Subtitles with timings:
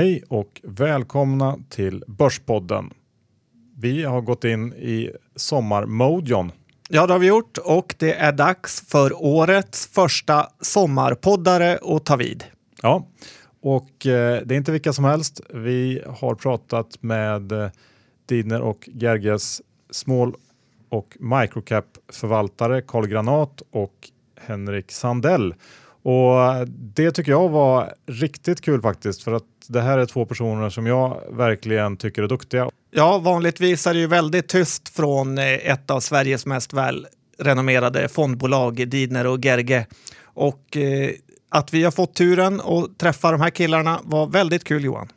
[0.00, 2.90] Hej och välkomna till Börspodden.
[3.76, 6.52] Vi har gått in i sommarmode John.
[6.88, 12.16] Ja, det har vi gjort och det är dags för årets första sommarpoddare att ta
[12.16, 12.44] vid.
[12.82, 13.06] Ja,
[13.60, 15.40] och eh, det är inte vilka som helst.
[15.54, 17.70] Vi har pratat med eh,
[18.26, 20.34] Didner och Gerges small
[20.88, 25.54] och microcap-förvaltare Carl Granat och Henrik Sandell.
[26.02, 30.70] Och det tycker jag var riktigt kul faktiskt för att det här är två personer
[30.70, 32.70] som jag verkligen tycker är duktiga.
[32.90, 38.88] Ja, vanligtvis är det ju väldigt tyst från eh, ett av Sveriges mest välrenommerade fondbolag,
[38.88, 39.86] Didner och Gerge.
[40.24, 41.10] Och eh,
[41.48, 45.08] att vi har fått turen att träffa de här killarna var väldigt kul Johan.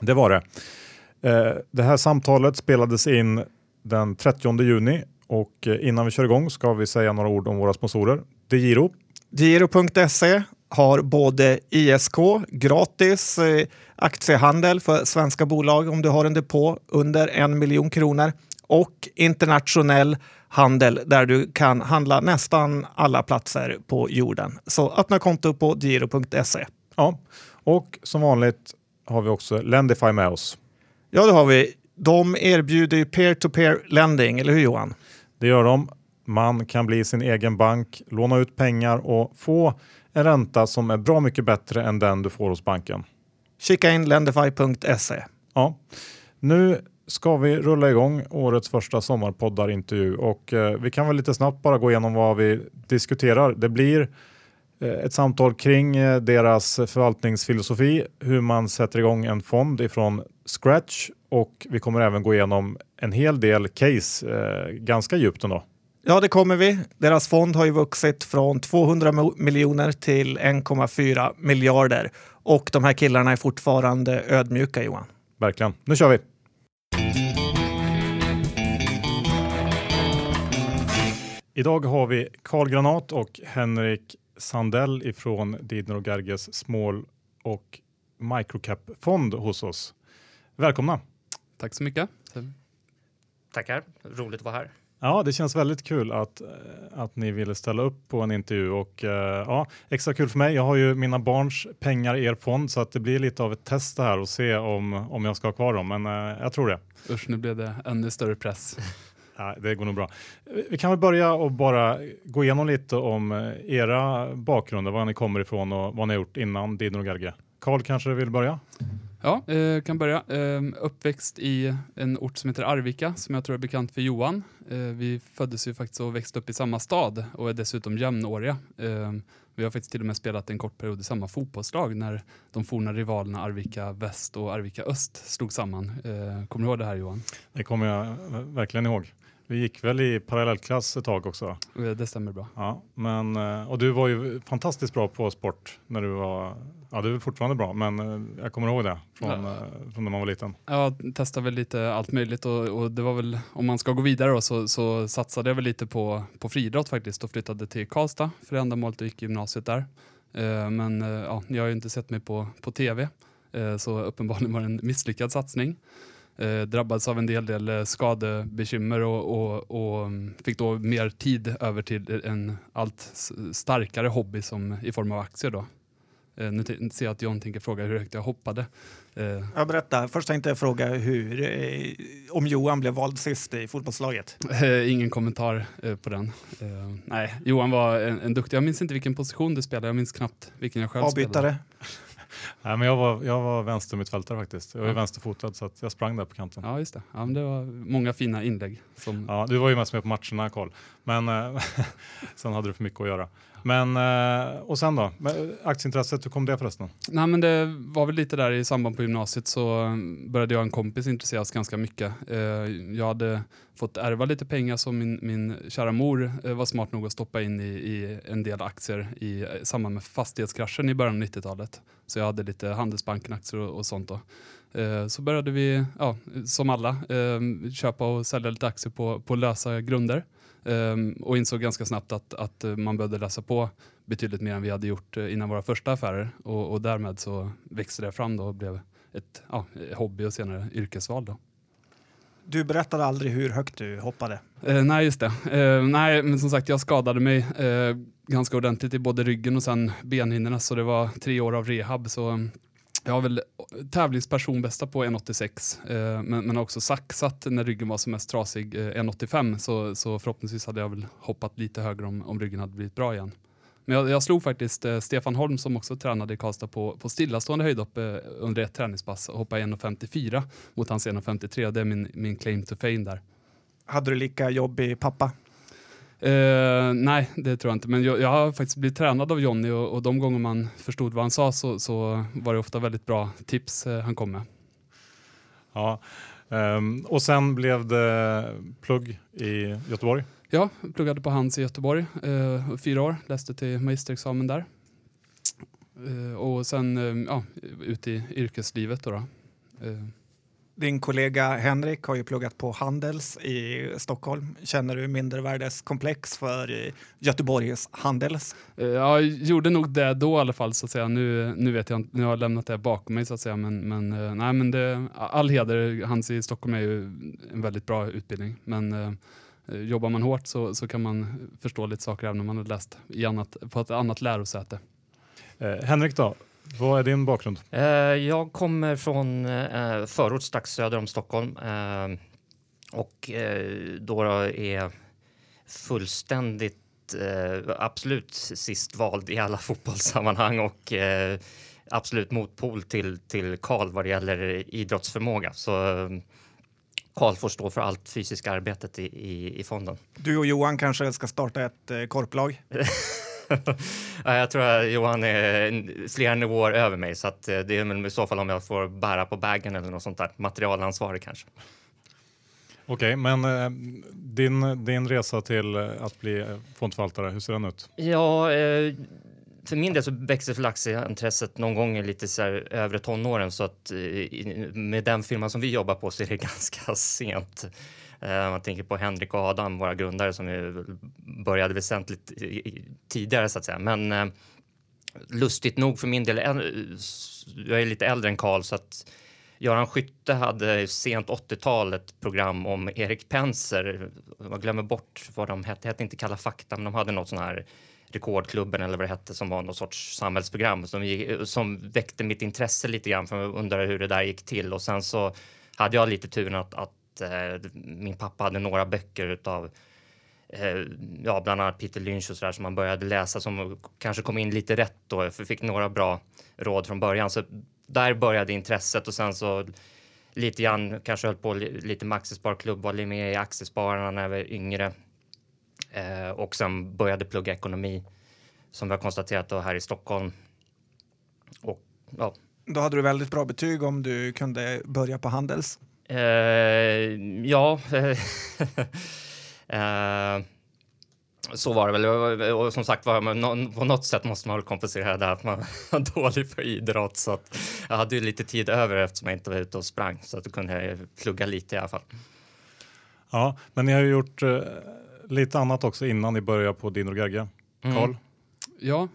[0.00, 0.42] Det var det.
[1.30, 3.44] Eh, det här samtalet spelades in
[3.82, 7.56] den 30 juni och eh, innan vi kör igång ska vi säga några ord om
[7.56, 8.20] våra sponsorer.
[8.48, 8.90] DeGiro.
[9.34, 12.16] Giro.se har både ISK,
[12.48, 13.66] gratis eh,
[13.96, 18.32] aktiehandel för svenska bolag om du har en depå under en miljon kronor
[18.66, 20.16] och internationell
[20.48, 24.58] handel där du kan handla nästan alla platser på jorden.
[24.66, 26.66] Så öppna konto på giro.se.
[26.96, 27.18] Ja,
[27.64, 28.74] och som vanligt
[29.06, 30.58] har vi också Lendify med oss.
[31.10, 31.74] Ja, det har vi.
[31.96, 34.94] De erbjuder peer-to-peer lending, eller hur Johan?
[35.40, 35.88] Det gör de.
[36.24, 39.74] Man kan bli sin egen bank, låna ut pengar och få
[40.12, 43.04] en ränta som är bra mycket bättre än den du får hos banken.
[43.58, 45.22] Kika in lendify.se.
[45.54, 45.78] Ja,
[46.40, 51.62] nu ska vi rulla igång årets första sommarpoddarintervju och eh, vi kan väl lite snabbt
[51.62, 53.52] bara gå igenom vad vi diskuterar.
[53.52, 54.08] Det blir
[54.80, 61.10] eh, ett samtal kring eh, deras förvaltningsfilosofi, hur man sätter igång en fond ifrån scratch
[61.28, 65.64] och vi kommer även gå igenom en hel del case, eh, ganska djupt ändå.
[66.04, 66.78] Ja, det kommer vi.
[66.98, 73.32] Deras fond har ju vuxit från 200 miljoner till 1,4 miljarder och de här killarna
[73.32, 75.04] är fortfarande ödmjuka Johan.
[75.40, 75.74] Verkligen.
[75.84, 76.18] Nu kör vi!
[81.54, 87.04] Idag har vi Carl Granat och Henrik Sandell ifrån Didner och Gerges Small
[87.42, 87.80] och
[88.18, 89.94] Microcap-fond hos oss.
[90.56, 91.00] Välkomna!
[91.56, 92.10] Tack så mycket.
[93.52, 94.70] Tackar, roligt att vara här.
[95.04, 96.48] Ja, det känns väldigt kul att, eh,
[96.92, 100.54] att ni ville ställa upp på en intervju och uh, ja, extra kul för mig.
[100.54, 103.52] Jag har ju mina barns pengar i er fond så att det blir lite av
[103.52, 106.52] ett test här och se om, om jag ska ha kvar dem, men uh, jag
[106.52, 106.78] tror det.
[107.10, 108.78] Usch, nu blev det ännu större press.
[109.36, 110.10] Ja, det går nog bra.
[110.70, 115.40] Vi kan väl börja och bara gå igenom lite om era bakgrunder, var ni kommer
[115.40, 117.34] ifrån och vad ni har gjort innan Didner och Garge.
[117.60, 118.60] Karl kanske vill börja?
[119.22, 120.22] Ja, eh, kan börja.
[120.28, 124.42] Eh, uppväxt i en ort som heter Arvika som jag tror är bekant för Johan.
[124.70, 128.56] Eh, vi föddes ju faktiskt och växte upp i samma stad och är dessutom jämnåriga.
[128.78, 129.12] Eh,
[129.54, 132.22] vi har faktiskt till och med spelat en kort period i samma fotbollslag när
[132.52, 135.84] de forna rivalerna Arvika Väst och Arvika Öst slog samman.
[135.84, 137.22] Eh, kommer du ihåg det här Johan?
[137.52, 139.12] Det kommer jag verkligen ihåg.
[139.46, 141.56] Vi gick väl i parallellklass ett tag också.
[141.78, 142.46] Eh, det stämmer bra.
[142.54, 146.56] Ja, men, och du var ju fantastiskt bra på sport när du var,
[146.92, 149.56] ja du är fortfarande bra, men eh, jag kommer ihåg det från, ja.
[149.94, 150.54] från när man var liten.
[150.66, 154.02] Jag testade väl lite allt möjligt och, och det var väl, om man ska gå
[154.02, 157.88] vidare då, så, så satsade jag väl lite på, på friidrott faktiskt och flyttade till
[157.88, 159.84] Karlstad för det ändamålet och gick gymnasiet där.
[160.70, 163.08] Men ja, jag har ju inte sett mig på, på tv,
[163.78, 165.76] så uppenbarligen var det en misslyckad satsning
[166.36, 171.10] eh, drabbades av en del, del eh, skadebekymmer och, och, och, mm, fick då mer
[171.10, 173.10] tid över till en allt
[173.52, 175.50] starkare hobby som i form av aktier.
[175.50, 175.66] Då.
[176.36, 178.66] Eh, nu ser jag att John tänker fråga hur högt jag hoppade.
[179.14, 179.24] Eh.
[179.56, 180.08] Jag berättar.
[180.08, 181.92] Först tänkte jag fråga hur, eh,
[182.30, 184.38] om Johan blev vald sist i fotbollslaget.
[184.50, 186.32] Eh, ingen kommentar eh, på den.
[186.60, 186.68] Eh,
[187.04, 188.56] nej, Johan var en, en duktig.
[188.56, 189.86] Jag minns inte vilken position du spelade.
[189.86, 191.30] Jag minns knappt vilken jag själv Avbytare.
[191.30, 191.56] spelade.
[192.62, 194.74] Nej, men jag var, jag var vänstermittfältare faktiskt.
[194.74, 194.94] Jag är ja.
[194.94, 196.62] vänsterfotad så jag sprang där på kanten.
[196.66, 197.02] Ja, just det.
[197.12, 198.82] Ja, men det var många fina inlägg.
[198.96, 199.24] Som...
[199.28, 200.68] Ja, du var ju mest med på matcherna, Karl.
[201.04, 201.62] Men eh,
[202.36, 203.28] sen hade du för mycket att göra.
[203.62, 205.02] Men, eh, och sen då?
[205.02, 205.10] Eh,
[205.64, 206.88] aktieintresset, hur kom det förresten?
[207.08, 209.96] Nej, men det var väl lite där i samband på gymnasiet så eh,
[210.28, 212.12] började jag och en kompis intresseras ganska mycket.
[212.92, 213.42] Jag hade
[213.74, 217.60] fått ärva lite pengar som min, min kära mor var smart nog att stoppa in
[217.60, 221.80] i, i en del aktier i samband med fastighetskraschen i början av 90-talet.
[222.06, 224.20] Så jag hade lite Handelsbanken-aktier och, och sånt då.
[225.08, 226.16] Så började vi, ja,
[226.46, 226.96] som alla,
[227.74, 230.24] köpa och sälja lite aktier på, på lösa grunder.
[230.64, 233.70] Eh, och insåg ganska snabbt att, att man behövde läsa på
[234.04, 236.30] betydligt mer än vi hade gjort innan våra första affärer.
[236.44, 238.80] Och, och därmed så växte det fram då och blev
[239.12, 241.24] ett ja, hobby och senare yrkesval.
[241.24, 241.38] Då.
[242.44, 244.40] Du berättade aldrig hur högt du hoppade.
[244.62, 245.32] Eh, nej, just det.
[245.52, 249.62] Eh, nej, men som sagt, jag skadade mig eh, ganska ordentligt i både ryggen och
[249.62, 252.10] sen benhinnorna, så det var tre år av rehab.
[252.10, 252.48] Så
[253.04, 253.42] jag har väl
[253.90, 258.74] tävlingspersonbästa på 1,86 eh, men, men har också saxat när ryggen var som mest trasig
[258.74, 262.72] eh, 1,85 så, så förhoppningsvis hade jag väl hoppat lite högre om, om ryggen hade
[262.72, 263.32] blivit bra igen.
[263.84, 267.08] Men jag, jag slog faktiskt eh, Stefan Holm som också tränade i Karlstad på, på
[267.08, 270.42] stillastående höjdhopp eh, under ett träningspass och hoppade 1,54
[270.74, 271.70] mot hans 1,53.
[271.70, 273.20] Det är min, min claim to fame där.
[273.84, 275.32] Hade du lika jobbig pappa?
[276.22, 277.88] Eh, nej, det tror jag inte.
[277.88, 281.14] Men jag, jag har faktiskt blivit tränad av Jonny och, och de gånger man förstod
[281.14, 284.42] vad han sa så, så var det ofta väldigt bra tips eh, han kom med.
[285.72, 286.00] Ja.
[286.48, 290.24] Um, och sen blev det plugg i Göteborg.
[290.50, 294.64] Ja, pluggade på Hans i Göteborg eh, fyra år, läste till magisterexamen där.
[296.38, 297.44] Och sen ja,
[297.80, 299.02] ut i yrkeslivet.
[299.02, 299.22] Då, då.
[300.74, 304.56] Din kollega Henrik har ju pluggat på Handels i Stockholm.
[304.62, 308.56] Känner du mindervärdeskomplex för Göteborgs Handels?
[308.76, 311.08] Eh, Jag gjorde nog det då i alla fall, så att säga.
[311.08, 313.56] Nu, nu vet jag inte, nu har jag lämnat det bakom mig så att säga.
[313.56, 317.02] Men, men, eh, nej, men det, all heder, Hans i Stockholm är ju
[317.52, 318.56] en väldigt bra utbildning.
[318.64, 322.56] Men eh, jobbar man hårt så, så kan man förstå lite saker även om man
[322.56, 324.78] har läst i annat, på ett annat lärosäte.
[325.58, 326.34] Eh, Henrik då,
[326.78, 327.60] vad är din bakgrund?
[327.70, 327.82] Eh,
[328.14, 332.18] jag kommer från eh, förort strax söder om Stockholm eh,
[332.92, 333.30] och
[334.00, 334.90] då är
[335.66, 340.92] fullständigt eh, absolut sist vald i alla fotbollssammanhang och
[341.90, 345.52] absolut motpol till till Karl vad det gäller idrottsförmåga.
[345.52, 345.72] Så
[347.14, 349.96] Karl får stå för allt fysiska arbetet i, i, i fonden.
[350.16, 352.62] Du och Johan kanske ska starta ett korplag?
[354.24, 357.84] Ja, jag tror att Johan är flera nivåer över mig så att eh, det är
[357.84, 360.30] väl i så fall om jag får bära på bagen eller något sånt där.
[360.36, 361.46] Materialansvarig kanske.
[362.86, 363.70] Okej, men eh,
[364.12, 366.46] din, din resa till eh, att bli eh,
[366.76, 367.88] fondförvaltare, hur ser den ut?
[367.96, 368.94] Ja, eh,
[369.64, 373.64] för min del så växte förlagsintresset någon gång i lite så här övre tonåren så
[373.64, 373.96] att eh,
[374.74, 377.66] med den firman som vi jobbar på så är det ganska sent.
[378.22, 380.84] Eh, man tänker på Henrik och Adam, våra grundare som ju
[381.44, 382.32] började väsentligt
[383.08, 383.78] tidigare så att säga.
[383.78, 384.26] Men eh,
[385.28, 386.36] lustigt nog för min del,
[387.66, 389.06] jag är lite äldre än Karl så att
[389.58, 394.10] Göran Skytte hade sent 80-tal ett program om Erik Penser.
[394.50, 395.80] Jag glömmer bort vad de hette.
[395.82, 397.66] Det hette inte Kalla fakta, men de hade något sån här
[398.06, 402.42] Rekordklubben eller vad det hette som var någon sorts samhällsprogram som, gick- som väckte mitt
[402.42, 405.34] intresse lite grann för jag undrade hur det där gick till och sen så
[405.76, 409.70] hade jag lite turen att, att Eh, min pappa hade några böcker utav
[410.48, 410.76] eh,
[411.24, 414.38] ja, bland annat Peter Lynch och så där som man började läsa som kanske kom
[414.38, 416.20] in lite rätt då, för fick några bra
[416.56, 417.30] råd från början.
[417.30, 417.42] Så
[417.86, 419.66] där började intresset och sen så
[420.34, 424.52] lite grann kanske höll på lite med aktiesparklubb, var med i Aktiespararna när jag var
[424.52, 424.92] yngre
[425.90, 428.04] eh, och sen började plugga ekonomi
[428.70, 430.32] som vi har konstaterat då här i Stockholm.
[431.60, 431.82] Och
[432.18, 435.78] ja, Då hade du väldigt bra betyg om du kunde börja på Handels.
[436.08, 436.18] Eh,
[437.44, 437.80] ja.
[439.68, 440.44] eh,
[441.52, 442.52] så var det väl.
[442.52, 445.58] Och som sagt var, på något sätt måste man väl kompensera det här att man
[445.92, 447.16] var dålig för idrott.
[447.16, 447.38] Så
[447.88, 450.18] jag hade ju lite tid över eftersom jag inte var ute och sprang.
[450.22, 452.02] Så att då kunde jag plugga lite i alla fall.
[453.30, 454.60] Ja, men ni har ju gjort eh,
[455.28, 457.48] lite annat också innan ni började på Dino Gerge.
[457.84, 458.16] Mm.
[458.84, 459.08] Ja,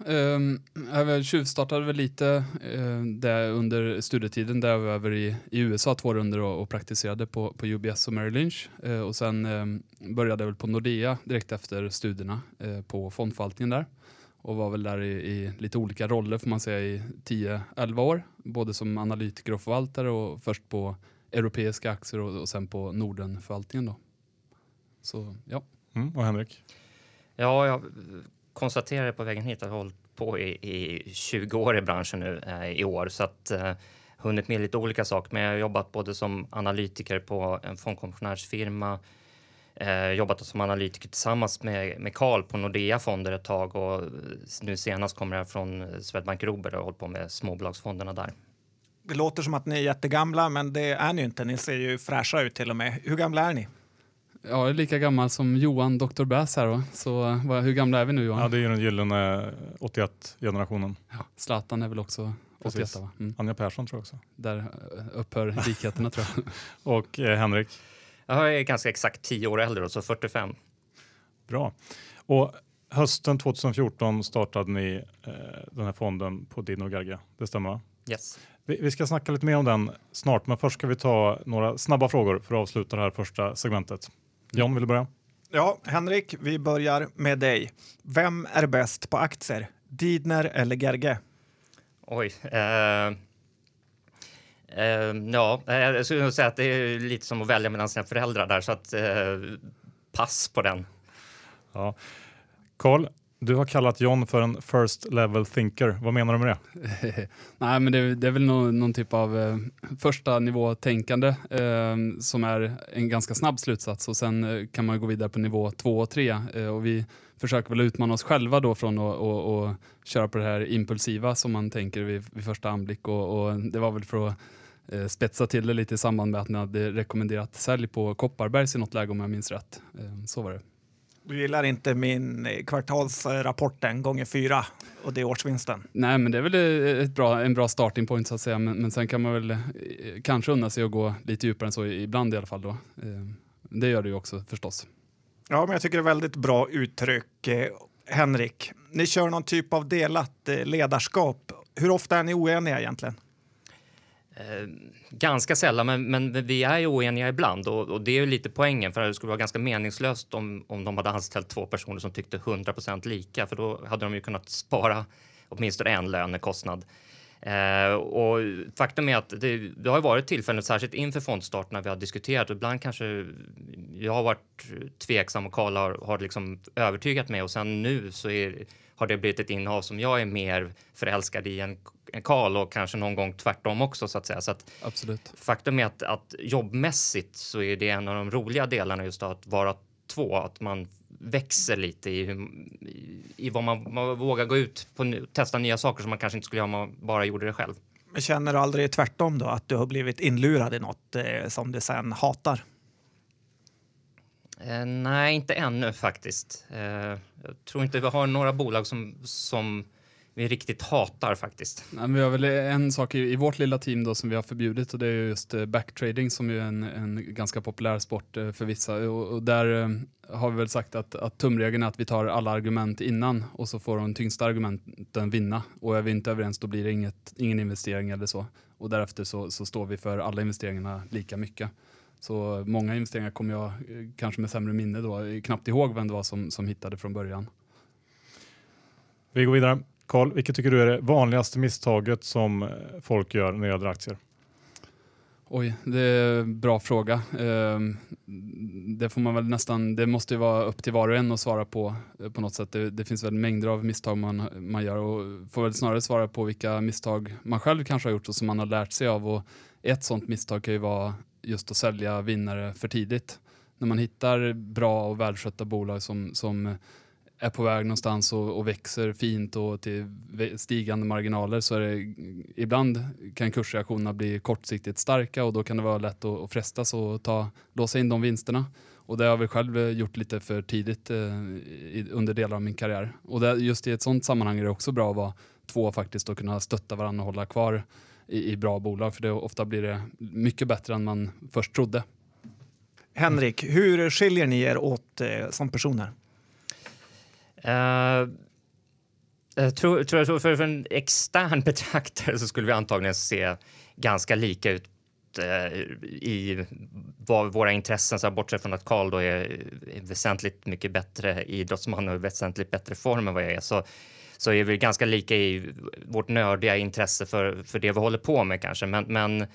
[0.94, 5.60] jag väl tjuvstartade väl lite eh, där under studietiden där jag var över i, i
[5.60, 8.70] USA två runder och, och praktiserade på, på UBS och Merrill Lynch.
[8.84, 13.70] Eh, och sen ehm, började jag väl på Nordea direkt efter studierna eh, på fondförvaltningen
[13.70, 13.86] där.
[14.38, 18.24] Och var väl där i, i lite olika roller får man säga i 10-11 år.
[18.38, 20.96] Både som analytiker och förvaltare och först på
[21.32, 23.96] europeiska aktier och, och sen på Nordenförvaltningen då.
[25.02, 25.64] Så ja.
[25.94, 26.64] Mm, och Henrik?
[27.36, 27.84] Ja, jag
[28.58, 32.20] konstaterade på vägen hit att jag har hållit på i, i 20 år i branschen
[32.20, 33.08] nu eh, i år.
[33.08, 33.72] Så att eh,
[34.18, 35.34] hunnit med lite olika saker.
[35.34, 39.00] Men jag har jobbat både som analytiker på en fondkommissionärsfirma.
[39.76, 44.10] Eh, jobbat som analytiker tillsammans med med Carl på Nordea fonder ett tag och eh,
[44.62, 48.34] nu senast kommer jag från eh, Swedbank Robur och har hållit på med småbolagsfonderna där.
[49.04, 51.46] Det låter som att ni är jättegamla, men det är ni ju inte.
[51.46, 52.94] Ni ser ju fräscha ut till och med.
[53.04, 53.68] Hur gamla är ni?
[54.41, 56.24] Jag är lika gammal som Johan Dr.
[56.24, 56.82] Bass här då.
[56.94, 58.41] Så vad, hur gamla är vi nu Johan?
[58.41, 60.96] Ja, det är ju den gyllene 81-generationen.
[61.10, 62.96] Ja, Zlatan är väl också 81 Precis.
[62.96, 63.10] va?
[63.20, 63.36] Mm.
[63.38, 64.20] Anja Persson tror jag också.
[64.36, 64.65] Där eh,
[65.13, 66.46] upphör likheterna tror jag.
[66.98, 67.67] Och eh, Henrik?
[68.25, 70.56] Jag är ganska exakt 10 år äldre, så 45.
[71.48, 71.74] Bra.
[72.25, 72.53] Och
[72.89, 75.34] hösten 2014 startade ni eh,
[75.72, 77.20] den här fonden på Dino Garga.
[77.38, 77.82] Det stämmer va?
[78.10, 78.39] Yes.
[78.65, 81.77] Vi, vi ska snacka lite mer om den snart, men först ska vi ta några
[81.77, 84.12] snabba frågor för att avsluta det här första segmentet.
[84.51, 85.08] John, vill du börja?
[85.50, 87.72] Ja, Henrik, vi börjar med dig.
[88.04, 89.70] Vem är bäst på aktier?
[89.88, 91.20] Didner eller Gerge?
[92.01, 92.34] Oj.
[92.44, 93.12] Eh,
[94.77, 97.89] Eh, ja, eh, jag skulle nog säga att det är lite som att välja mellan
[97.89, 99.60] sina föräldrar där, så att eh,
[100.12, 100.86] pass på den.
[101.74, 101.96] Ja.
[102.77, 103.08] Carl,
[103.39, 105.98] du har kallat John för en first level thinker.
[106.01, 107.27] Vad menar du med det?
[107.58, 109.58] Nej, men det, det är väl någon, någon typ av eh,
[110.00, 115.00] första nivå tänkande eh, som är en ganska snabb slutsats och sen eh, kan man
[115.00, 117.06] gå vidare på nivå två och tre eh, och vi
[117.38, 121.36] försöker väl utmana oss själva då från att och, och köra på det här impulsiva
[121.36, 124.36] som man tänker vid, vid första anblick och, och det var väl för att
[124.88, 128.75] eh, spetsa till det lite i samband med att ni hade rekommenderat sälj på Kopparbergs
[128.75, 129.82] i något läge om jag minns rätt.
[130.00, 130.62] Eh, så var det.
[131.27, 134.65] Du gillar inte min eh, kvartalsrapport den gånger fyra
[135.03, 135.84] och det är årsvinsten.
[135.91, 138.60] Nej, men det är väl eh, ett bra, en bra starting point så att säga.
[138.60, 139.57] Men, men sen kan man väl eh,
[140.24, 142.62] kanske unna sig att gå lite djupare än så ibland i alla fall.
[142.62, 142.77] Då.
[143.62, 144.88] Det gör det ju också förstås.
[145.50, 147.50] Ja, men jag tycker det är väldigt bra uttryck.
[148.10, 151.51] Henrik, ni kör någon typ av delat ledarskap.
[151.75, 153.15] Hur ofta är ni oeniga egentligen?
[154.39, 154.67] Eh,
[155.10, 158.50] ganska sällan, men, men vi är ju oeniga ibland och, och det är ju lite
[158.50, 162.12] poängen för det skulle vara ganska meningslöst om, om de hade anställt två personer som
[162.12, 165.06] tyckte 100% lika, för då hade de ju kunnat spara
[165.50, 166.86] åtminstone en lönekostnad.
[167.41, 168.39] Eh, och
[168.77, 172.50] faktum är att det, det har varit tillfällen, särskilt inför fondstart, när vi har diskuterat
[172.50, 173.25] och ibland kanske
[173.94, 174.65] jag har varit
[175.08, 178.65] tveksam och Karl har, har liksom övertygat mig och sen nu så är,
[178.96, 181.77] har det blivit ett innehav som jag är mer förälskad i än
[182.24, 184.41] Karl och kanske någon gång tvärtom också så att säga.
[184.41, 185.34] Så att Absolut.
[185.36, 189.48] faktum är att, att jobbmässigt så är det en av de roliga delarna just att
[189.48, 189.75] vara
[190.08, 190.88] två, att man
[191.18, 192.42] växer lite i, hur,
[192.82, 196.38] i, i vad man, man vågar gå ut på testa nya saker som man kanske
[196.38, 197.74] inte skulle göra om man bara gjorde det själv.
[198.12, 201.72] Men känner du aldrig tvärtom då, att du har blivit inlurad i något eh, som
[201.72, 202.64] du sen hatar?
[204.62, 206.66] Eh, nej, inte ännu faktiskt.
[206.70, 206.80] Eh,
[207.44, 209.86] jag tror inte vi har några bolag som, som
[210.38, 211.86] vi riktigt hatar faktiskt.
[211.91, 214.36] Nej, men vi har väl en sak i, i vårt lilla team då som vi
[214.36, 218.00] har förbjudit och det är just eh, backtrading som ju är en, en ganska populär
[218.00, 218.96] sport eh, för vissa.
[218.96, 219.89] Och, och där eh,
[220.38, 223.70] har vi väl sagt att, att tumregeln är att vi tar alla argument innan och
[223.70, 225.63] så får de tyngsta argumenten vinna.
[225.82, 228.46] Och är vi inte överens då blir det inget, ingen investering eller så.
[228.77, 231.70] Och därefter så, så står vi för alla investeringarna lika mycket.
[232.20, 233.72] Så många investeringar kommer jag,
[234.17, 237.50] kanske med sämre minne då, knappt ihåg vem det var som, som hittade från början.
[239.34, 239.79] Vi går vidare.
[240.08, 242.70] Karl, vilket tycker du är det vanligaste misstaget som eh,
[243.02, 244.18] folk gör när det gäller aktier?
[245.50, 247.22] Oj, det är en bra fråga.
[247.40, 247.98] Ehm,
[248.98, 251.40] det får man väl nästan, det måste ju vara upp till var och en att
[251.40, 252.72] svara på eh, på något sätt.
[252.72, 256.28] Det, det finns väl mängder av misstag man, man gör och får väl snarare svara
[256.28, 259.28] på vilka misstag man själv kanske har gjort och som man har lärt sig av.
[259.28, 259.42] Och
[259.82, 263.40] ett sådant misstag kan ju vara just att sälja vinnare för tidigt.
[263.78, 266.78] När man hittar bra och välskötta bolag som, som
[267.39, 270.06] är på väg någonstans och, och växer fint och till
[270.56, 272.13] stigande marginaler så är det
[272.62, 273.00] ibland
[273.36, 277.24] kan kursreaktionerna bli kortsiktigt starka och då kan det vara lätt att, att frestas och
[277.24, 278.65] ta, låsa in de vinsterna.
[278.96, 282.56] Och det har jag väl själv eh, gjort lite för tidigt eh, i, under delar
[282.56, 283.13] av min karriär.
[283.24, 285.34] Och det, just i ett sånt sammanhang är det också bra att vara
[285.65, 287.84] två faktiskt och kunna stötta varandra och hålla kvar
[288.27, 292.03] i, i bra bolag för det, ofta blir det mycket bättre än man först trodde.
[293.13, 296.12] Henrik, hur skiljer ni er åt eh, som personer?
[297.66, 298.30] Uh,
[299.56, 303.56] jag tror, tror, jag för, för en extern betraktare så skulle vi antagligen se
[303.96, 304.90] ganska lika ut
[305.40, 306.66] eh, i
[307.28, 309.64] våra intressen, så här, bortsett från att Karl då är,
[310.02, 313.84] väsentligt mycket bättre idrottsman och i väsentligt bättre form än vad jag är, så,
[314.38, 315.74] så är vi ganska lika i
[316.06, 318.86] vårt nördiga intresse för, för det vi håller på med kanske.
[318.86, 319.48] Men, men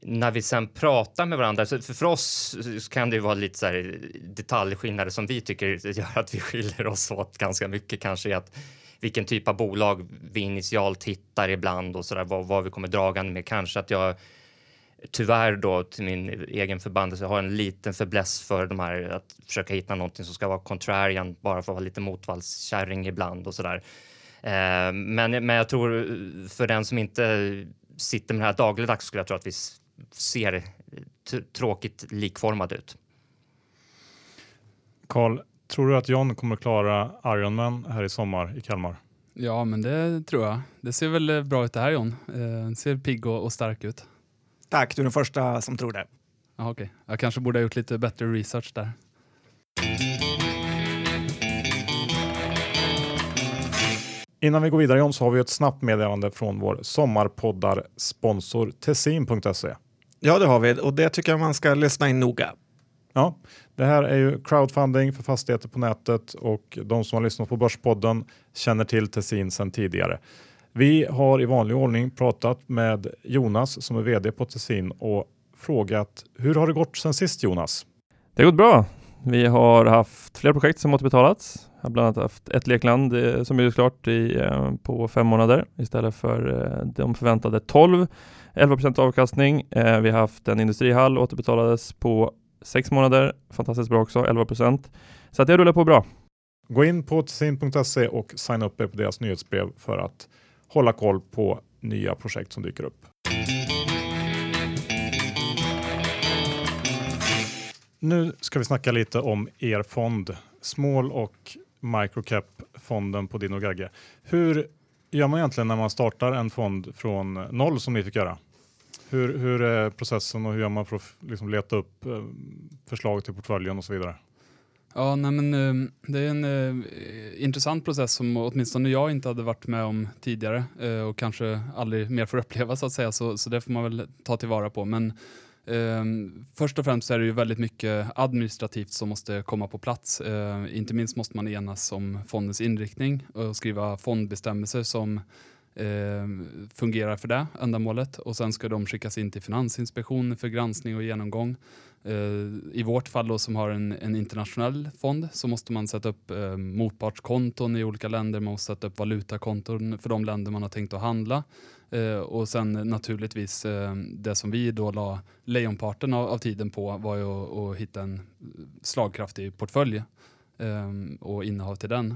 [0.00, 2.56] när vi sen pratar med varandra, för, för oss
[2.90, 6.86] kan det ju vara lite så här detaljskillnader som vi tycker gör att vi skiljer
[6.86, 8.56] oss åt ganska mycket kanske i att
[9.00, 12.88] vilken typ av bolag vi initialt hittar ibland och så där, vad, vad vi kommer
[12.88, 13.46] dragande med.
[13.46, 14.14] Kanske att jag
[15.10, 19.74] tyvärr då till min egen förbannelse har en liten fäbless för de här att försöka
[19.74, 23.62] hitta någonting som ska vara contrarian bara för att vara lite motvallskärring ibland och så
[23.62, 23.82] där.
[24.42, 29.20] Eh, men, men jag tror för den som inte sitter med det här dagligdags skulle
[29.20, 29.52] jag tro att vi
[30.10, 30.64] ser
[31.52, 32.96] tråkigt likformad ut.
[35.06, 38.96] Carl, tror du att John kommer att klara Ironman här i sommar i Kalmar?
[39.34, 40.60] Ja, men det tror jag.
[40.80, 42.14] Det ser väl eh, bra ut det här John.
[42.28, 44.04] Eh, ser pigg och, och stark ut.
[44.68, 46.06] Tack, du är den första som tror det.
[46.56, 46.92] Jaha, okej.
[47.06, 48.92] Jag kanske borde ha gjort lite bättre research där.
[54.40, 59.74] Innan vi går vidare John så har vi ett snabbt meddelande från vår sommarpoddar-sponsor Tessin.se.
[60.26, 62.52] Ja, det har vi och det tycker jag man ska lyssna in noga.
[63.12, 63.34] Ja,
[63.76, 67.56] det här är ju crowdfunding för fastigheter på nätet och de som har lyssnat på
[67.56, 70.18] Börspodden känner till Tessin sedan tidigare.
[70.72, 75.24] Vi har i vanlig ordning pratat med Jonas som är vd på Tessin och
[75.56, 77.86] frågat hur har det gått sen sist Jonas?
[78.34, 78.84] Det har gått bra.
[79.22, 81.68] Vi har haft flera projekt som återbetalats.
[81.76, 85.26] Jag har bland annat haft ett lekland eh, som är klart i, eh, på fem
[85.26, 88.06] månader istället för eh, de förväntade 12.
[88.56, 89.66] 11% avkastning.
[89.70, 93.32] Eh, vi har haft en industrihall återbetalades på sex månader.
[93.50, 94.90] Fantastiskt bra också, 11%
[95.30, 96.04] Så att det rullar på bra.
[96.68, 100.28] Gå in på tessin.se och signa upp er på deras nyhetsbrev för att
[100.68, 103.06] hålla koll på nya projekt som dyker upp.
[107.98, 113.90] Nu ska vi snacka lite om er fond, Small och Microcap-fonden på Dino Gagge.
[114.22, 114.66] Hur
[115.10, 118.38] gör man egentligen när man startar en fond från noll som ni fick göra?
[119.10, 122.24] Hur, hur är processen och hur gör man för att liksom leta upp eh,
[122.86, 124.14] förslag till portföljen och så vidare?
[124.94, 129.42] Ja, nej men, ehm, det är en eh, intressant process som åtminstone jag inte hade
[129.42, 133.38] varit med om tidigare eh, och kanske aldrig mer får uppleva så att säga, så,
[133.38, 134.84] så det får man väl ta tillvara på.
[134.84, 135.12] Men
[135.66, 140.22] ehm, först och främst är det ju väldigt mycket administrativt som måste komma på plats.
[140.70, 145.20] inte minst måste man enas om fondens inriktning och skriva fondbestämmelser som
[145.76, 150.96] Ehm, fungerar för det ändamålet och sen ska de skickas in till Finansinspektionen för granskning
[150.96, 151.56] och genomgång.
[152.02, 152.12] Eh,
[152.72, 156.30] I vårt fall då, som har en, en, internationell fond så måste man sätta upp
[156.30, 160.68] eh, motpartskonton i olika länder, man måste sätta upp valutakonton för de länder man har
[160.68, 161.44] tänkt att handla.
[161.90, 166.96] Eh, och sen naturligtvis eh, det som vi då la lejonparten av, av tiden på
[166.98, 168.20] var ju att, att hitta en
[168.82, 170.02] slagkraftig portfölj
[170.58, 172.14] eh, och innehav till den.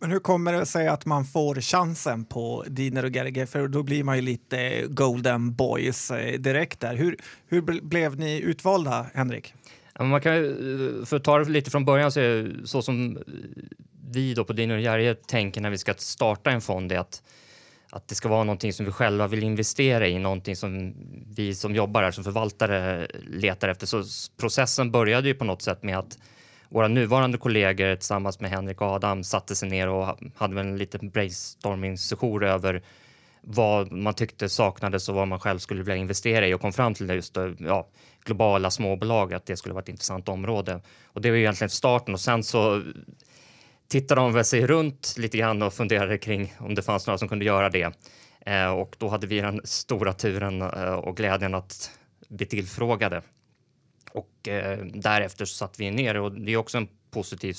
[0.00, 3.46] Men hur kommer det sig att man får chansen på Diner och Gerge?
[3.46, 6.94] För då blir man ju lite golden boys eh, direkt där.
[6.94, 7.16] Hur,
[7.48, 9.54] hur blev ni utvalda, Henrik?
[9.98, 13.22] man kan, eh, för att ta det lite från början så är så som eh,
[14.10, 17.22] vi då på Diner och Gerge tänker när vi ska starta en fond är att
[17.92, 20.94] att det ska vara någonting som vi själva vill investera i, någonting som
[21.36, 23.86] vi som jobbar här som förvaltare letar efter.
[23.86, 24.04] Så
[24.40, 26.18] processen började ju på något sätt med att
[26.70, 31.10] våra nuvarande kollegor tillsammans med Henrik och Adam satte sig ner och hade en liten
[31.10, 32.82] brainstorming-session över
[33.40, 36.94] vad man tyckte saknades och vad man själv skulle vilja investera i och kom fram
[36.94, 37.88] till det just ja,
[38.24, 40.80] globala småbolag, att det skulle vara ett intressant område.
[41.04, 42.82] Och det var egentligen starten och sen så
[43.88, 47.28] tittade de väl sig runt lite grann och funderade kring om det fanns några som
[47.28, 47.92] kunde göra det.
[48.46, 51.90] Eh, och då hade vi den stora turen eh, och glädjen att
[52.28, 53.22] bli tillfrågade.
[54.12, 57.56] Och eh, därefter så satt vi ner och det är också en positiv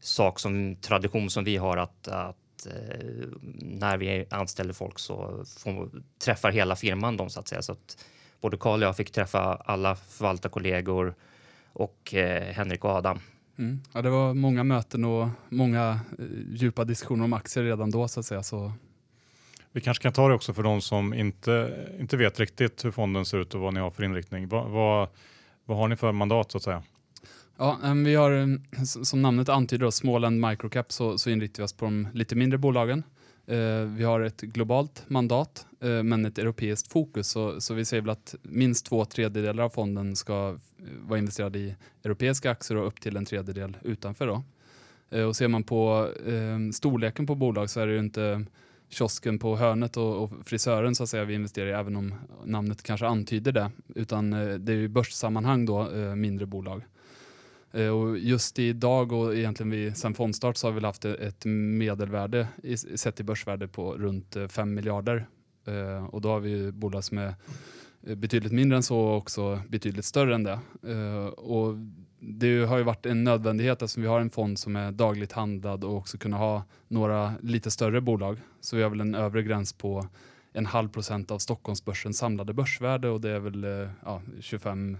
[0.00, 3.26] sak som tradition som vi har att, att eh,
[3.58, 7.62] när vi anställer folk så får, träffar hela firman dem så att säga.
[7.62, 8.04] Så att
[8.40, 11.14] både Karl och jag fick träffa alla förvaltarkollegor
[11.72, 13.20] och eh, Henrik och Adam.
[13.58, 13.80] Mm.
[13.92, 18.20] Ja, det var många möten och många eh, djupa diskussioner om aktier redan då så
[18.20, 18.42] att säga.
[18.42, 18.72] Så
[19.72, 23.24] vi kanske kan ta det också för de som inte, inte vet riktigt hur fonden
[23.24, 24.48] ser ut och vad ni har för inriktning.
[24.48, 25.08] Vad, vad,
[25.64, 26.82] vad har ni för mandat så att säga?
[27.58, 28.60] Ja, vi har
[29.04, 33.02] som namnet antyder, Småland Microcap, så, så inriktar vi oss på de lite mindre bolagen.
[33.46, 37.28] Eh, vi har ett globalt mandat, eh, men ett europeiskt fokus.
[37.28, 40.48] Så, så, vi säger väl att minst två tredjedelar av fonden ska
[40.78, 44.26] eh, vara investerad i europeiska aktier och upp till en tredjedel utanför.
[44.26, 44.42] Då.
[45.26, 46.08] Och ser man på
[46.72, 48.44] storleken på bolag så är det ju inte
[48.92, 52.82] kiosken på hörnet och, och, frisören så att säga vi investerar i, även om namnet
[52.82, 53.70] kanske antyder det.
[53.94, 56.82] Utan eh, det är ju börssammanhang då, eh, mindre bolag.
[57.72, 62.48] Eh, och just idag och egentligen vi, sen fondstart så har vi haft ett medelvärde
[62.62, 65.26] i, sett till börsvärde på runt eh, 5 miljarder.
[65.66, 67.34] Eh, och då har vi bolag som är
[68.06, 70.58] eh, betydligt mindre än så och också betydligt större än det.
[71.36, 71.74] och
[72.24, 75.84] det har ju varit en nödvändighet eftersom vi har en fond som är dagligt handlad
[75.84, 78.38] och också kunna ha några lite större bolag.
[78.60, 80.06] Så vi har väl en övre gräns på
[80.52, 84.96] en halv procent av Stockholmsbörsens samlade börsvärde och det är väl eh, ja, 25-30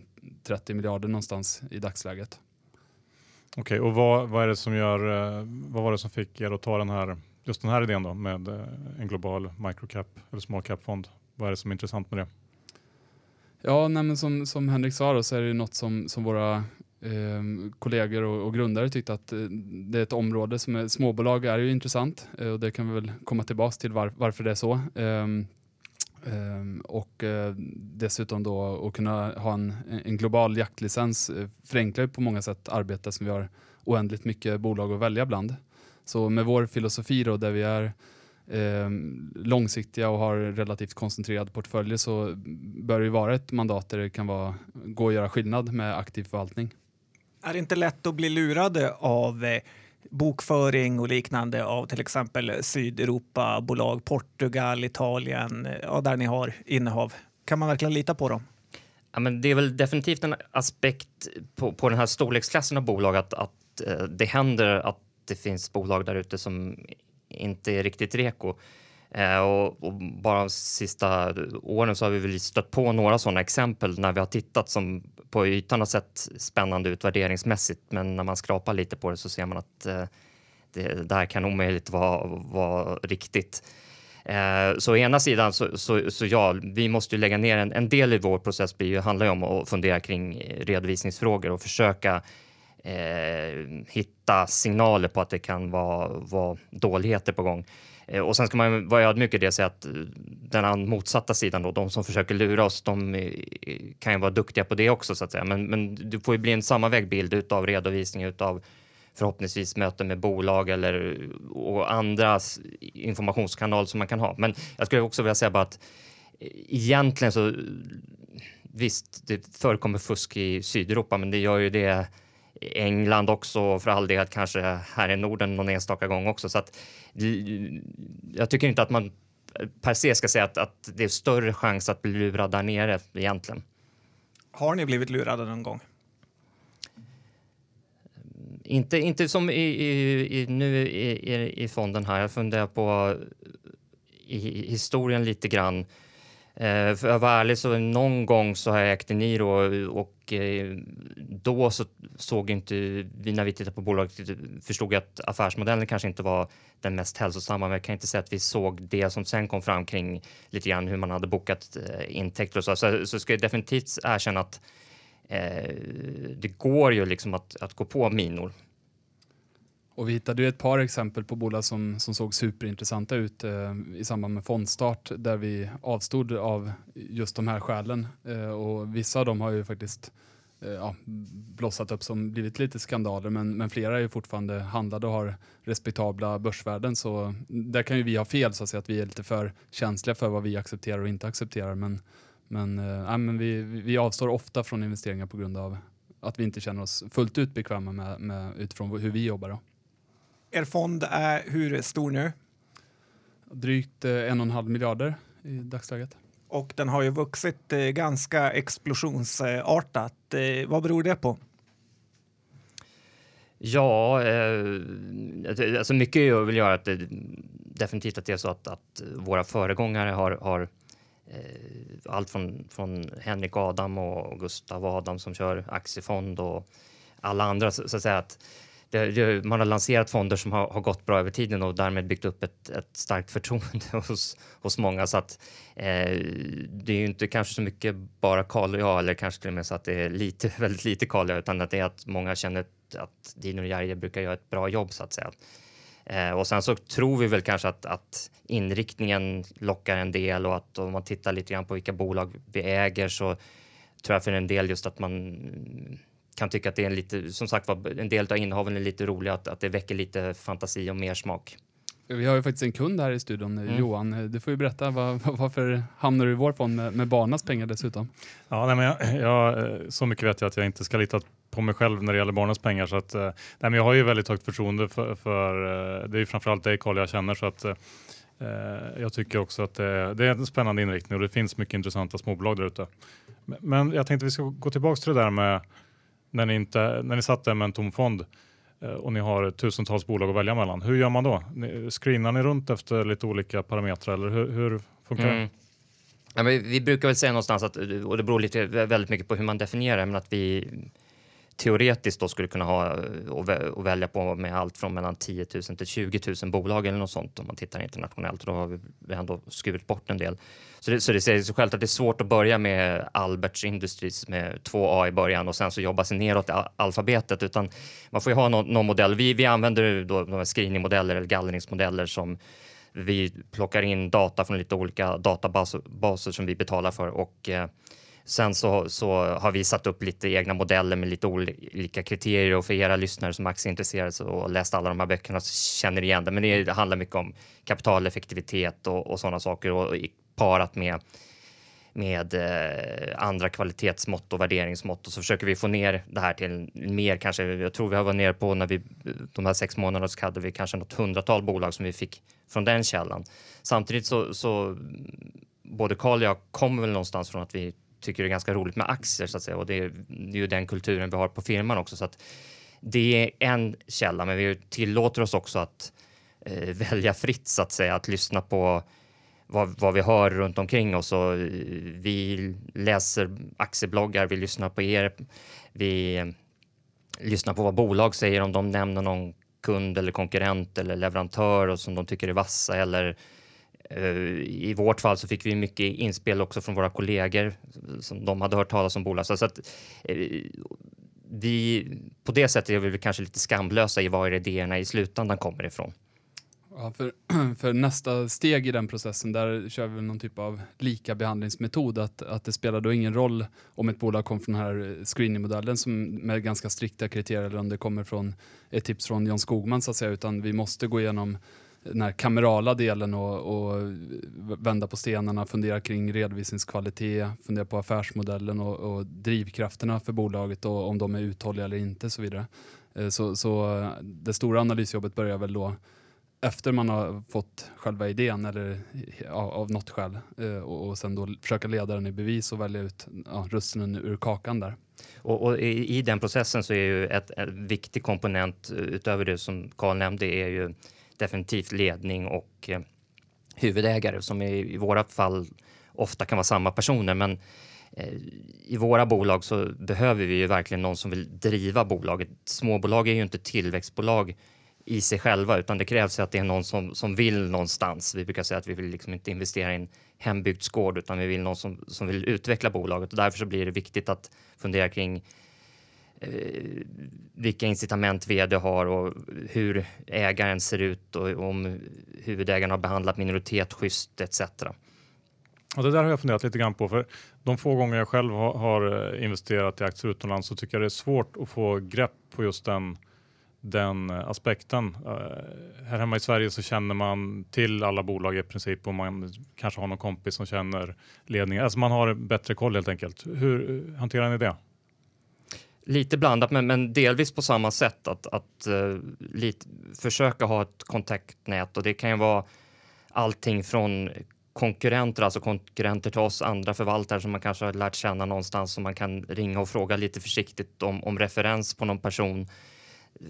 [0.75, 2.41] miljarder någonstans i dagsläget.
[3.57, 4.99] Okej, okay, och vad, vad är det som gör,
[5.39, 8.03] eh, vad var det som fick er att ta den här, just den här idén
[8.03, 8.65] då med eh,
[8.99, 11.09] en global microcap eller small cap fond?
[11.35, 12.27] Vad är det som är intressant med det?
[13.65, 16.65] Ja, nej, som, som Henrik sa då, så är det något som, som våra
[17.03, 17.43] eh,
[17.79, 19.39] kollegor och, och, grundare tyckte att eh,
[19.91, 22.95] det är ett område som är, småbolag är ju intressant eh, och det kan vi
[22.95, 24.81] väl komma tillbaka till var, varför det är så.
[24.95, 25.47] Um,
[26.85, 32.21] och uh, dessutom då att kunna ha en, en global jaktlicens eh, förenklar förenklar på
[32.21, 33.49] många sätt arbetet som vi har
[33.85, 35.57] oändligt mycket bolag att välja bland.
[36.05, 37.93] Så med vår filosofi då där vi är
[38.47, 38.91] eh,
[39.35, 42.35] långsiktiga och har relativt koncentrerad portfölj så
[42.77, 46.25] bör det vara ett mandat där det kan vara, gå att göra skillnad med aktiv
[46.25, 46.71] förvaltning.
[47.43, 49.63] Är det inte lätt att bli lurade av eh,
[50.11, 57.13] bokföring och liknande av till exempel Sydeuropa-bolag, Portugal, Italien, eh, ja, där ni har innehav.
[57.45, 58.47] Kan man verkligen lita på dem?
[59.13, 63.17] Ja, men det är väl definitivt en aspekt på, på den här storleksklassen av bolag
[63.17, 66.77] att, att eh, det händer att det finns bolag där ute som
[67.29, 68.55] inte är riktigt reko.
[69.15, 73.41] Eh, och, och, bara de sista åren så har vi väl stött på några sådana
[73.41, 77.81] exempel när vi har tittat som på ytan har sett spännande ut värderingsmässigt.
[77.89, 80.05] Men när man skrapar lite på det så ser man att eh,
[80.73, 83.63] det där kan omöjligt vara, vara riktigt.
[84.25, 87.73] Eh, så å ena sidan så, så, så, ja, vi måste ju lägga ner en,
[87.73, 91.63] en del i vår process blir ju, handlar ju om att fundera kring redovisningsfrågor och
[91.63, 92.23] försöka
[92.85, 97.65] eh, hitta signaler på att det kan vara, vara dåligheter på gång.
[98.13, 99.91] Eh, och sen ska man vara ödmjuk i det och säga att eh,
[100.51, 103.33] den motsatta sidan då, de som försöker lura oss, de eh,
[103.99, 105.45] kan ju vara duktiga på det också så att säga.
[105.45, 108.63] Men, men det får ju bli en sammanvägd bild utav redovisning utav
[109.15, 111.19] förhoppningsvis möten med bolag eller
[111.51, 112.41] och andra
[112.81, 114.35] informationskanaler som man kan ha.
[114.39, 115.79] Men jag skulle också vilja säga bara att
[116.69, 117.53] egentligen så
[118.63, 122.07] visst, det förekommer fusk i Sydeuropa, men det gör ju det
[122.75, 124.61] England också för all del kanske
[124.95, 126.49] här i Norden någon enstaka gång också.
[126.49, 126.79] Så att
[128.35, 129.13] jag tycker inte att man
[129.81, 133.01] per se ska säga att, att det är större chans att bli lurad där nere
[133.15, 133.63] egentligen.
[134.51, 135.81] Har ni blivit lurade någon gång?
[138.65, 142.21] Inte, inte som i, i, i nu i, i, fonden här.
[142.21, 143.17] Jag funderar på
[144.27, 144.39] i
[144.71, 145.87] historien lite grann.
[146.55, 150.33] Eh, för att vara ärlig så någon gång så har jag ägt Eniro och, och
[150.33, 150.77] eh,
[151.17, 151.85] då så
[152.17, 152.75] såg inte
[153.21, 154.13] vi när vi tittade på bolaget
[154.63, 156.49] förstod att affärsmodellen kanske inte var
[156.81, 157.67] den mest hälsosamma.
[157.67, 160.69] Men jag kan inte säga att vi såg det som sen kom fram kring lite
[160.69, 162.77] grann hur man hade bokat eh, intäkter och så.
[162.77, 164.61] Så, så ska jag definitivt erkänna att
[165.29, 165.75] eh,
[166.37, 168.53] det går ju liksom att, att gå på minor.
[169.95, 173.75] Och vi hittade ju ett par exempel på bolag som, som såg superintressanta ut eh,
[173.97, 178.07] i samband med fondstart där vi avstod av just de här skälen.
[178.25, 180.13] Eh, och vissa av dem har ju faktiskt
[180.61, 180.95] eh, ja,
[181.57, 185.37] blossat upp som blivit lite skandaler men, men flera är ju fortfarande handlade och har
[185.63, 189.07] respektabla börsvärden så där kan ju vi ha fel så att, säga, att vi är
[189.07, 192.01] lite för känsliga för vad vi accepterar och inte accepterar men,
[192.49, 195.77] men, eh, men vi, vi avstår ofta från investeringar på grund av
[196.21, 199.49] att vi inte känner oss fullt ut bekväma med, med utifrån hur vi jobbar.
[199.49, 199.59] Då.
[200.55, 202.33] Er fond är hur stor nu?
[203.45, 206.17] Drygt eh, en och en halv miljarder i dagsläget.
[206.49, 210.35] Och den har ju vuxit eh, ganska explosionsartat.
[210.35, 211.39] Eh, vad beror det på?
[213.59, 214.65] Ja, eh,
[215.79, 216.99] alltså mycket vill göra att det,
[217.59, 220.69] definitivt att det är så att, att våra föregångare har, har
[221.27, 221.39] eh,
[222.07, 226.69] allt från, från Henrik Adam och Gustav Adam som kör aktiefond och
[227.21, 228.39] alla andra så, så att säga att
[228.93, 232.25] det, man har lanserat fonder som har, har, gått bra över tiden och därmed byggt
[232.25, 235.07] upp ett, ett starkt förtroende hos, hos många.
[235.07, 235.39] Så att
[235.77, 236.19] eh,
[236.69, 239.55] det är ju inte kanske så mycket bara Karl och jag, eller kanske till och
[239.55, 241.85] med så att det är lite, väldigt lite Karl och jag, utan att det är
[241.85, 242.65] att många känner
[242.99, 245.31] att Dino Järje brukar göra ett bra jobb så att säga.
[246.05, 250.57] Eh, och sen så tror vi väl kanske att, att, inriktningen lockar en del och
[250.57, 253.37] att om man tittar lite grann på vilka bolag vi äger så
[254.03, 255.39] tror jag för en del just att man
[256.35, 258.81] kan tycka att det är en lite, som sagt var, en del av innehaven är
[258.81, 261.57] lite roliga, att, att det väcker lite fantasi och mer smak.
[262.07, 263.79] Vi har ju faktiskt en kund här i studion, mm.
[263.79, 264.31] Johan.
[264.33, 267.67] Du får ju berätta var, varför hamnar du i vår fond med, med Barnas pengar
[267.67, 268.09] dessutom?
[268.49, 271.61] Ja, nej, men jag, jag, så mycket vet jag att jag inte ska lita på
[271.61, 272.87] mig själv när det gäller Barnas pengar.
[272.87, 275.55] Så att, nej, men jag har ju väldigt högt förtroende för, för
[276.09, 277.35] det är framförallt dig Carl jag känner.
[277.35, 277.65] Så att,
[278.99, 282.19] jag tycker också att det, det, är en spännande inriktning och det finns mycket intressanta
[282.19, 282.87] småbolag där ute.
[283.45, 285.61] Men jag tänkte vi ska gå tillbaka till det där med
[286.33, 288.25] när ni, inte, när ni satt där med en tom fond
[288.81, 290.83] eh, och ni har tusentals bolag att välja mellan.
[290.83, 291.43] Hur gör man då?
[291.91, 295.39] Screenar ni runt efter lite olika parametrar eller hur, hur funkar mm.
[295.39, 295.49] det?
[296.35, 299.45] Ja, vi brukar väl säga någonstans att, och det beror lite, väldigt mycket på hur
[299.45, 300.69] man definierar, men att vi
[301.57, 305.63] teoretiskt då skulle kunna ha eh, och välja på med allt från mellan 10 000
[305.63, 308.47] till 20 000 bolag eller något sånt om man tittar internationellt.
[308.47, 308.67] Då har
[308.99, 310.39] vi ändå skurit bort en del.
[310.81, 313.65] Så det, så det säger sig självt att det är svårt att börja med Alberts
[313.65, 317.69] Industries med två A i början och sen så jobba sig neråt i alfabetet utan
[318.11, 319.15] man får ju ha någon, någon modell.
[319.15, 322.39] Vi, vi använder då de screeningmodeller eller gallringsmodeller som
[322.93, 327.67] vi plockar in data från lite olika databaser som vi betalar för och eh,
[328.25, 332.65] Sen så, så har vi satt upp lite egna modeller med lite olika kriterier och
[332.65, 336.25] för era lyssnare som är aktieintresserade och läst alla de här böckerna så känner igen
[336.25, 336.31] det.
[336.31, 339.97] Men det handlar mycket om kapitaleffektivitet och, och sådana saker och
[340.37, 341.01] parat med
[341.93, 346.71] med eh, andra kvalitetsmått och värderingsmått och så försöker vi få ner det här till
[346.75, 347.45] mer kanske.
[347.45, 348.81] Jag tror vi har varit nere på när vi
[349.33, 352.65] de här sex månaderna så hade vi kanske något hundratal bolag som vi fick från
[352.65, 353.25] den källan.
[353.63, 354.77] Samtidigt så, så
[355.63, 358.77] både Carl och jag kommer väl någonstans från att vi tycker det är ganska roligt
[358.77, 361.29] med aktier så att säga och det är, det är ju den kulturen vi har
[361.29, 362.23] på firman också så att
[362.81, 365.93] det är en källa, men vi tillåter oss också att
[366.47, 368.83] eh, välja fritt så att säga, att lyssna på
[369.47, 371.13] vad, vad vi hör runt omkring oss.
[371.13, 371.39] Och, eh,
[371.95, 375.13] vi läser aktiebloggar, vi lyssnar på er,
[375.73, 376.33] vi
[377.21, 381.81] lyssnar på vad bolag säger om de nämner någon kund eller konkurrent eller leverantör och
[381.81, 383.15] som de tycker är vassa eller eh,
[383.91, 384.07] Eh,
[384.41, 387.55] i vårt fall så fick vi mycket inspel också från våra kollegor
[388.01, 389.27] som de hade hört talas om bolag.
[389.27, 389.59] Så att,
[390.05, 390.17] eh,
[391.31, 391.89] vi,
[392.25, 395.93] på det sättet är vi kanske lite skamlösa i var idéerna i slutändan kommer ifrån.
[396.77, 397.13] Ja, för,
[397.59, 401.99] för nästa steg i den processen, där kör vi någon typ av lika behandlingsmetod.
[401.99, 405.77] Att, att det spelar då ingen roll om ett bolag kommer från den här screeningmodellen
[405.77, 408.35] som med ganska strikta kriterier eller om det kommer från
[408.71, 411.39] ett tips från John Skogman så att säga, utan vi måste gå igenom
[411.83, 413.93] den här kamerala delen och, och,
[414.59, 420.89] vända på stenarna, fundera kring redovisningskvalitet, fundera på affärsmodellen och, och drivkrafterna för bolaget och
[420.89, 422.47] om de är uthålliga eller inte och så vidare.
[422.95, 425.75] Eh, så, så det stora analysjobbet börjar väl då
[426.43, 428.81] efter man har fått själva idén eller
[429.31, 432.61] av, av något skäl eh, och, och sen då försöka leda den i bevis och
[432.61, 434.77] välja ut ja, russinen ur kakan där.
[435.17, 439.25] Och, och i, i, den processen så är ju ett, en viktig komponent eh, utöver
[439.25, 440.75] det som Karl nämnde är ju
[441.23, 442.81] definitivt ledning och eh,
[443.57, 445.47] huvudägare som i, i våra fall
[445.93, 447.15] ofta kan vara samma personer.
[447.15, 447.39] Men
[447.97, 448.15] eh,
[448.67, 452.29] i våra bolag så behöver vi ju verkligen någon som vill driva bolaget.
[452.45, 454.37] Småbolag är ju inte tillväxtbolag
[454.85, 458.15] i sig själva, utan det krävs att det är någon som, som vill någonstans.
[458.15, 461.41] Vi brukar säga att vi vill liksom inte investera i en hembygdsgård, utan vi vill
[461.41, 465.23] någon som, som vill utveckla bolaget och därför så blir det viktigt att fundera kring
[466.23, 466.83] Eh,
[467.35, 469.15] vilka incitament vd har och
[469.51, 471.81] hur ägaren ser ut och om
[472.25, 474.41] huvudägaren har behandlat minoritet schysst etc.
[475.77, 477.07] Och det där har jag funderat lite grann på för
[477.43, 480.87] de få gånger jag själv har, har investerat i aktier utomlands så tycker jag det
[480.87, 482.97] är svårt att få grepp på just den
[483.63, 484.97] den eh, aspekten.
[485.07, 489.33] Uh, här hemma i Sverige så känner man till alla bolag i princip och man
[489.57, 490.95] kanske har någon kompis som känner
[491.27, 491.65] ledningen.
[491.65, 493.27] Alltså man har bättre koll helt enkelt.
[493.27, 494.57] Hur hanterar ni det?
[495.87, 498.09] Lite blandat, men, men delvis på samma sätt.
[498.09, 499.67] Att, att uh, lite,
[500.01, 502.45] försöka ha ett kontaktnät och det kan ju vara
[503.11, 504.11] allting från
[504.53, 508.83] konkurrenter, alltså konkurrenter till oss andra förvaltare som man kanske har lärt känna någonstans som
[508.83, 512.49] man kan ringa och fråga lite försiktigt om, om referens på någon person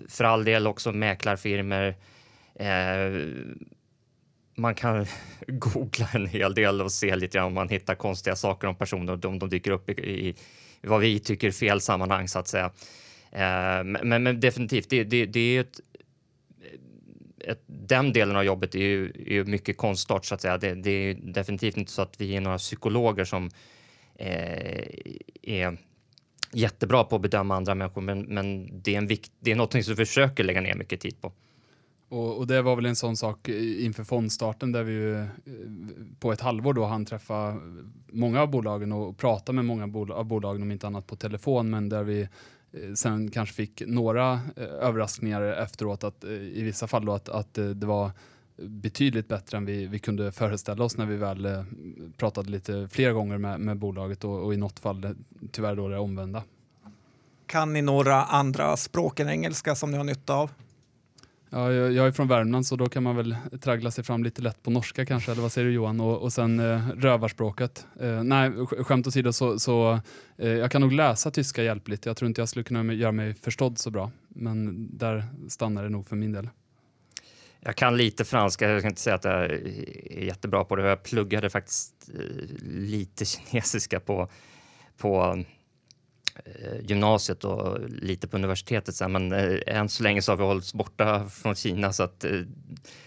[0.09, 1.97] för all del också mäklarfirmer.
[2.55, 3.27] Eh,
[4.55, 5.07] man kan
[5.47, 9.25] googla en hel del och se lite om man hittar konstiga saker om personer och
[9.25, 10.35] om de dyker upp i, i,
[10.83, 12.71] vad vi tycker är fel sammanhang så att säga.
[13.33, 15.81] Eh, men, men, definitivt, det, det, det är ett,
[17.39, 20.59] ett, den delen av jobbet är ju, är ju mycket konstart så att säga.
[20.59, 23.51] Det, det, är definitivt inte så att vi är några psykologer som
[24.15, 24.87] eh,
[25.43, 25.79] är
[26.53, 29.73] jättebra på att bedöma andra människor, men, men det, är en vikt, det är något
[29.73, 31.33] som vi försöker lägga ner mycket tid på.
[32.13, 35.27] Och, och, det var väl en sån sak inför fondstarten där vi ju, eh,
[36.19, 37.57] på ett halvår då han träffa
[38.13, 41.89] många av bolagen och prata med många av bolagen, om inte annat på telefon, men
[41.89, 42.21] där vi
[42.73, 47.55] eh, sen kanske fick några eh, överraskningar efteråt, att i vissa fall då att, att
[47.55, 48.11] det var
[48.57, 51.65] betydligt bättre än vi, vi kunde föreställa oss när vi väl
[52.17, 55.15] pratade lite fler gånger med, med bolaget och, och, i något fall
[55.53, 56.43] tyvärr då det omvända.
[57.47, 60.51] Kan ni några andra språk än engelska som ni har nytta av?
[61.55, 64.43] Ja, jag, jag är från Värmland så då kan man väl traggla sig fram lite
[64.43, 66.01] lätt på norska kanske, eller vad säger du Johan?
[66.01, 67.87] Och, och sen eh, rövarspråket.
[68.01, 70.01] Eh, nej, skämt åsido så, så
[70.39, 72.07] eh, jag kan nog läsa tyska hjälpligt.
[72.07, 75.89] Jag tror inte jag skulle kunna göra mig förstådd så bra, men där stannar det
[75.89, 76.49] nog för min del.
[77.61, 80.89] Jag kan lite franska, jag kan inte säga att jag är jättebra på det.
[80.89, 82.21] Jag pluggade faktiskt eh,
[82.65, 84.29] lite kinesiska på,
[84.97, 85.45] på
[86.35, 90.43] Eh, gymnasiet och lite på universitetet sen, men eh, än så länge så har vi
[90.43, 92.41] hållits borta från Kina så att eh,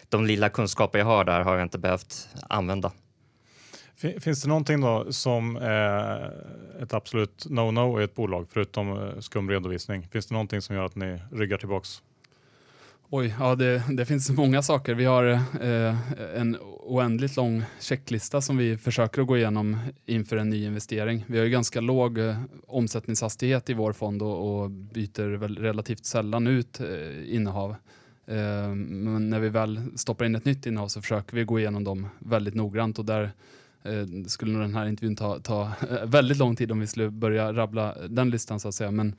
[0.09, 2.91] de lilla kunskaper jag har där har jag inte behövt använda.
[4.19, 6.33] Finns det någonting då som är
[6.81, 10.07] ett absolut no-no i ett bolag förutom skumredovisning?
[10.11, 12.01] Finns det någonting som gör att ni ryggar tillbaks?
[13.09, 14.93] Oj, ja det, det finns många saker.
[14.93, 15.25] Vi har
[15.61, 15.95] eh,
[16.35, 21.25] en oändligt lång checklista som vi försöker att gå igenom inför en ny investering.
[21.27, 26.05] Vi har ju ganska låg eh, omsättningshastighet i vår fond och, och byter väl relativt
[26.05, 27.75] sällan ut eh, innehav.
[28.27, 31.83] Eh, men när vi väl stoppar in ett nytt innehav så försöker vi gå igenom
[31.83, 33.31] dem väldigt noggrant och där
[33.83, 37.09] eh, skulle nog den här intervjun ta, ta eh, väldigt lång tid om vi skulle
[37.09, 38.91] börja rabbla den listan så att säga.
[38.91, 39.15] Men,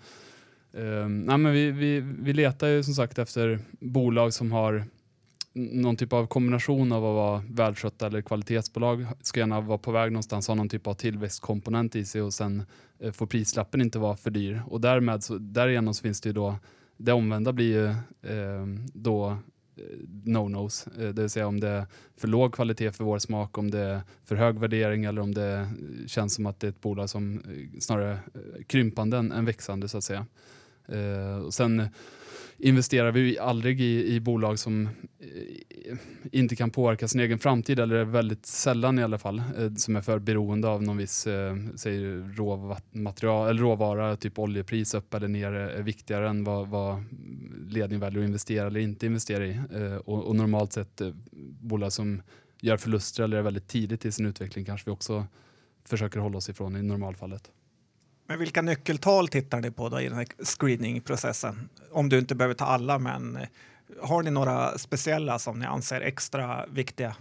[0.77, 4.85] eh, nej, men vi, vi, vi letar ju som sagt efter bolag som har
[5.53, 9.07] någon typ av kombination av att vara välskötta eller kvalitetsbolag.
[9.21, 12.63] Ska gärna vara på väg någonstans, ha någon typ av tillväxtkomponent i sig och sen
[12.99, 14.63] eh, får prislappen inte vara för dyr.
[14.67, 16.57] Och därmed så, därigenom så finns det ju då,
[16.97, 17.87] det omvända blir ju
[18.33, 19.39] ehm, eh, då
[20.25, 20.89] no-nos.
[20.99, 21.87] Eh, det vill säga om det är
[22.17, 25.55] för låg kvalitet för vår smak, om det är för hög värdering eller om det
[25.55, 28.19] eh, känns som att det är ett bolag som eh, snarare
[28.67, 30.27] krympande än, än växande så att säga.
[30.89, 31.89] Eh, och sen
[32.59, 35.97] investerar vi aldrig i, i bolag som eh,
[36.33, 40.01] inte kan påverka sin egen framtid eller väldigt sällan i alla fall eh, som är
[40.01, 41.55] för beroende av någon viss eh,
[42.37, 47.05] råmaterial, eller råvara, typ oljepris upp eller ner är viktigare än vad, vad
[47.69, 49.61] ledningen väljer att investera eller inte investera i.
[49.75, 51.11] Eh, och, och, normalt sett eh,
[51.61, 52.23] bolag som
[52.61, 55.27] gör förluster eller är väldigt tidigt i sin utveckling kanske vi också
[55.85, 57.51] försöker hålla oss ifrån i normalfallet.
[58.27, 61.69] Men vilka nyckeltal tittar ni på då i den här screeningprocessen?
[61.93, 63.49] Om du inte behöver ta alla, men eh,
[64.03, 67.17] har ni några speciella som ni anser extra viktiga?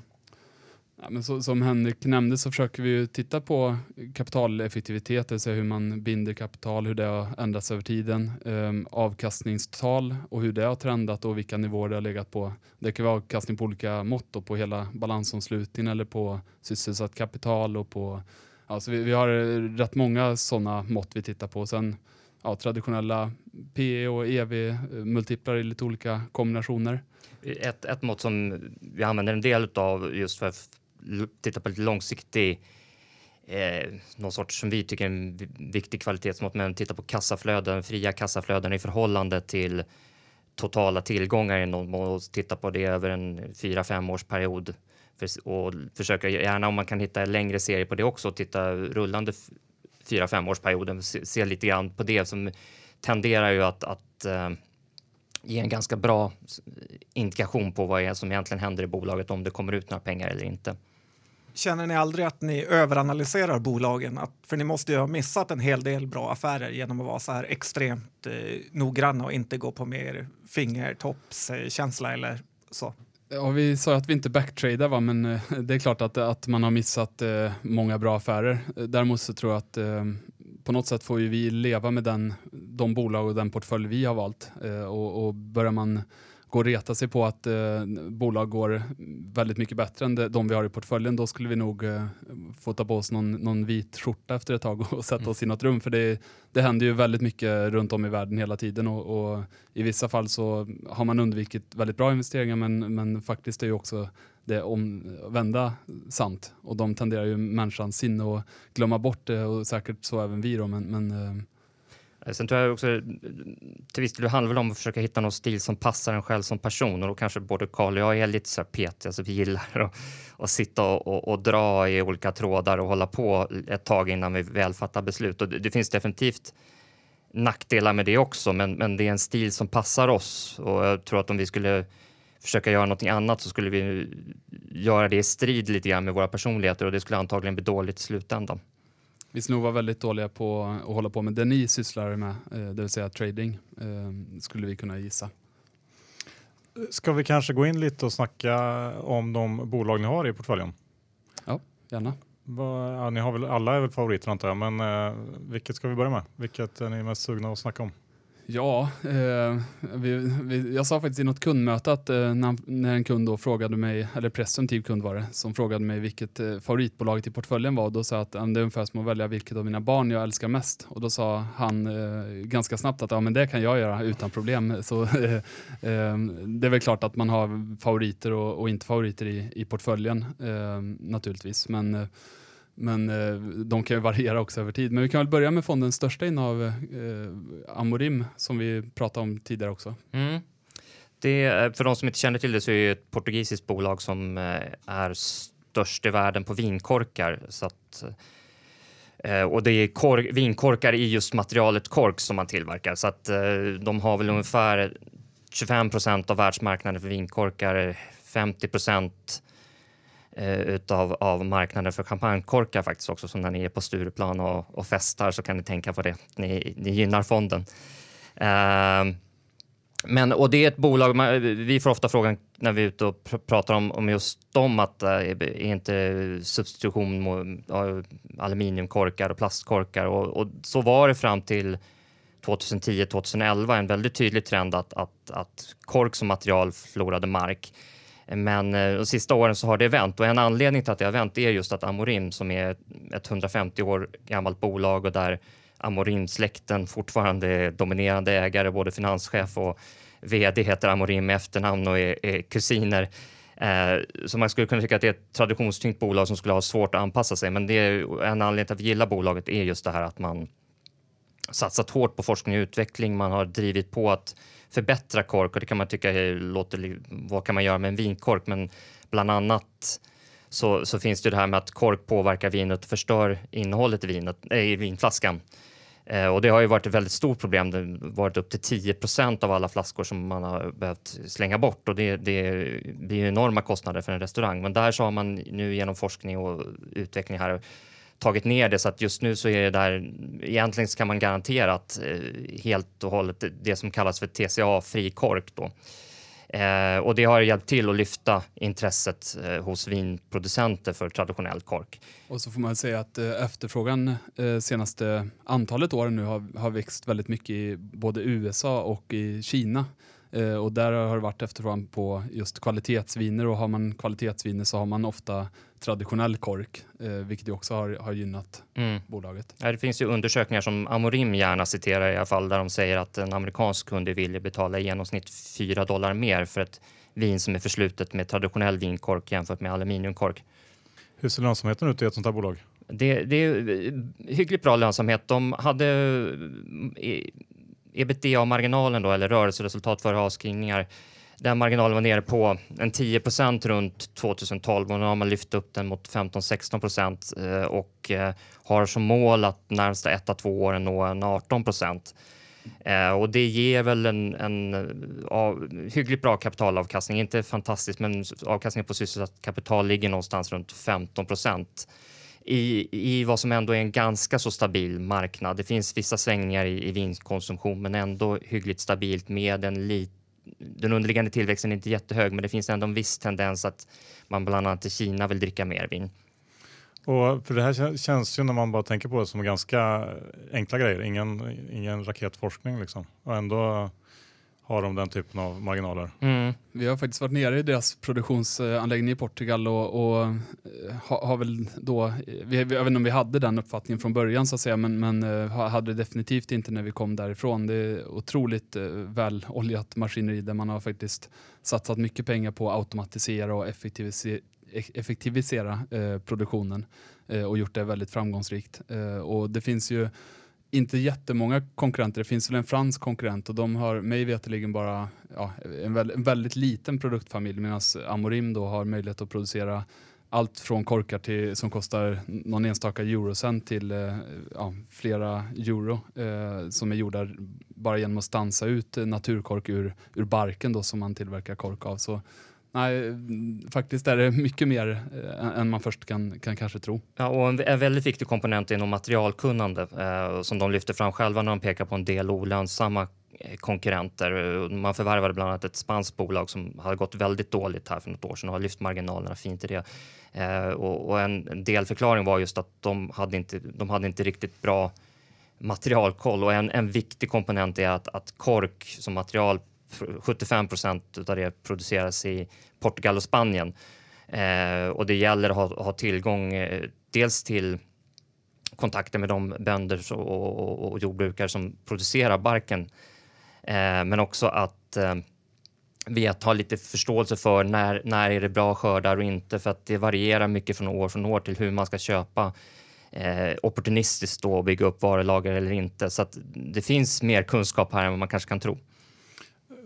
[1.01, 3.77] Ja, men så, som Henrik nämnde så försöker vi titta på
[4.13, 8.87] kapitaleffektivitet, det vill säga hur man binder kapital, hur det har ändrats över tiden, um,
[8.91, 12.53] avkastningstal och hur det har trendat och vilka nivåer det har legat på.
[12.79, 17.77] Det kan vara avkastning på olika mått, och på hela balansomslutningen eller på sysselsatt kapital
[17.77, 18.21] och på
[18.67, 21.65] Alltså vi, vi har eh, rätt många sådana mått vi tittar på.
[21.65, 21.95] Sen
[22.43, 23.31] ja, traditionella
[23.73, 27.03] PE och EV-multiplar eh, i lite olika kombinationer.
[27.43, 30.69] Ett, ett mått som vi använder en del av just för att
[31.41, 32.59] titta på lite långsiktig
[33.47, 38.11] eh, någon sorts som vi tycker är en viktig kvalitetsmått, men titta på kassaflöden, fria
[38.11, 39.83] kassaflöden i förhållande till
[40.55, 44.73] totala tillgångar i någon mån och titta på det över en fyra fem års period
[45.43, 48.71] och försöka gärna om man kan hitta en längre serie på det också och titta
[48.75, 49.33] rullande
[50.03, 52.51] fyra femårsperioden, se, se lite grann på det som
[53.01, 54.49] tenderar ju att, att äh,
[55.41, 56.31] ge en ganska bra
[57.13, 60.27] indikation på vad är som egentligen händer i bolaget, om det kommer ut några pengar
[60.27, 60.75] eller inte.
[61.53, 64.17] Känner ni aldrig att ni överanalyserar bolagen?
[64.17, 67.19] Att, för ni måste ju ha missat en hel del bra affärer genom att vara
[67.19, 68.33] så här extremt eh,
[68.71, 72.39] noggranna och inte gå på mer fingertoppskänsla eller
[72.71, 72.93] så.
[73.35, 74.99] Ja, vi sa att vi inte backtradar, va?
[74.99, 78.59] men eh, det är klart att, att man har missat eh, många bra affärer.
[78.75, 80.05] Däremot så tror jag att eh,
[80.63, 84.05] på något sätt får ju vi leva med den, de bolag och den portfölj vi
[84.05, 84.51] har valt.
[84.63, 86.01] Eh, och, och börjar man
[86.55, 88.83] och reta sig på att eh, bolag går
[89.33, 92.05] väldigt mycket bättre än de vi har i portföljen, då skulle vi nog eh,
[92.59, 95.45] få ta på oss någon, någon vit skjorta efter ett tag och sätta oss i
[95.45, 95.79] något rum.
[95.79, 99.43] För det, det händer ju väldigt mycket runt om i världen hela tiden och, och
[99.73, 103.73] i vissa fall så har man undvikit väldigt bra investeringar men, men faktiskt är ju
[103.73, 104.09] också
[104.45, 105.73] det omvända
[106.09, 110.41] sant och de tenderar ju människans sinne att glömma bort det och säkert så även
[110.41, 111.41] vi då men, men Eh,
[112.25, 113.01] Eh, sen tror jag också eh,
[113.93, 116.41] till viss del handlar det om att försöka hitta någon stil som passar en själv
[116.41, 119.23] som person och då kanske både Karl och jag är lite så här petiga, så
[119.23, 119.95] vi gillar att,
[120.37, 124.33] att sitta och, och, och, dra i olika trådar och hålla på ett tag innan
[124.33, 125.41] vi väl fattar beslut.
[125.41, 126.53] Och det, det finns definitivt
[127.33, 131.05] nackdelar med det också, men, men det är en stil som passar oss och jag
[131.05, 131.85] tror att om vi skulle
[132.41, 134.07] försöka göra någonting annat så skulle vi
[134.71, 137.99] göra det i strid lite grann med våra personligheter och det skulle antagligen bli dåligt
[137.99, 138.59] i slutändan.
[139.35, 142.59] Vi nog vara väldigt dåliga på att hålla på med det ni sysslar med, eh,
[142.59, 145.29] det vill säga trading, eh, skulle vi kunna gissa.
[146.89, 148.57] Ska vi kanske gå in lite och snacka
[148.99, 150.73] om de bolag ni har i portföljen?
[151.45, 152.13] Ja, gärna.
[152.97, 155.15] Ja, ni har väl alla är väl favoriter antar jag, men eh,
[155.49, 156.23] vilket ska vi börja med?
[156.35, 157.91] Vilket är ni mest sugna att snacka om?
[158.47, 159.61] Ja, eh,
[159.95, 163.37] vi, vi, jag sa faktiskt i något kundmöte att eh, när, när, en kund då
[163.37, 167.75] frågade mig, eller presumtiv kund var det, som frågade mig vilket eh, favoritbolaget i portföljen
[167.75, 167.89] var.
[167.89, 170.11] Då sa jag att eh, det är ungefär som att välja vilket av mina barn
[170.11, 170.87] jag älskar mest.
[170.89, 174.29] Och då sa han eh, ganska snabbt att ja, men det kan jag göra utan
[174.29, 174.73] problem.
[174.83, 175.35] Så eh,
[175.81, 179.65] eh, det är väl klart att man har favoriter och, och inte favoriter i, i
[179.65, 181.69] portföljen eh, naturligtvis.
[181.69, 182.07] Men eh,
[182.75, 184.91] men eh, de kan ju variera också över tid.
[184.91, 186.71] Men vi kan väl börja med fondens största innehav, eh,
[187.67, 189.95] Amorim, som vi pratade om tidigare också.
[190.11, 190.41] Mm.
[191.19, 194.01] Det, eh, för de som inte känner till det så är det ett portugisiskt bolag
[194.01, 197.39] som eh, är störst i världen på vinkorkar.
[197.49, 198.03] Så att,
[199.17, 202.95] eh, och det är kork, vinkorkar i just materialet kork som man tillverkar.
[202.95, 203.29] Så att
[203.81, 204.97] de har väl ungefär
[205.51, 209.43] 25 procent av världsmarknaden för vinkorkar, 50 procent
[210.37, 213.27] eh, utav av marknaden för champagnekorkar faktiskt också.
[213.27, 216.15] Så när ni är på Stureplan och, och festar så kan ni tänka på det.
[216.35, 217.65] Ni, ni gynnar fonden.
[218.35, 219.15] Eh,
[220.07, 223.23] men, och det är ett bolag, vi får ofta frågan, när vi är ute och
[223.23, 228.03] pr pratar om, om just dem, att äh, är inte substitution mot äh,
[228.39, 231.77] aluminiumkorkar och plastkorkar och, och, så var det fram till
[232.45, 237.73] 2010-2011 en väldigt tydlig trend att, att, att kork som material förlorade mark.
[238.27, 241.05] Men eh, de sista åren så har det vänt och en anledning till att det
[241.05, 242.75] har vänt är just att Amorim som är
[243.15, 245.39] ett 150 år gammalt bolag och där
[245.77, 249.79] Amorim-släkten fortfarande är dominerande ägare, både finanschef och
[250.21, 253.09] vd heter Amorim i efternamn och är, är kusiner.
[253.57, 256.61] Eh, så man skulle kunna tycka att det är ett traditionstyngt bolag som skulle ha
[256.61, 259.63] svårt att anpassa sig, men det är en anledning till att vi gillar bolaget är
[259.63, 260.47] just det här att man
[261.51, 263.17] satsat hårt på forskning och utveckling.
[263.17, 264.35] Man har drivit på att
[264.69, 268.47] förbättra kork och det kan man tycka låter, vad kan man göra med en vinkork?
[268.47, 268.69] Men
[269.09, 269.99] bland annat
[270.49, 274.07] så, så finns det det här med att kork påverkar vinet och förstör innehållet i,
[274.07, 275.41] vinet, äh, i vinflaskan.
[276.05, 277.71] Eh, och det har ju varit ett väldigt stort problem.
[277.71, 281.89] Det har varit upp till 10% av alla flaskor som man har behövt slänga bort
[281.89, 282.51] och det, det
[282.85, 284.61] blir enorma kostnader för en restaurang.
[284.61, 287.61] Men där så har man nu genom forskning och utveckling här
[288.19, 291.19] tagit ner det så att just nu så är det där, egentligen så kan man
[291.19, 292.17] garantera att eh,
[292.63, 295.71] helt och hållet det som kallas för TCA-fri kork då.
[296.49, 302.01] Eh, och det har hjälpt till att lyfta intresset eh, hos vinproducenter för traditionell kork.
[302.27, 306.69] Och så får man säga att eh, efterfrågan eh, senaste antalet åren nu har, har
[306.69, 309.85] växt väldigt mycket i både USA och i Kina.
[310.35, 314.77] Eh, och där har det varit efterfrågan på just kvalitetsviner och har man kvalitetsviner så
[314.77, 315.47] har man ofta
[315.79, 319.01] traditionell kork, eh, vilket också har, har gynnat mm.
[319.07, 319.55] bolaget.
[319.57, 322.97] Ja, det finns ju undersökningar som Amorim gärna citerar i alla fall där de säger
[322.97, 326.81] att en amerikansk kund är villig betala i genomsnitt 4 dollar mer för ett
[327.13, 330.43] vin som är förslutet med traditionell vinkork jämfört med aluminiumkork.
[331.17, 332.63] Hur ser lönsamheten ut i ett sånt här bolag?
[332.87, 335.27] Det, det är hyggligt bra lönsamhet.
[335.27, 335.87] De hade
[336.95, 337.21] eh,
[337.95, 340.87] ebitda-marginalen då, eller rörelseresultat före avskrivningar,
[341.37, 345.73] den marginalen var nere på en 10% runt 2012 och nu har man lyft upp
[345.73, 348.33] den mot 15-16 eh, och eh,
[348.63, 351.63] har som mål att närmsta ett à två åren nå en 18
[352.85, 354.75] eh, och det ger väl en, en
[355.31, 361.25] av, hyggligt bra kapitalavkastning, inte fantastiskt, men avkastningen på sysselsatt kapital ligger någonstans runt 15
[362.45, 365.57] i, i vad som ändå är en ganska så stabil marknad.
[365.57, 370.11] Det finns vissa svängningar i, i vinkonsumtion, men ändå hyggligt stabilt med en lit,
[370.57, 373.87] den underliggande tillväxten är inte jättehög, men det finns ändå en viss tendens att
[374.27, 376.09] man bland annat i Kina vill dricka mer vin.
[377.05, 380.09] Och för det här känns ju när man bara tänker på det som ganska
[380.53, 383.05] enkla grejer, ingen, ingen raketforskning liksom.
[383.23, 383.89] Och ändå
[384.67, 386.09] har de den typen av marginaler.
[386.19, 386.53] Mm.
[386.71, 390.35] Vi har faktiskt varit nere i deras produktionsanläggning i Portugal och, och eh,
[391.03, 392.13] har, har, väl då,
[392.45, 394.99] vi, jag vet inte om vi hade den uppfattningen från början så att säga, men,
[394.99, 397.67] men eh, hade det definitivt inte när vi kom därifrån.
[397.67, 401.29] Det är otroligt eh, väl oljat maskineri där man har faktiskt
[401.61, 404.39] satsat mycket pengar på att automatisera och effektivisera,
[404.93, 406.85] effektivisera eh, produktionen
[407.27, 408.81] eh, och gjort det väldigt framgångsrikt.
[408.87, 410.09] Eh, och det finns ju
[410.75, 412.21] inte jättemånga konkurrenter.
[412.21, 415.53] Det finns väl en fransk konkurrent och de har mig veterligen bara ja,
[415.83, 419.83] en, vä en, väldigt liten produktfamilj medan Amorim då har möjlighet att producera
[420.29, 424.17] allt från korkar till, som kostar någon enstaka eurocent till eh,
[424.53, 427.27] ja, flera euro eh, som är gjorda
[427.67, 431.97] bara genom att stansa ut naturkork ur, ur barken då som man tillverkar kork av.
[431.97, 432.21] Så
[432.75, 433.15] Nej,
[433.71, 437.01] faktiskt är det mycket mer eh, än man först kan, kan kanske tro.
[437.15, 441.11] Ja, och en, en väldigt viktig komponent är nog materialkunnande eh, som de lyfter fram
[441.11, 443.07] själva när de pekar på en del olönsamma
[443.39, 444.63] eh, konkurrenter.
[444.63, 448.11] Eh, man förvärvade bland annat ett spanskt bolag som hade gått väldigt dåligt här för
[448.11, 449.83] något år sedan och har lyft marginalerna fint i det.
[450.33, 454.61] Eh, och, och, en delförklaring var just att de hade inte, de hade inte riktigt
[454.61, 454.91] bra
[455.57, 459.59] materialkoll och en, en viktig komponent är att, att kork som material
[460.19, 462.47] 75 procent av det produceras i
[462.79, 463.73] Portugal och Spanien.
[464.27, 467.77] Eh, och det gäller att ha, ha tillgång eh, dels till
[468.75, 472.81] kontakter med de bönder och, och, och jordbrukare som producerar barken,
[473.63, 475.15] eh, men också att eh,
[476.05, 479.85] veta, ha lite förståelse för när, när är det bra skördar och inte, för att
[479.85, 482.53] det varierar mycket från år från år till hur man ska köpa
[483.11, 486.09] eh, opportunistiskt då och bygga upp varulager eller inte.
[486.09, 488.77] Så att det finns mer kunskap här än vad man kanske kan tro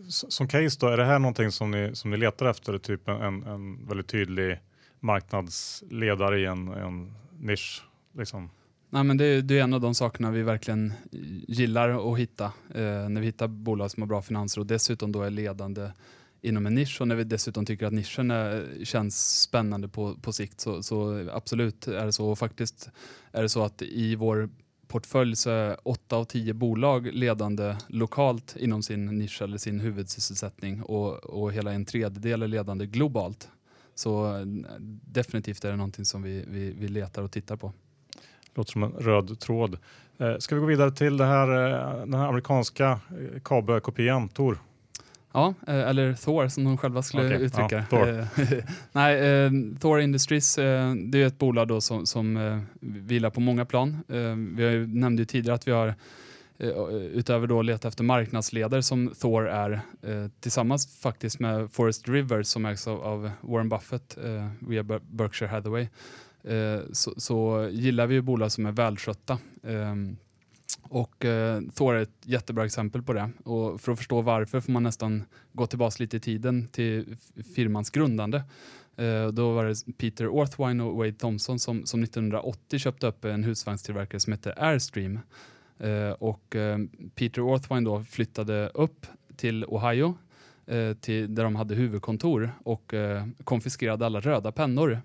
[0.10, 2.78] som case då, är det här någonting som ni, som ni letar efter?
[2.78, 4.60] Typ en, en väldigt tydlig
[5.00, 7.84] marknadsledare i en, en nisch?
[8.18, 8.50] Liksom?
[8.90, 10.94] Nej, men det, det, är en av de sakerna vi verkligen
[11.48, 15.22] gillar att hitta eh, när vi hittar bolag som har bra finanser och dessutom då
[15.22, 15.92] är ledande
[16.42, 20.34] inom en nisch och när vi dessutom tycker att nischen är, känns spännande på, på
[20.34, 22.30] sikt så, så absolut är det så.
[22.30, 22.90] Och faktiskt
[23.32, 24.50] är det så att i vår
[24.90, 30.84] portfölj så är åtta av tio bolag ledande lokalt inom sin nisch eller sin huvudsysselsättning
[30.84, 33.50] och, och hela en tredjedel är ledande globalt.
[33.96, 34.42] Så
[35.02, 37.74] definitivt är det någonting som vi, vi, vi letar och tittar på.
[38.56, 39.78] Låter som en röd tråd.
[40.18, 44.60] Eh, ska vi gå vidare till det här, eh, den här amerikanska eh, KABE-kopian, Tor?
[45.34, 48.08] Ja, eh, eller Thor som de själva skulle Okej, uttrycka ja.
[48.08, 48.26] Eh,
[48.92, 54.04] Nej, eh, Thor Industries det är ett bolag då som, som vilar på många plan.
[54.58, 55.96] Vi har ju, nämnde ju tidigare att vi har
[57.14, 59.82] utöver då leta efter marknadsledare som Thor är
[60.40, 64.18] tillsammans faktiskt med Forest River som ägs av, Warren Buffett
[64.60, 65.88] via Ber- Berkshire Hathaway
[66.92, 69.38] så, så gillar vi ju bolag som är välskötta.
[70.82, 73.30] Och eh, Thor är ett jättebra exempel på det.
[73.44, 77.18] Och för att förstå varför får man nästan gå tillbaka lite i tiden till
[77.56, 78.44] firmans grundande.
[78.96, 83.44] Eh, då var det Peter Orthwine och Wade Thompson som, som 1980 köpte upp en
[83.44, 85.20] husvagnstillverkare som hette Airstream.
[85.80, 86.78] Eh, och eh,
[87.16, 89.06] Peter Orthwine då flyttade upp
[89.36, 90.18] till Ohio
[90.66, 95.02] eh, till, där de hade huvudkontor och eh, konfiskerade alla röda pennor.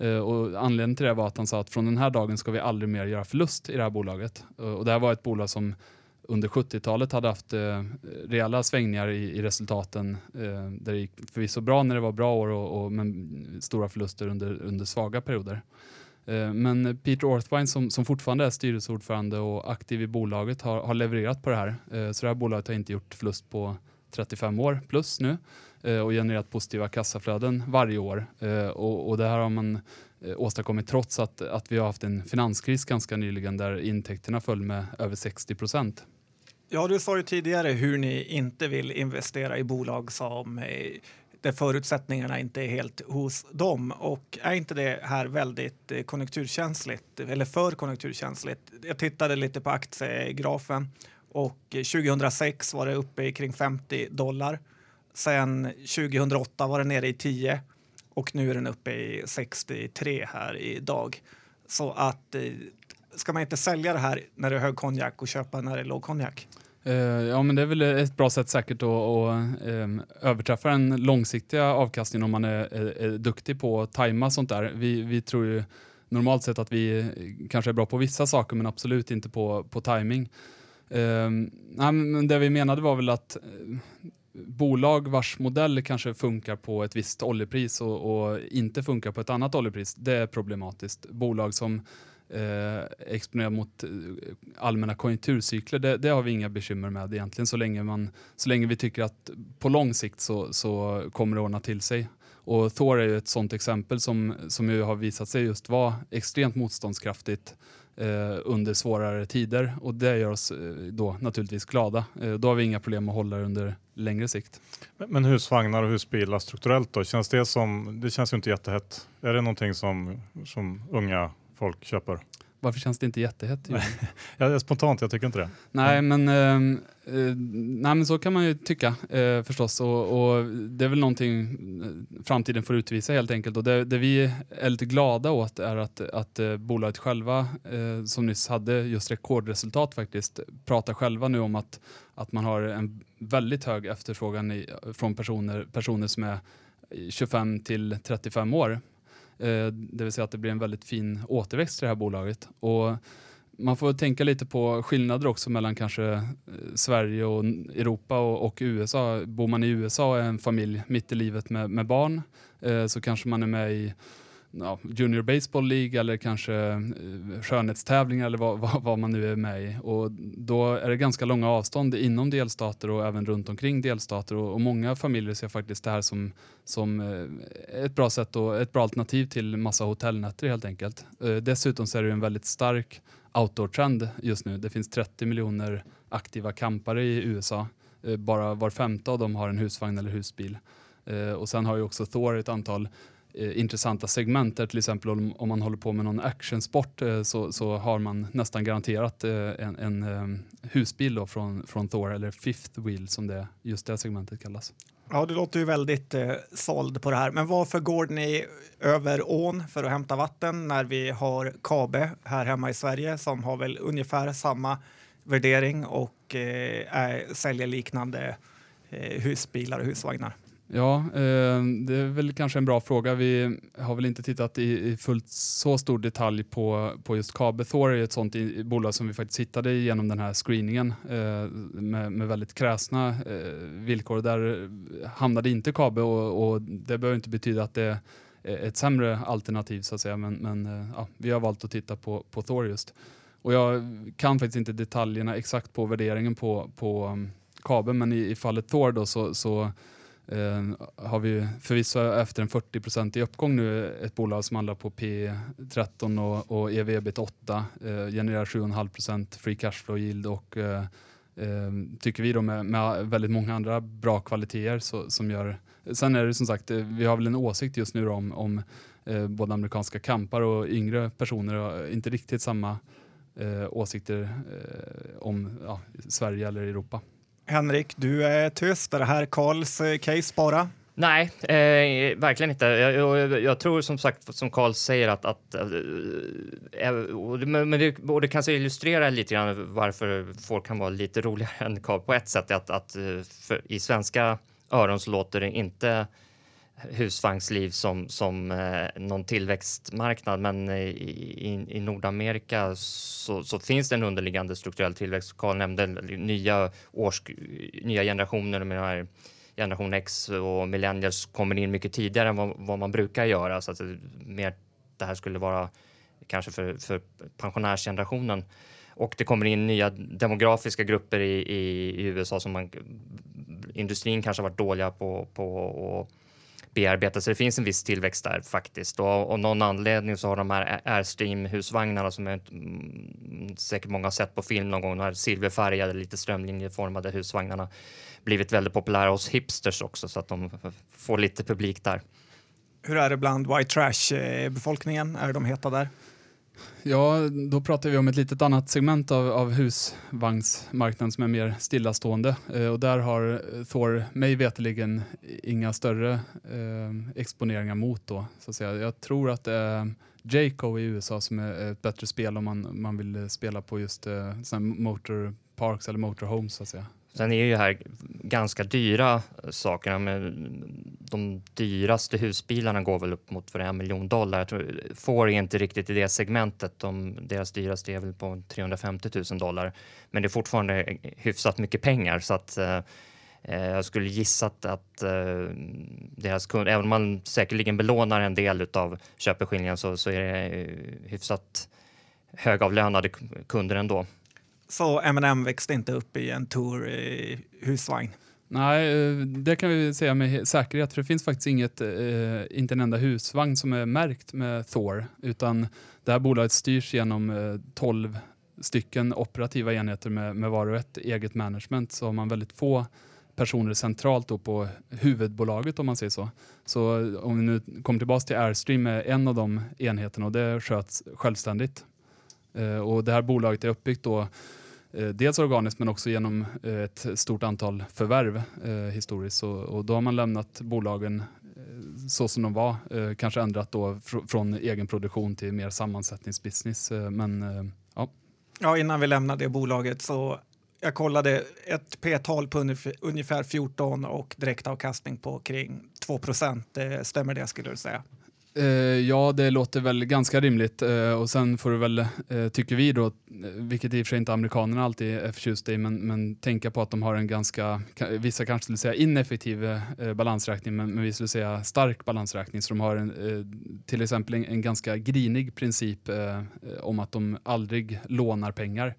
[0.00, 2.50] Eh, och anledningen till det var att han sa att från den här dagen ska
[2.50, 4.44] vi aldrig mer göra förlust i det här bolaget.
[4.58, 5.74] Eh, och det här var ett bolag som
[6.22, 7.84] under 70-talet hade haft eh,
[8.28, 10.16] rejäla svängningar i, i resultaten.
[10.34, 13.88] Eh, där det gick förvisso bra när det var bra år och, och, men stora
[13.88, 15.62] förluster under, under svaga perioder.
[16.26, 20.94] Eh, men Peter Orthwine som, som fortfarande är styrelseordförande och aktiv i bolaget har, har
[20.94, 21.68] levererat på det här.
[21.68, 23.76] Eh, så det här bolaget har inte gjort förlust på
[24.10, 25.36] 35 år plus nu
[25.82, 28.26] Eh, och genererat positiva kassaflöden varje år.
[28.38, 29.80] Eh, och, och det här har man
[30.24, 34.62] eh, åstadkommit trots att, att vi har haft en finanskris ganska nyligen där intäkterna föll
[34.62, 36.04] med över 60 procent.
[36.68, 40.64] Ja, du sa ju tidigare hur ni inte vill investera i bolag som eh,
[41.40, 43.92] där förutsättningarna inte är helt hos dem.
[43.92, 48.60] Och är inte det här väldigt eh, konjunkturkänsligt eller för konjunkturkänsligt?
[48.82, 50.88] Jag tittade lite på aktiegrafen
[51.32, 54.58] och eh, 2006 var det uppe i kring 50 dollar.
[55.14, 57.60] Sen 2008 var den nere i 10
[58.14, 61.22] och nu är den uppe i 63 här idag.
[61.66, 62.42] Så att eh,
[63.14, 65.82] ska man inte sälja det här när det är hög konjak och köpa när det
[65.82, 66.48] är låg konjak?
[66.82, 70.96] Eh, ja, men det är väl ett bra sätt säkert att, att ehm, överträffa den
[70.96, 74.72] långsiktiga avkastningen om man är, är, är duktig på att tajma sånt där.
[74.74, 75.64] Vi, vi tror ju
[76.08, 77.06] normalt sett att vi eh,
[77.50, 80.28] kanske är bra på vissa saker men absolut inte på, på timing.
[80.90, 83.36] Ehm, nej, men det vi menade var väl att
[84.32, 89.30] bolag vars modell kanske funkar på ett visst oljepris och, och inte funkar på ett
[89.30, 91.06] annat oljepris, det är problematiskt.
[91.10, 91.80] Bolag som
[92.28, 93.90] eh, exponerar mot eh,
[94.56, 98.66] allmänna konjunkturcykler, det, det har vi inga bekymmer med egentligen så länge, man, så länge
[98.66, 102.08] vi tycker att på lång sikt så, så kommer det ordna till sig.
[102.44, 105.94] Och Thor är ju ett sådant exempel som, som ju har visat sig just vara
[106.10, 107.56] extremt motståndskraftigt eh,
[107.96, 112.04] Eh, under svårare tider och det gör oss eh, då naturligtvis glada.
[112.22, 114.60] Eh, då har vi inga problem att hålla det under längre sikt.
[114.96, 119.08] Men- Men husvagnar och husbilar strukturellt då, känns det som, det känns ju inte jättehett.
[119.20, 122.18] Är det någonting som, som unga folk köper?
[122.60, 123.68] Varför känns det inte jättehett?
[123.68, 123.82] Johan?
[124.36, 125.50] Ja, det är spontant, jag tycker inte det.
[125.72, 129.80] Nej, men, ehm, eh, nej, men så kan man ju tycka eh, förstås.
[129.80, 131.40] Och, och det är väl någonting
[131.82, 133.56] eh, framtiden får utvisa helt enkelt.
[133.56, 138.04] Och det, det vi är lite glada åt är att, att eh, bolaget själva, eh,
[138.04, 141.80] som nyss hade just rekordresultat faktiskt, pratar själva nu om att,
[142.14, 146.38] att man har en väldigt hög efterfrågan i, från personer, personer som är
[147.10, 148.80] 25 till 35 år.
[149.40, 152.48] Eh, det vill säga att det blir en väldigt fin återväxt i det här bolaget.
[152.60, 152.96] Och
[153.58, 156.22] man får tänka lite på skillnader också mellan kanske eh,
[156.74, 159.22] Sverige och Europa och, och USA.
[159.26, 162.22] Bor man i USA och är en familj mitt i livet med, med barn
[162.60, 163.94] eh, så kanske man är med i
[164.50, 166.80] ja, Junior Baseball League eller kanske eh,
[167.42, 169.76] skönhetstävlingar eller vad, vad, vad man nu är med i.
[169.82, 174.52] Och då är det ganska långa avstånd inom delstater och även runt omkring delstater och,
[174.52, 176.32] och många familjer ser faktiskt det här som,
[176.64, 181.04] som eh, ett bra sätt och ett bra alternativ till massa hotellnätter helt enkelt.
[181.20, 183.00] Eh, dessutom så är det en väldigt stark
[183.32, 184.58] outdoor-trend just nu.
[184.58, 187.66] Det finns 30 miljoner aktiva campare i USA.
[188.02, 190.58] Eh, bara var femte av dem har en husvagn eller husbil.
[191.04, 192.88] Eh, och sen har ju också Thor ett antal
[193.34, 197.22] Eh, intressanta segment där till exempel om, om man håller på med någon actionsport eh,
[197.22, 200.38] så, så har man nästan garanterat eh, en, en eh,
[200.70, 204.72] husbil då från, från Thor eller Fifth Wheel som det, just det segmentet kallas.
[205.10, 207.30] Ja, du låter ju väldigt eh, såld på det här.
[207.30, 208.44] Men varför går ni
[208.80, 213.44] över ån för att hämta vatten när vi har Kabe här hemma i Sverige som
[213.44, 214.78] har väl ungefär samma
[215.24, 218.36] värdering och eh, är, säljer liknande
[218.90, 220.36] eh, husbilar och husvagnar?
[220.72, 223.14] Ja, eh, det är väl kanske en bra fråga.
[223.14, 227.64] Vi har väl inte tittat i, i fullt så stor detalj på, på just Kabe.
[227.64, 230.94] Thor är ett sånt i, i bolag som vi faktiskt hittade genom den här screeningen
[231.08, 231.50] eh,
[231.80, 234.22] med, med väldigt kräsna eh, villkor.
[234.22, 234.70] Där
[235.08, 237.98] hamnade inte Kabe och, och, det behöver inte betyda att det
[238.42, 240.16] är ett sämre alternativ så att säga.
[240.16, 242.94] Men, men eh, ja, vi har valt att titta på, på Thor just.
[243.42, 243.82] Och jag
[244.16, 247.30] kan faktiskt inte detaljerna exakt på värderingen på, på um,
[247.62, 249.72] Kabe, men i, i fallet Thor då så, så
[250.32, 254.90] Ehm, har vi förvisso efter en 40 i uppgång nu ett bolag som handlar på
[254.90, 260.84] P13 och, och ev ebit 8 eh, genererar 7,5 free cash flow yield och eh,
[261.36, 265.58] eh, tycker vi då med, med, väldigt många andra bra kvaliteter så, som gör
[265.92, 268.62] Sen är det som sagt, eh, vi har väl en åsikt just nu om, om
[269.04, 272.78] eh, både amerikanska kampar och yngre personer har inte riktigt samma
[273.36, 277.00] eh, åsikter eh, om ja, Sverige eller Europa.
[277.46, 278.94] Henrik, du är tyst.
[278.94, 280.68] Är det här Karls eh, case bara?
[280.94, 282.66] Nej, eh, verkligen inte.
[282.66, 285.24] Jag, jag, jag, tror som sagt, som Karl säger, att...
[285.24, 290.78] att äh, och det, men det, och det kanske illustrerar lite grann varför folk kan
[290.78, 292.50] vara lite roligare än Karl på ett sätt.
[292.50, 292.96] Att, att
[293.42, 294.38] för, I svenska
[294.70, 296.06] öron så låter det inte
[296.90, 304.02] husvagnsliv som, som eh, någon tillväxtmarknad, men i, i Nordamerika så, så, finns det en
[304.02, 305.36] underliggande strukturell tillväxt.
[305.36, 307.22] Karl nämnde nya, års,
[307.82, 309.06] nya generationer med här
[309.56, 313.60] generation X och millennials kommer in mycket tidigare än vad, vad man brukar göra.
[313.60, 314.54] Så att det, mer
[314.96, 315.68] det här skulle vara
[316.26, 317.00] kanske för, för
[317.36, 318.44] pensionärsgenerationen.
[318.88, 322.70] Och det kommer in nya demografiska grupper i, i, i USA som man,
[323.74, 326.10] industrin kanske har varit dåliga på, på och
[326.74, 327.24] bearbetas.
[327.24, 329.00] Så det finns en viss tillväxt där faktiskt.
[329.00, 334.10] Och av någon anledning så har de här Airstream-husvagnarna som är, mm, säkert många har
[334.10, 337.68] sett på film någon gång, de här silverfärgade, lite strömlinjeformade husvagnarna
[338.24, 340.50] blivit väldigt populära hos hipsters också så att de
[340.96, 342.00] får lite publik där.
[342.82, 345.16] Hur är det bland white trash-befolkningen?
[345.16, 345.88] Eh, är de heta där?
[346.82, 351.54] Ja, då pratar vi om ett litet annat segment av, av husvagnsmarknaden som är mer
[351.58, 352.36] stillastående.
[352.54, 355.02] Eh, och där har eh, Thor mig veteligen
[355.42, 356.12] inga större
[356.44, 358.06] eh, exponeringar mot.
[358.06, 358.74] Då, så att säga.
[358.74, 362.44] Jag tror att eh, det är Jayco i USA som är ett bättre spel om
[362.44, 366.54] man, man vill spela på just eh, motor parks eller motorhomes.
[366.54, 366.86] Så att säga.
[367.12, 367.78] Sen är ju här
[368.22, 369.98] ganska dyra sakerna.
[369.98, 370.34] Men
[371.10, 374.38] de dyraste husbilarna går väl upp mot för en miljon dollar.
[374.38, 376.78] Jag tror, Ford är inte riktigt i det segmentet.
[376.78, 379.72] De, deras dyraste är väl på 350 000 dollar.
[380.10, 382.78] Men det är fortfarande hyfsat mycket pengar så att eh,
[383.42, 385.48] eh jag skulle gissa att, att eh,
[386.16, 390.70] deras kunder, även om man säkerligen belånar en del av köpeskillingen så, så är det
[391.06, 391.68] hyfsat
[392.32, 393.08] högavlönade
[393.46, 394.06] kunder ändå.
[394.70, 398.10] Så M&M växte inte upp i en Tour i husvagn?
[398.48, 401.88] Nej, eh, det kan vi säga med säkerhet, för det finns faktiskt inget, eh,
[402.50, 405.66] inte en enda husvagn som är märkt med Thor, utan
[406.04, 407.36] det här bolaget styrs genom eh,
[407.74, 408.18] tolv 12
[408.60, 412.86] stycken operativa enheter med, med var och ett eget management, så har man väldigt få
[413.36, 416.28] personer centralt då på huvudbolaget om man säger så.
[416.64, 416.80] Så
[417.20, 421.02] om vi nu kommer tillbaka till Airstream är en av de enheterna och det sköts
[421.14, 421.84] självständigt.
[422.54, 424.28] Eh, och det här bolaget är uppbyggt då
[424.92, 429.42] Eh, dels organiskt men också genom eh, ett stort antal förvärv eh, historiskt.
[429.42, 431.22] Och, och då har man lämnat bolagen
[431.56, 432.74] eh, så som de var,
[433.14, 436.90] kanske ändrat då fr från egen produktion till mer sammansättningsbusiness.
[436.90, 438.08] Men, ja.
[438.60, 440.40] ja, innan vi lämnar det bolaget så
[440.80, 446.78] jag kollade ett P-tal på ungefär 14 och direktavkastning på kring 2 procent.
[447.02, 448.02] Stämmer det skulle du säga?
[448.54, 448.64] Eh,
[449.08, 452.92] ja, det låter väl ganska rimligt eh, och sen får du väl, eh, tycker vi
[452.92, 453.12] då, eh,
[453.56, 456.82] vilket i och för sig inte amerikanerna alltid är förtjusta i, men, men tänka på
[456.82, 457.82] att de har en ganska,
[458.18, 462.62] vissa kanske skulle säga ineffektiv eh, balansräkning, men, men vi skulle säga stark balansräkning.
[462.62, 463.46] Så de har en, eh,
[463.86, 466.08] till exempel en, en, ganska grinig princip
[466.80, 468.94] om att de aldrig lånar pengar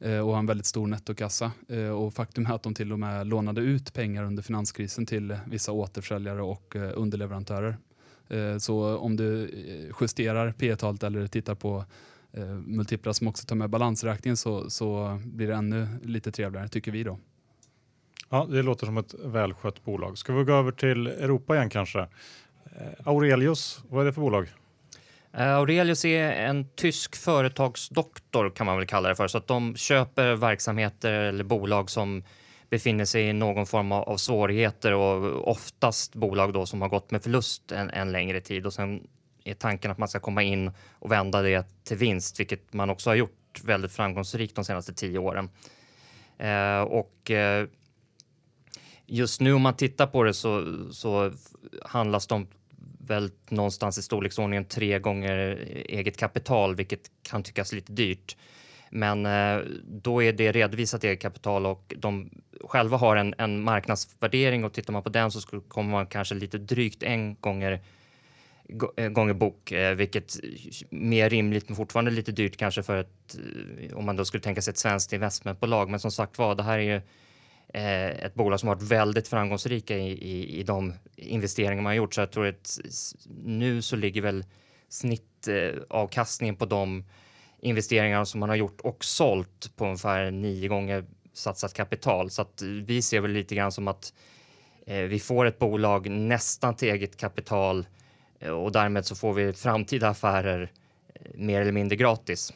[0.00, 1.52] och har en väldigt stor nettokassa.
[1.96, 5.72] Och faktum är att de till och med lånade ut pengar under finanskrisen till vissa
[5.72, 7.76] återförsäljare och underleverantörer.
[8.32, 11.84] Eh, så om du eh, justerar P talet eller tittar på
[12.32, 16.92] eh, multiplar som också tar med balansräkningen så, så blir det ännu lite trevligare tycker
[16.92, 17.18] vi då.
[18.28, 20.18] Ja, det låter som ett välskött bolag.
[20.18, 22.06] Ska vi gå över till Europa igen kanske?
[23.04, 24.48] Aurelius, vad är det för bolag?
[25.30, 30.34] Aurelius är en tysk företagsdoktor kan man väl kalla det för, så att de köper
[30.34, 32.24] verksamheter eller bolag som
[32.72, 37.22] befinner sig i någon form av, svårigheter och oftast bolag då som har gått med
[37.22, 39.06] förlust en, en längre tid och sen
[39.44, 43.10] är tanken att man ska komma in och vända det till vinst, vilket man också
[43.10, 45.50] har gjort väldigt framgångsrikt de senaste tio åren.
[46.38, 47.68] Eh, och eh,
[49.06, 51.32] just nu om man tittar på det så, så
[51.82, 52.46] handlas de
[52.98, 55.38] väl någonstans i storleksordningen tre gånger
[55.88, 58.36] eget kapital, vilket kan tyckas lite dyrt.
[58.94, 62.30] Men eh, då är det redovisat eget kapital och de
[62.64, 66.34] själva har en, en marknadsvärdering och tittar man på den så skulle, kommer man kanske
[66.34, 67.80] lite drygt en gånger
[68.96, 70.36] eh, gånger bok, eh, vilket
[70.90, 73.38] mer rimligt men fortfarande lite dyrt kanske för ett,
[73.80, 75.90] eh, om man då skulle tänka sig ett svenskt investmentbolag.
[75.90, 77.00] Men som sagt var, det här är ju
[77.74, 82.14] eh, ett bolag som varit väldigt framgångsrika i, i, i de investeringar man har gjort.
[82.14, 82.78] Så jag tror att
[83.44, 84.44] nu så ligger väl
[84.88, 87.04] snittavkastningen på de
[87.62, 92.30] investeringar som man har gjort och sålt på ungefär nio gånger satsat kapital.
[92.30, 94.12] Så att vi ser väl lite grann som att
[94.86, 97.86] eh, vi får ett bolag nästan till eget kapital
[98.40, 100.72] eh, och därmed så får vi framtida affärer
[101.14, 102.52] eh, mer eller mindre gratis.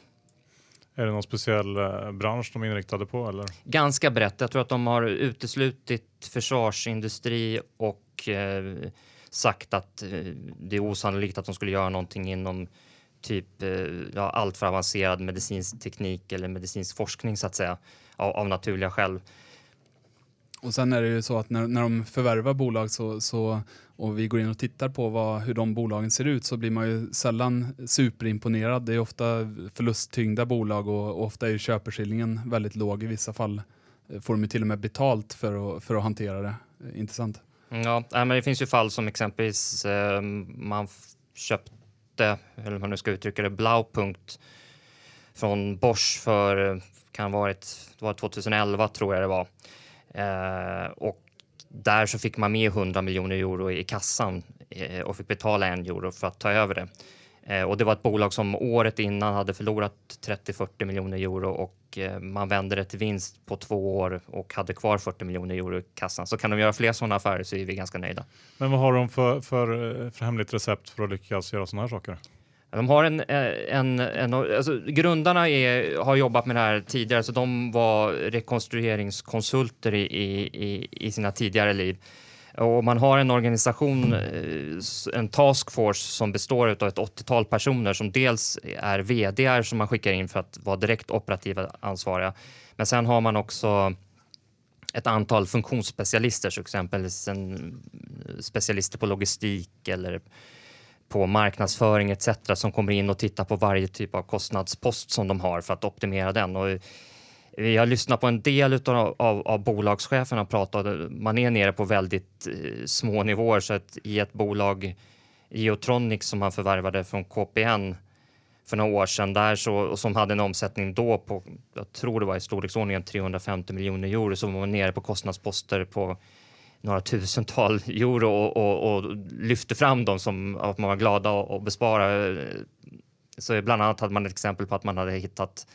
[0.94, 3.28] Är det någon speciell eh, bransch de är inriktade på?
[3.28, 3.46] Eller?
[3.64, 4.40] Ganska brett.
[4.40, 8.90] Jag tror att de har uteslutit försvarsindustri och eh,
[9.30, 10.08] sagt att eh,
[10.58, 12.68] det är osannolikt att de skulle göra någonting inom
[13.26, 13.70] typ eh,
[14.14, 17.78] ja, allt för avancerad medicinsk teknik eller medicinsk forskning så att säga
[18.16, 19.20] av, av naturliga skäl.
[20.62, 23.60] Och sen är det ju så att när, när de förvärvar bolag så, så,
[23.96, 26.70] och vi går in och tittar på vad, hur de bolagen ser ut så blir
[26.70, 28.82] man ju sällan superimponerad.
[28.82, 29.24] Det är ofta
[29.74, 33.02] förlusttyngda bolag och, och ofta är köpeskillingen väldigt låg.
[33.02, 33.62] I vissa fall
[34.20, 36.54] får de till och med betalt för att, för att hantera det.
[36.94, 37.40] Intressant.
[37.68, 40.88] Ja, men det finns ju fall som exempelvis eh, man
[41.34, 41.72] köpt
[42.16, 44.38] köpte, eller hur man nu ska uttrycka det, Blaupunkt
[45.34, 46.80] från Bosch för,
[47.12, 49.46] kan ha varit, det var 2011 tror jag det var.
[50.14, 51.22] Eh, och
[51.68, 55.86] där så fick man med 100 miljoner euro i kassan eh, och fick betala en
[55.86, 56.88] euro för att ta över det.
[57.48, 59.92] Eh, och det var ett bolag som året innan hade förlorat
[60.26, 64.74] 30-40 miljoner euro och eh, man vände det till vinst på två år och hade
[64.74, 66.26] kvar 40 miljoner euro i kassan.
[66.26, 68.24] Så kan de göra fler sådana affärer så är vi ganska nöjda.
[68.58, 69.66] Men vad har de för, för,
[70.10, 72.16] för hemligt recept för att lyckas göra sådana här saker?
[72.70, 77.22] De har en, eh, en, en alltså, grundarna är, har jobbat med det här tidigare,
[77.22, 81.96] så de var rekonstrueringskonsulter i, i, i sina tidigare liv.
[82.56, 88.12] Och man har en organisation, eh, en taskforce som består av ett 80-tal personer som
[88.12, 92.32] dels är vd som man skickar in för att vara direkt operativa ansvariga.
[92.76, 93.94] Men sen har man också
[94.94, 97.10] ett antal funktionsspecialister, till exempel eh,
[98.40, 100.20] specialister på logistik eller
[101.08, 102.28] på marknadsföring etc.
[102.54, 105.84] som kommer in och tittar på varje typ av kostnadspost som de har för att
[105.84, 106.56] optimera den.
[106.56, 106.68] Och
[107.56, 111.08] vi har lyssnat på en del utav, av, av bolagscheferna pratade.
[111.10, 114.94] Man är nere på väldigt eh, små nivåer så att i ett bolag
[115.50, 117.94] Geotronic som man förvärvade från KPN
[118.66, 121.42] för några år sedan där så, som hade en omsättning då på,
[121.74, 125.84] jag tror det var i storleksordningen 350 miljoner euro, så var man nere på kostnadsposter
[125.84, 126.16] på
[126.80, 131.62] några tusental euro och, och, och lyfte fram dem som att man var glada att
[131.62, 132.36] bespara.
[133.38, 135.66] Så bland annat hade man ett exempel på att man hade hittat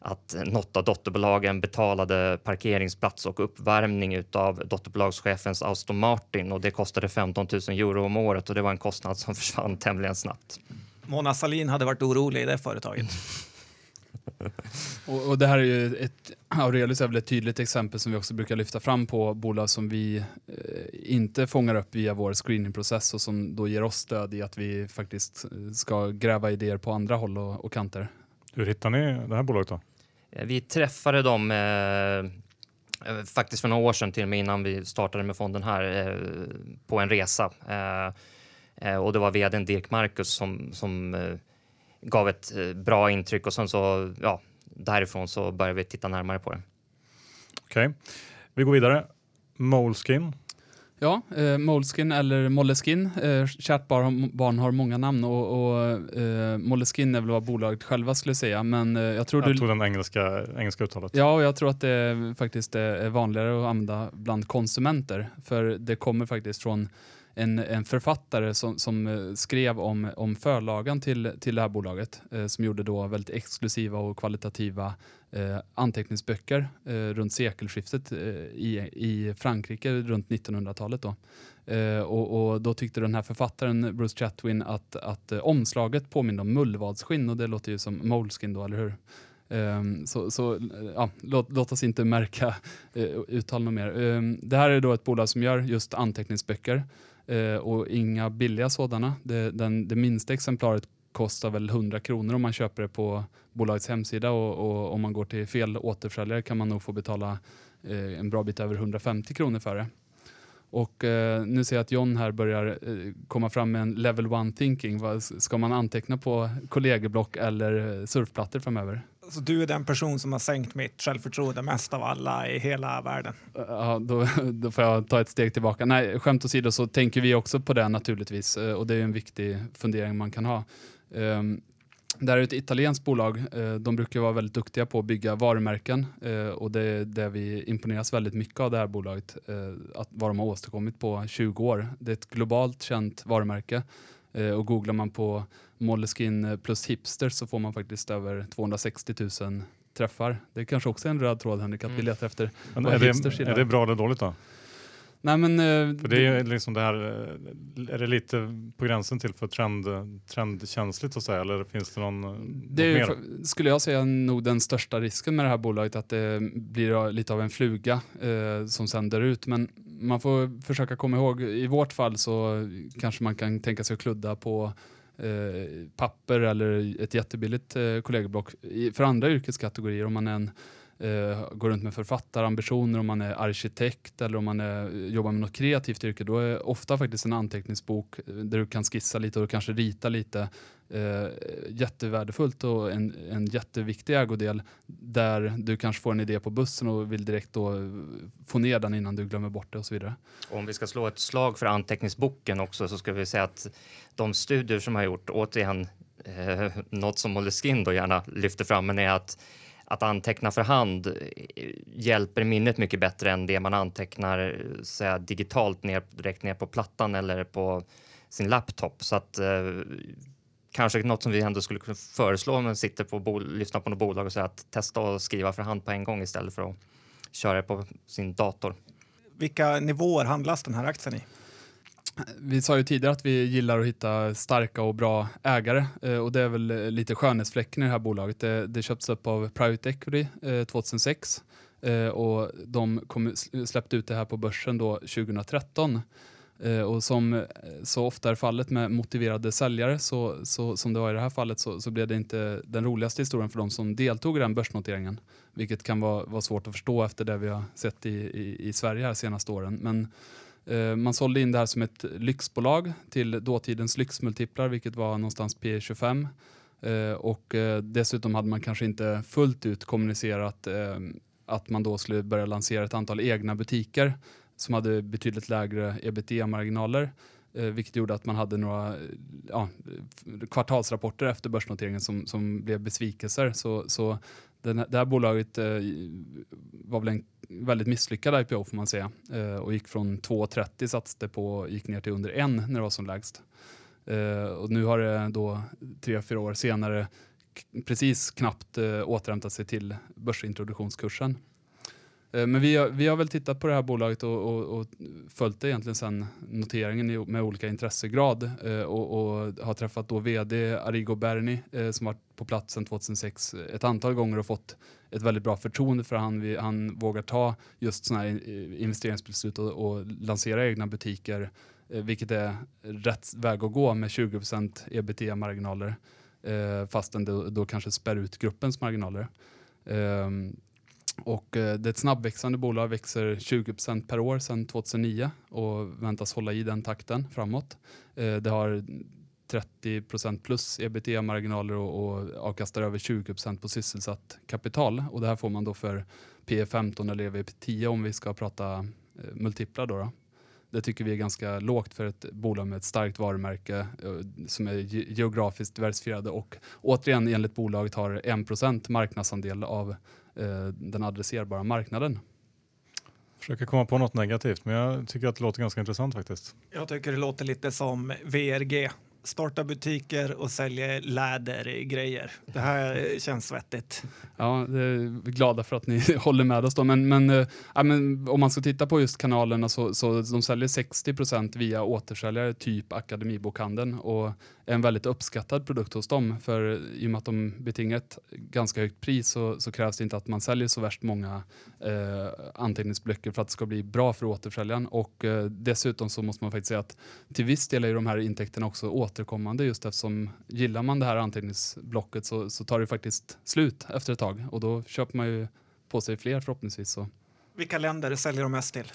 [0.00, 7.08] att något av dotterbolagen betalade parkeringsplats och uppvärmning av dotterbolagschefens Aston Martin och det kostade
[7.08, 10.60] 15 000 euro om året och det var en kostnad som försvann tämligen snabbt.
[11.06, 13.06] Mona Salin hade varit orolig i det företaget.
[15.06, 18.18] och, och, det här är ju ett, Aurelius är väl ett tydligt exempel som vi
[18.18, 20.24] också brukar lyfta fram på bolag som vi eh,
[20.92, 24.88] inte fångar upp via vår screeningprocess och som då ger oss stöd i att vi
[24.88, 25.44] faktiskt
[25.74, 28.08] ska gräva idéer på andra håll och, och kanter.
[28.58, 29.80] Hur hittar ni det här bolaget då?
[30.30, 32.18] Eh, vi träffade dem eh,
[33.10, 36.08] eh, faktiskt för några år sedan till och med innan vi startade med fonden här
[36.08, 36.16] eh,
[36.86, 37.52] på en resa.
[37.68, 38.12] Eh,
[38.88, 41.16] eh och det var vdn Dirk Marcus som, som
[42.00, 46.52] gav ett bra intryck och sen så ja, därifrån så började vi titta närmare på
[46.52, 46.62] det.
[47.64, 47.98] Okej, okay.
[48.54, 49.06] vi går vidare.
[49.56, 50.32] Moleskin
[50.98, 53.10] Ja, eh, Moleskin eller Molleskin.
[53.22, 57.84] Eh, kärt barn, barn har många namn och, och eh, Molleskin är väl vad bolaget
[57.84, 58.62] själva skulle säga.
[58.62, 59.58] Men eh, jag tror jag du...
[59.58, 61.12] tog den engelska, engelska uttalet.
[61.14, 65.30] Ja, och jag tror att det faktiskt är vanligare att använda bland konsumenter.
[65.44, 66.88] För det kommer faktiskt från
[67.38, 72.22] en, en författare som, som eh, skrev om, om förlagan till, till det här bolaget
[72.30, 74.94] eh, som gjorde då väldigt exklusiva och kvalitativa
[75.30, 81.02] eh, anteckningsböcker eh, runt sekelskiftet eh, i, i Frankrike runt 1900-talet.
[81.02, 81.14] Då.
[81.74, 86.40] Eh, och, och, då tyckte den här författaren Bruce Chatwin att, att eh, omslaget påminner
[86.40, 88.94] om mullvadsskinn och det låter ju som moleskin då, eller hur?
[89.50, 90.58] Um, så, så
[90.94, 92.54] ja, låt, låt, oss inte märka
[92.96, 93.90] uh, uttal mer.
[93.90, 96.84] Um, det här är då ett bolag som gör just anteckningsböcker
[97.28, 99.14] eh, och inga billiga sådana.
[99.22, 103.88] Det, den, det minsta exemplaret kostar väl 100 kronor om man köper det på bolagets
[103.88, 107.38] hemsida och, och om man går till fel återförsäljare kan man nog få betala
[107.82, 109.86] eh, en bra bit över 150 kronor för det.
[110.70, 114.26] Och eh, nu ser jag att John här börjar eh, komma fram med en level
[114.26, 114.98] one thinking.
[114.98, 119.02] Vad, ska man anteckna på kollegieblock eller eh, surfplattor framöver?
[119.30, 123.02] Så du är den person som har sänkt mitt självförtroende mest av alla i hela
[123.02, 123.34] världen.
[123.54, 125.84] Ja, då, då får jag ta ett steg tillbaka.
[125.84, 129.12] Nej, skämt åsido så tänker vi också på det naturligtvis eh, och det är en
[129.12, 130.64] viktig fundering man kan ha.
[131.10, 131.60] Um,
[132.18, 133.38] det här är ett italienskt bolag.
[133.52, 137.28] Eh, de brukar vara väldigt duktiga på att bygga varumärken eh, och det är det
[137.28, 139.36] vi imponeras väldigt mycket av det här bolaget.
[139.94, 141.88] Att vad de har åstadkommit på 20 år.
[141.98, 143.82] Det är ett globalt känt varumärke
[144.56, 145.44] och googlar man på
[145.78, 149.62] Moleskine plus hipster så får man faktiskt över 260 000
[149.96, 150.36] träffar.
[150.54, 152.06] Det är kanske också en röd tråd Henrik, att vi mm.
[152.06, 154.34] letar efter är, det, är det bra eller dåligt då?
[155.20, 158.84] Nej, men, eh, för det är ju liksom det här, eh, är det lite på
[158.84, 159.86] gränsen till för trend,
[160.26, 162.22] trendkänsligt att säga eller finns det någon?
[162.76, 166.08] Det är, för, skulle jag säga nog den största risken med det här bolaget att
[166.08, 169.46] det blir lite av en fluga eh, som sänder ut.
[169.46, 169.68] Men
[170.00, 172.68] man får försöka komma ihåg, i vårt fall så
[173.00, 174.72] kanske man kan tänka sig att kludda på
[175.18, 178.50] Eh, papper eller ett jättebilligt eh, kollegieblock.
[178.94, 180.50] För andra yrkeskategorier, om man är en
[180.98, 185.40] eh, går runt med författarambitioner, om man är arkitekt eller om man är, jobbar med
[185.40, 189.40] något kreativt yrke, då är ofta faktiskt en anteckningsbok eh, där du kan skissa lite
[189.40, 190.48] och kanske rita lite
[190.90, 191.28] eh,
[191.68, 197.12] jättevärdefullt och en, en jätteviktig ägodel där du kanske får en idé på bussen och
[197.12, 197.72] vill direkt då
[198.46, 200.14] få ner den innan du glömmer bort det och så vidare.
[200.50, 203.66] Om vi ska slå ett slag för anteckningsboken också så ska vi säga att
[204.14, 205.88] de studier som har gjort, återigen
[206.24, 209.38] eh, något som Moleskine då gärna lyfter fram, men är att
[209.90, 211.16] att anteckna för hand
[211.86, 217.14] hjälper minnet mycket bättre än det man antecknar säga, digitalt ner, direkt ner på plattan
[217.14, 217.82] eller på
[218.28, 219.04] sin laptop.
[219.04, 219.46] Så att eh,
[220.78, 223.98] kanske något som vi ändå skulle kunna föreslå om man sitter på lyssnar på något
[223.98, 226.76] bolag och säger att testa att skriva för hand på en gång istället för att
[227.32, 228.74] köra på sin dator.
[229.38, 231.24] Vilka nivåer handlas den här aktien i?
[232.38, 236.32] Vi sa ju tidigare att vi gillar att hitta starka och bra ägare eh, och
[236.32, 238.40] det är väl eh, lite skönhetsfläcken i det här bolaget.
[238.40, 240.26] Det, det köptes upp av Private Equity
[240.66, 241.42] 2006
[241.82, 243.32] eh, och de kom,
[243.66, 246.00] släppte ut det här på börsen då 2013.
[246.60, 247.42] Eh, och som eh,
[247.82, 251.30] så ofta är fallet med motiverade säljare, så, så, som det var i det här
[251.30, 254.54] fallet, så, så blev det inte den roligaste historien för de som deltog i den
[254.54, 255.20] börsnoteringen.
[255.54, 258.72] Vilket kan vara, vara svårt att förstå efter det vi har sett i, i, i
[258.72, 259.78] Sverige här senaste åren.
[259.82, 260.08] Men
[260.68, 265.54] Eh, man sålde in det här som ett lyxbolag till dåtidens lyxmultiplar, vilket var någonstans
[265.54, 266.28] P 25.
[266.80, 270.98] Eh, och eh, dessutom hade man kanske inte fullt ut kommunicerat eh,
[271.46, 274.14] att man då skulle börja lansera ett antal egna butiker
[274.60, 277.10] som hade betydligt lägre ebitda-marginaler.
[277.52, 279.02] Eh, vilket gjorde att man hade några eh,
[279.48, 279.68] ja,
[280.50, 283.52] kvartalsrapporter efter börsnoteringen som, som blev besvikelser.
[283.52, 284.18] Så, så
[284.62, 285.64] den, det här bolaget eh,
[286.70, 291.28] var väl en väldigt misslyckad IPO får man säga eh, och gick från 2,30 satsade
[291.28, 293.42] på gick ner till under 1 när det var som lägst.
[294.06, 295.62] Eh, och nu har det då
[296.00, 297.06] tre, fyra år senare
[297.86, 301.38] precis knappt eh, återhämtat sig till börsintroduktionskursen.
[302.32, 304.86] Eh, men vi har, vi har väl tittat på det här bolaget och, och, och
[305.28, 310.74] följt det egentligen sedan noteringen med olika intressegrad eh, och, och, har träffat då vd
[310.74, 314.76] Arrigo Berni eh, som varit på plats sedan 2006 ett antal gånger och fått
[315.10, 318.48] ett väldigt bra förtroende för han, han vågar ta just sådana här
[318.80, 321.50] investeringsbeslut och, och lansera egna butiker
[321.88, 325.94] vilket är rätt väg att gå med 20% ebitda-marginaler
[326.86, 329.28] fastän det då kanske spär ut gruppens marginaler.
[329.86, 330.56] Ehm,
[331.24, 336.32] och eh, det är ett snabbväxande bolag, växer 20% per år sedan 2009 och väntas
[336.32, 337.76] hålla i den takten framåt.
[338.14, 338.84] Eh, det har
[339.82, 345.04] 30% plus ebitda-marginaler och, och avkastar över 20% på sysselsatt kapital.
[345.10, 346.04] Och det här får man då för
[346.46, 349.86] P 15 eller EV 10 om vi ska prata eh, multiplar.
[349.86, 350.10] Då, då
[350.70, 353.86] Det tycker vi är ganska lågt för ett bolag med ett starkt varumärke
[354.46, 354.74] som är
[355.12, 359.96] geografiskt diversifierade och återigen enligt bolaget har 1% marknadsandel av
[360.72, 362.18] den adresserbara marknaden.
[363.38, 366.54] Försöker komma på något negativt, men jag tycker att det låter ganska intressant faktiskt.
[366.70, 368.90] Jag tycker det låter lite som VRG
[369.28, 372.32] starta butiker och sälja lädergrejer.
[372.46, 374.02] Det här känns svettigt.
[374.36, 376.84] Ja, vi är glada för att ni håller med oss då.
[376.84, 380.68] Men, men, äh, men om man ska titta på just kanalerna så, så de säljer
[380.68, 384.32] 60% via återsäljare, typ Akademibokhandeln och
[384.68, 386.40] en väldigt uppskattad produkt hos dem.
[386.40, 390.04] För i och med att de betingar ett ganska högt pris så, så krävs det
[390.04, 391.42] inte att man säljer så värst många
[391.80, 394.86] eh, anteckningsböcker för att det ska bli bra för återförsäljaren.
[394.86, 396.96] Och eh, dessutom så måste man faktiskt säga att
[397.32, 401.16] till viss del är de här intäkterna också återkommande just eftersom gillar man det här
[401.16, 405.46] anteckningsblocket så, så tar det faktiskt slut efter ett tag och då köper man ju
[405.88, 406.90] på sig fler förhoppningsvis.
[406.90, 407.06] Så.
[407.56, 408.92] Vilka länder säljer de mest till?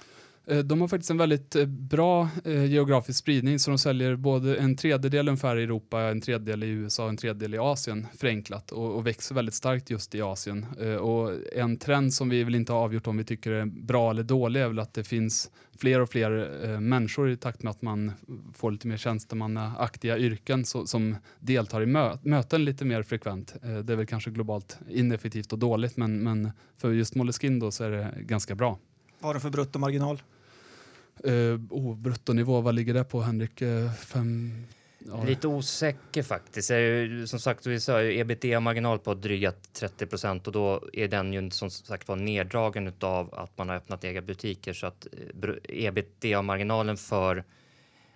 [0.47, 4.55] Eh, de har faktiskt en väldigt eh, bra eh, geografisk spridning så de säljer både
[4.55, 8.71] en tredjedel ungefär i Europa, en tredjedel i USA, och en tredjedel i Asien förenklat
[8.71, 10.65] och, och växer väldigt starkt just i Asien.
[10.99, 14.23] Och en trend som vi väl inte har avgjort om vi tycker är bra eller
[14.23, 18.11] dålig är väl att det finns fler och fler människor i takt med att man
[18.53, 23.55] får lite mer tjänstemannaaktiga yrken så, som deltar i mö möten lite mer frekvent.
[23.61, 27.83] Det är väl kanske globalt ineffektivt och dåligt men, men för just Moleskine då så
[27.83, 28.79] är det ganska bra.
[29.23, 30.21] Vad har du för bruttomarginal?
[31.27, 33.61] Uh, oh, bruttonivå, vad ligger det på Henrik?
[33.61, 34.65] Uh, fem,
[34.99, 35.23] ja.
[35.23, 36.71] Lite osäker faktiskt.
[36.71, 41.51] Är som sagt, vi sa ebitda-marginal på drygt 30 procent och då är den ju
[41.51, 45.07] som sagt var neddragen av att man har öppnat egna butiker så att
[45.43, 47.43] eh, ebitda-marginalen för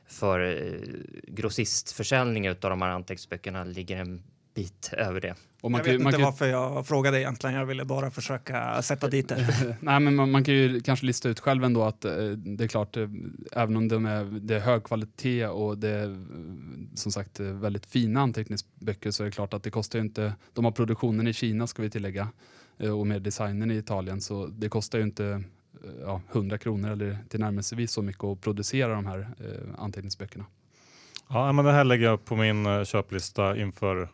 [0.08, 0.80] för
[1.28, 4.24] grossistförsäljning av de här anteckningsböckerna ligger en
[4.58, 5.36] bit över det.
[5.62, 6.26] Och man jag kan, vet man inte kan...
[6.26, 7.56] varför jag frågade egentligen.
[7.56, 9.76] Jag ville bara försöka sätta dit det.
[9.80, 12.68] Nej, men man, man, kan ju kanske lista ut själv ändå att eh, det är
[12.68, 13.10] klart, eh,
[13.52, 16.26] även om de är, det är hög kvalitet och det är
[16.96, 20.34] som sagt väldigt fina anteckningsböcker så är det klart att det kostar ju inte.
[20.54, 22.28] De har produktionen i Kina ska vi tillägga
[22.78, 25.44] eh, och med designen i Italien så det kostar ju inte
[26.02, 30.46] ja, 100 kronor eller tillnärmelsevis så mycket att producera de här eh, anteckningsböckerna.
[31.30, 34.10] Ja, men det här lägger jag upp på min köplista inför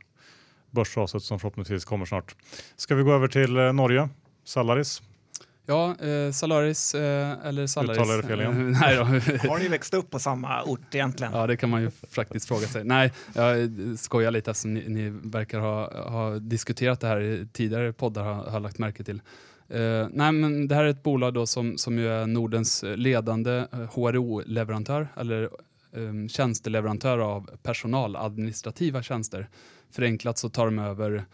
[0.73, 2.35] börsraset som förhoppningsvis kommer snart.
[2.75, 4.09] Ska vi gå över till eh, Norge?
[4.45, 5.01] Salaris?
[5.65, 7.97] Ja, eh, Salaris eh, eller Salaris.
[7.97, 8.71] Uttalar det fel igen?
[8.81, 9.03] Nej då.
[9.49, 11.33] Har ni växt upp på samma ort egentligen?
[11.33, 12.83] Ja, det kan man ju faktiskt fråga sig.
[12.83, 17.93] Nej, jag skojar lite eftersom ni, ni verkar ha, ha, diskuterat det här i tidigare
[17.93, 19.21] poddar, har, har lagt märke till.
[19.75, 23.65] Uh, nej, men det här är ett bolag då som, som ju är Nordens ledande
[23.93, 25.49] HRO-leverantör, eller
[25.91, 29.49] um, tjänsteleverantör av personaladministrativa tjänster.
[29.93, 31.25] Förenklat så tar de över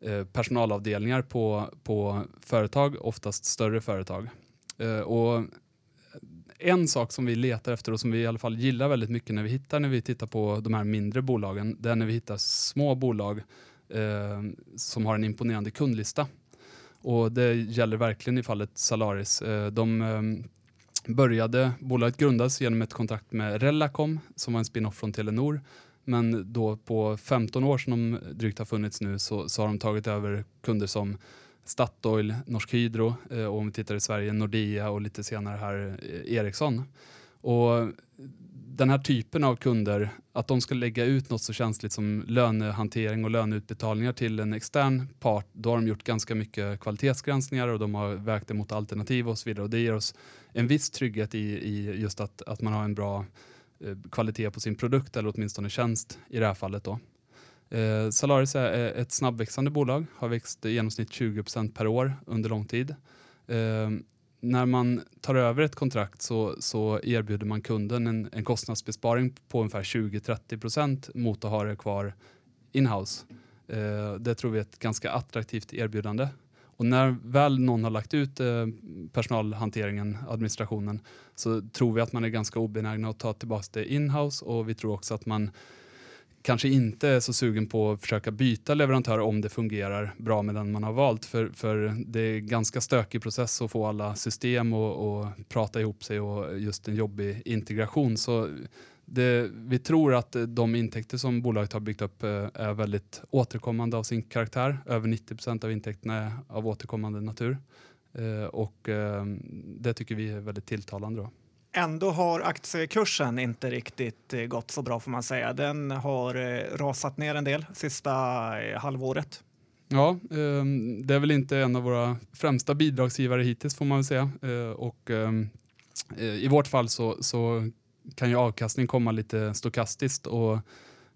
[0.00, 4.28] eh, personalavdelningar på, på företag, oftast större företag.
[4.78, 5.44] Eh, och
[6.58, 9.34] en sak som vi letar efter och som vi i alla fall gillar väldigt mycket
[9.34, 12.12] när vi hittar när vi tittar på de här mindre bolagen, det är när vi
[12.12, 13.42] hittar små bolag
[13.88, 14.42] eh,
[14.76, 16.26] som har en imponerande kundlista.
[17.02, 19.42] Och det gäller verkligen i fallet Salaris.
[19.42, 24.96] Eh, de eh, började, bolaget grundades genom ett kontrakt med Relacom som var en spin-off
[24.96, 25.60] från Telenor.
[26.04, 29.78] Men då på 15 år som de drygt har funnits nu så, så har de
[29.78, 31.16] tagit över kunder som
[31.64, 35.98] Statoil, Norsk Hydro eh, och om vi tittar i Sverige Nordea och lite senare här
[36.02, 36.82] eh, Ericsson.
[37.40, 37.88] Och
[38.76, 43.24] den här typen av kunder, att de ska lägga ut något så känsligt som lönehantering
[43.24, 47.94] och löneutbetalningar till en extern part, då har de gjort ganska mycket kvalitetsgranskningar och de
[47.94, 49.64] har vägt det mot alternativ och så vidare.
[49.64, 50.14] Och det ger oss
[50.52, 53.24] en viss trygghet i, i just att, att man har en bra eh,
[53.84, 56.84] Eh, kvalitet på sin produkt eller åtminstone tjänst i det här fallet.
[56.84, 56.98] Då.
[57.76, 62.66] Eh, Salaris är ett snabbväxande bolag, har växt i genomsnitt 20% per år under lång
[62.66, 62.90] tid.
[63.46, 63.90] Eh,
[64.40, 69.60] när man tar över ett kontrakt så, så erbjuder man kunden en, en kostnadsbesparing på
[69.60, 72.14] ungefär 20-30% mot att ha det kvar
[72.72, 73.24] inhouse.
[73.68, 76.28] Eh, det tror vi är ett ganska attraktivt erbjudande.
[76.82, 78.66] Och när väl någon har lagt ut eh,
[79.12, 81.00] personalhanteringen, administrationen,
[81.34, 84.74] så tror vi att man är ganska obenägna att ta tillbaka det inhouse och vi
[84.74, 85.50] tror också att man
[86.42, 90.54] kanske inte är så sugen på att försöka byta leverantör om det fungerar bra med
[90.54, 91.24] den man har valt.
[91.24, 95.80] För, för det är en ganska stökig process att få alla system och, och prata
[95.80, 98.16] ihop sig och just en jobbig integration.
[98.16, 98.58] Så
[99.14, 103.96] det, vi tror att de intäkter som bolaget har byggt upp eh, är väldigt återkommande
[103.96, 104.78] av sin karaktär.
[104.86, 107.58] Över 90% av intäkterna är av återkommande natur.
[108.14, 109.24] Eh, och eh,
[109.80, 111.20] det tycker vi är väldigt tilltalande.
[111.20, 111.30] Då.
[111.72, 115.52] Ändå har aktiekursen inte riktigt eh, gått så bra får man säga.
[115.52, 116.34] Den har
[116.76, 118.10] rasat ner en del sista
[118.76, 119.44] halvåret.
[119.88, 124.04] Ja, ehm, det är väl inte en av våra främsta bidragsgivare hittills får man väl
[124.04, 124.30] säga.
[124.76, 125.48] Och ehm,
[126.18, 127.70] I vårt fall så, så
[128.14, 130.58] kan ju avkastning komma lite stokastiskt och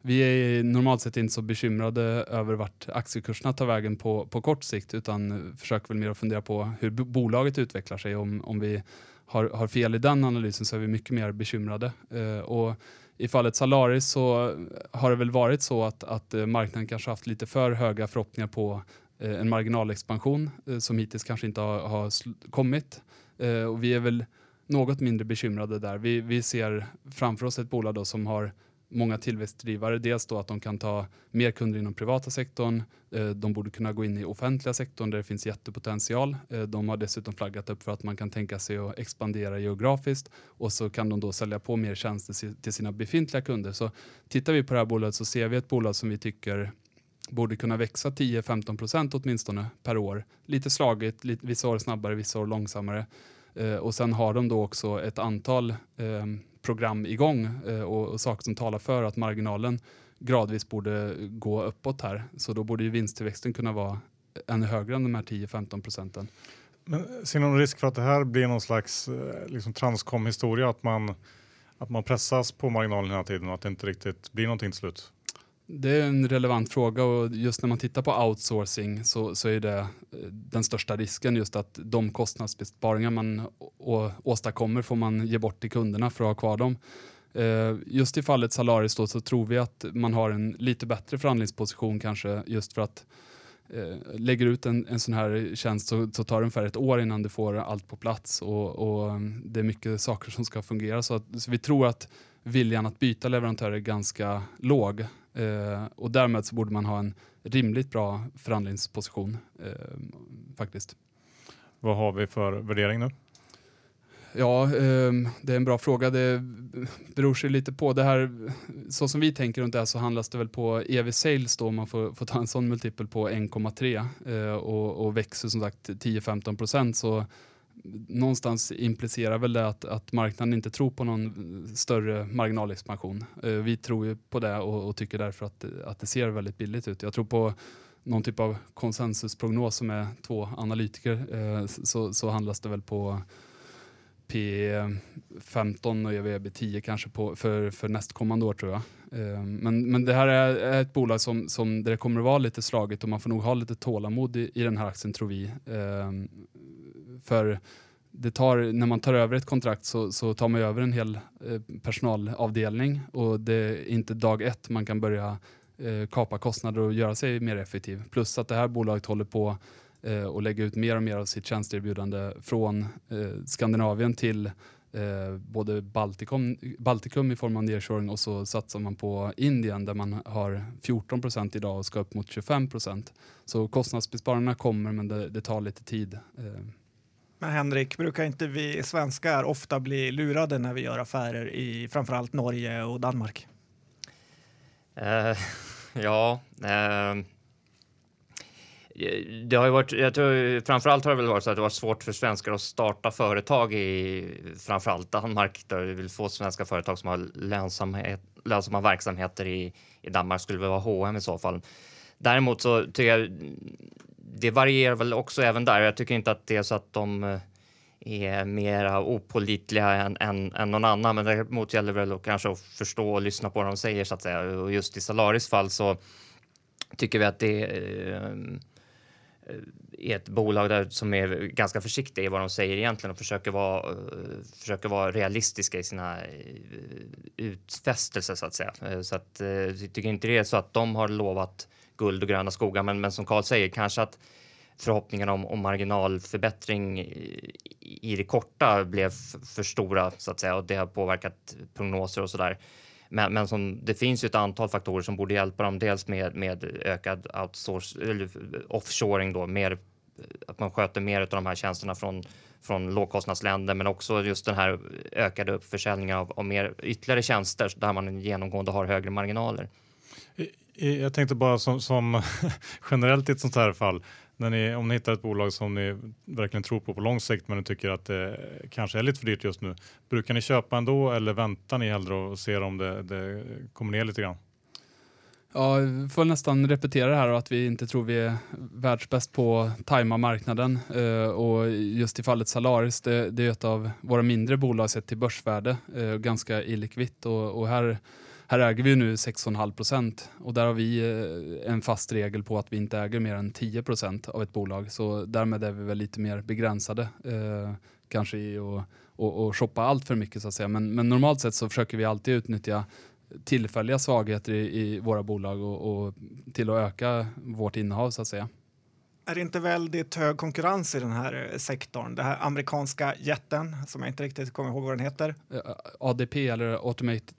[0.03, 4.65] vi är normalt sett inte så bekymrade över vart aktiekurserna tar vägen på, på kort
[4.65, 8.17] sikt utan försöker väl mer att fundera på hur bolaget utvecklar sig.
[8.17, 8.83] Om, om vi
[9.27, 11.93] har, har fel i den analysen så är vi mycket mer bekymrade.
[12.11, 12.75] Eh, och
[13.19, 14.55] I fallet Salaris så
[14.93, 18.49] har det väl varit så att, att eh, marknaden kanske haft lite för höga förhoppningar
[18.49, 18.83] på
[19.19, 22.11] eh, en marginalexpansion eh, som hittills kanske inte har, har
[22.51, 23.03] kommit.
[23.39, 24.25] Eh, och vi är väl
[24.67, 25.99] något mindre bekymrade där.
[25.99, 28.53] Vi, vi ser framför oss ett bolag då som har
[28.89, 29.99] många tillväxtdrivare.
[29.99, 32.83] Dels då att de kan ta mer kunder inom privata sektorn.
[33.11, 36.37] Eh, de borde kunna gå in i offentliga sektorn där det finns jättepotential.
[36.49, 40.31] Eh, de har dessutom flaggat upp för att man kan tänka sig att expandera geografiskt
[40.37, 43.73] och så kan de då sälja på mer tjänster till sina befintliga kunder.
[43.73, 43.91] Så
[44.29, 46.73] tittar vi på det här bolaget så ser vi ett bolag som vi tycker
[47.31, 50.25] borde kunna växa 10-15 procent åtminstone per år.
[50.47, 53.07] Lite slagigt, lite, vissa år snabbare, vissa år långsammare.
[53.57, 58.21] Eh, och sen har de då också ett antal ehm, program igång eh, och, och
[58.21, 59.79] saker som talar för att marginalen
[60.19, 62.25] gradvis borde gå uppåt här.
[62.37, 64.01] Så då borde ju vinsttillväxten kunna vara
[64.47, 66.29] ännu högre än de här 10-15 procenten.
[66.85, 70.71] Men ser någon risk för att det här blir någon slags eh, liksom transcom historia?
[70.71, 71.15] Att man,
[71.79, 74.79] att man pressas på marginalen hela tiden och att det inte riktigt blir någonting till
[74.79, 75.13] slut?
[75.69, 79.61] Det är en relevant fråga och just när man tittar på outsourcing så, så är
[79.61, 79.87] det eh,
[80.31, 83.49] den största risken just att de kostnadsbesparingar man
[84.25, 86.77] åstadkommer får man ge bort till kunderna för att ha kvar dem.
[87.35, 91.19] Eh, just i fallet Salaris då så tror vi att man har en lite bättre
[91.19, 93.07] förhandlingsposition kanske just för att
[93.75, 97.01] eh, lägger ut en, en sån här tjänst så, så tar det ungefär ett år
[97.01, 100.63] innan du får allt på plats och, och eh, det är mycket saker som ska
[100.63, 101.03] fungera.
[101.03, 102.09] Så, att, så vi tror att
[102.43, 105.05] viljan att byta leverantör är ganska låg
[105.95, 109.71] och därmed så borde man ha en rimligt bra förhandlingsposition eh,
[110.57, 110.97] faktiskt.
[111.81, 113.11] Vad har vi för värdering nu?
[114.33, 116.11] Ja, eh, det är en bra fråga.
[116.11, 116.43] Det
[117.15, 117.93] beror sig lite på.
[117.93, 118.51] Det här,
[118.91, 121.67] så som vi tänker runt det här så handlas det väl på EV sales då,
[121.67, 125.61] om man får, får ta en sån multipel på 1,3 eh, och, och, växer som
[125.61, 127.25] sagt 10-15 procent så
[128.09, 133.25] någonstans implicerar väl det att, att, marknaden inte tror på någon större marginalexpansion.
[133.43, 136.59] Eh, vi tror ju på det och, och, tycker därför att, att det ser väldigt
[136.59, 137.03] billigt ut.
[137.03, 137.55] Jag tror på
[138.03, 143.21] någon typ av konsensusprognos som är två analytiker eh, så, så handlas det väl på
[144.29, 148.81] P15 och EV 10 kanske på, för, för nästkommande år tror jag.
[149.21, 152.39] Eh, men, men det här är ett bolag som, som där det kommer att vara
[152.39, 155.29] lite slagigt och man får nog ha lite tålamod i, i den här aktien tror
[155.29, 155.51] vi.
[157.25, 157.61] För
[158.19, 161.15] det tar, när man tar över ett kontrakt så, så tar man över en hel
[161.15, 165.39] eh, personalavdelning och det är inte dag ett man kan börja
[165.79, 168.03] eh, kapa kostnader och göra sig mer effektiv.
[168.11, 169.57] Plus att det här bolaget håller på
[170.03, 175.37] eh, och lägga ut mer och mer av sitt tjänsteerbjudande från eh, Skandinavien till eh,
[175.37, 180.23] både Baltikum, Baltikum i form av nearshoring och så satsar man på Indien där man
[180.25, 183.13] har 14 procent idag och ska upp mot 25 procent.
[183.45, 186.15] Så kostnadsbesparingarna kommer men det, det tar lite tid.
[186.15, 186.67] Eh.
[187.47, 192.83] Henrik, brukar inte vi svenskar ofta bli lurade när vi gör affärer i framförallt Norge
[192.83, 193.47] och Danmark?
[195.03, 195.39] Uh,
[196.03, 197.25] ja, uh,
[199.45, 201.69] det har ju varit, jag tror framförallt har det väl varit så att det var
[201.69, 204.25] svårt för svenskar att starta företag i
[204.67, 209.73] framförallt Danmark där vi vill få svenska företag som har lönsamhet, lönsamma verksamheter i,
[210.03, 211.61] i Danmark skulle väl vara H&M i så fall.
[212.19, 213.31] Däremot så tycker jag
[214.41, 215.81] det varierar väl också även där.
[215.81, 217.39] Jag tycker inte att det är så att de eh,
[218.01, 222.61] är mera opolitliga än, än, än någon annan, men däremot gäller det väl kanske att
[222.61, 224.41] förstå och lyssna på vad de säger så att säga.
[224.41, 225.97] Och just i Salaris fall så
[226.97, 228.59] tycker vi att det är
[229.99, 233.51] är ett bolag där, som är ganska försiktiga i vad de säger egentligen och försöker
[233.51, 233.97] vara, eh,
[234.61, 236.19] försöker vara realistiska i sina
[237.37, 239.03] utfästelser så att säga.
[239.03, 242.51] Så att jag tycker inte det är så att de har lovat guld och gröna
[242.51, 244.19] skogar, men, men som Carl säger, kanske att
[244.79, 249.11] förhoppningarna om, om marginalförbättring i, i det korta blev
[249.57, 252.59] för stora så att säga och det har påverkat prognoser och så där.
[253.09, 255.79] Men, men som, det finns ju ett antal faktorer som borde hjälpa dem.
[255.79, 258.29] Dels med, med ökad outsource, eller
[258.69, 259.79] offshoring då, mer,
[260.47, 262.23] att man sköter mer av de här tjänsterna från,
[262.63, 264.79] från lågkostnadsländer, men också just den här
[265.13, 269.69] ökade försäljningen av, av mer ytterligare tjänster där man genomgående har högre marginaler.
[270.37, 270.47] Eh,
[270.79, 272.23] Eh, jag tänkte bara som, som
[272.91, 274.03] generellt i ett sånt här fall,
[274.37, 277.49] när ni, om ni hittar ett bolag som ni verkligen tror på på lång sikt
[277.49, 278.39] men ni tycker att det
[278.71, 279.75] kanske är lite för dyrt just nu.
[280.09, 283.43] Brukar ni köpa ändå eller väntar ni hellre och ser om det, det
[283.73, 284.37] kommer ner lite grann?
[285.57, 288.35] Ja, vi får nästan repetera det här och att vi inte tror vi är
[288.75, 290.79] världsbäst på att tajma marknaden.
[290.97, 295.07] Uh, och just i fallet Salaris, det, det, är ett av våra mindre bolag sett
[295.07, 297.99] till börsvärde, uh, ganska illikvitt och, och här
[298.49, 302.59] här äger vi nu 6,5 procent och där har vi eh, en fast regel på
[302.59, 304.93] att vi inte äger mer än 10 procent av ett bolag.
[304.93, 307.73] Så därmed är vi väl lite mer begränsade eh,
[308.09, 308.85] kanske i att
[309.17, 310.69] och, och shoppa allt för mycket så att säga.
[310.69, 312.85] Men, men normalt sett så försöker vi alltid utnyttja
[313.45, 316.15] tillfälliga svagheter i, i våra bolag och, och,
[316.53, 318.49] till att öka vårt innehav så att säga.
[319.29, 322.15] Är det inte väldigt hög konkurrens i den här eh, sektorn?
[322.15, 325.35] Det här amerikanska jätten, som jag inte riktigt kommer ihåg vad den heter.
[326.01, 326.89] ADP eller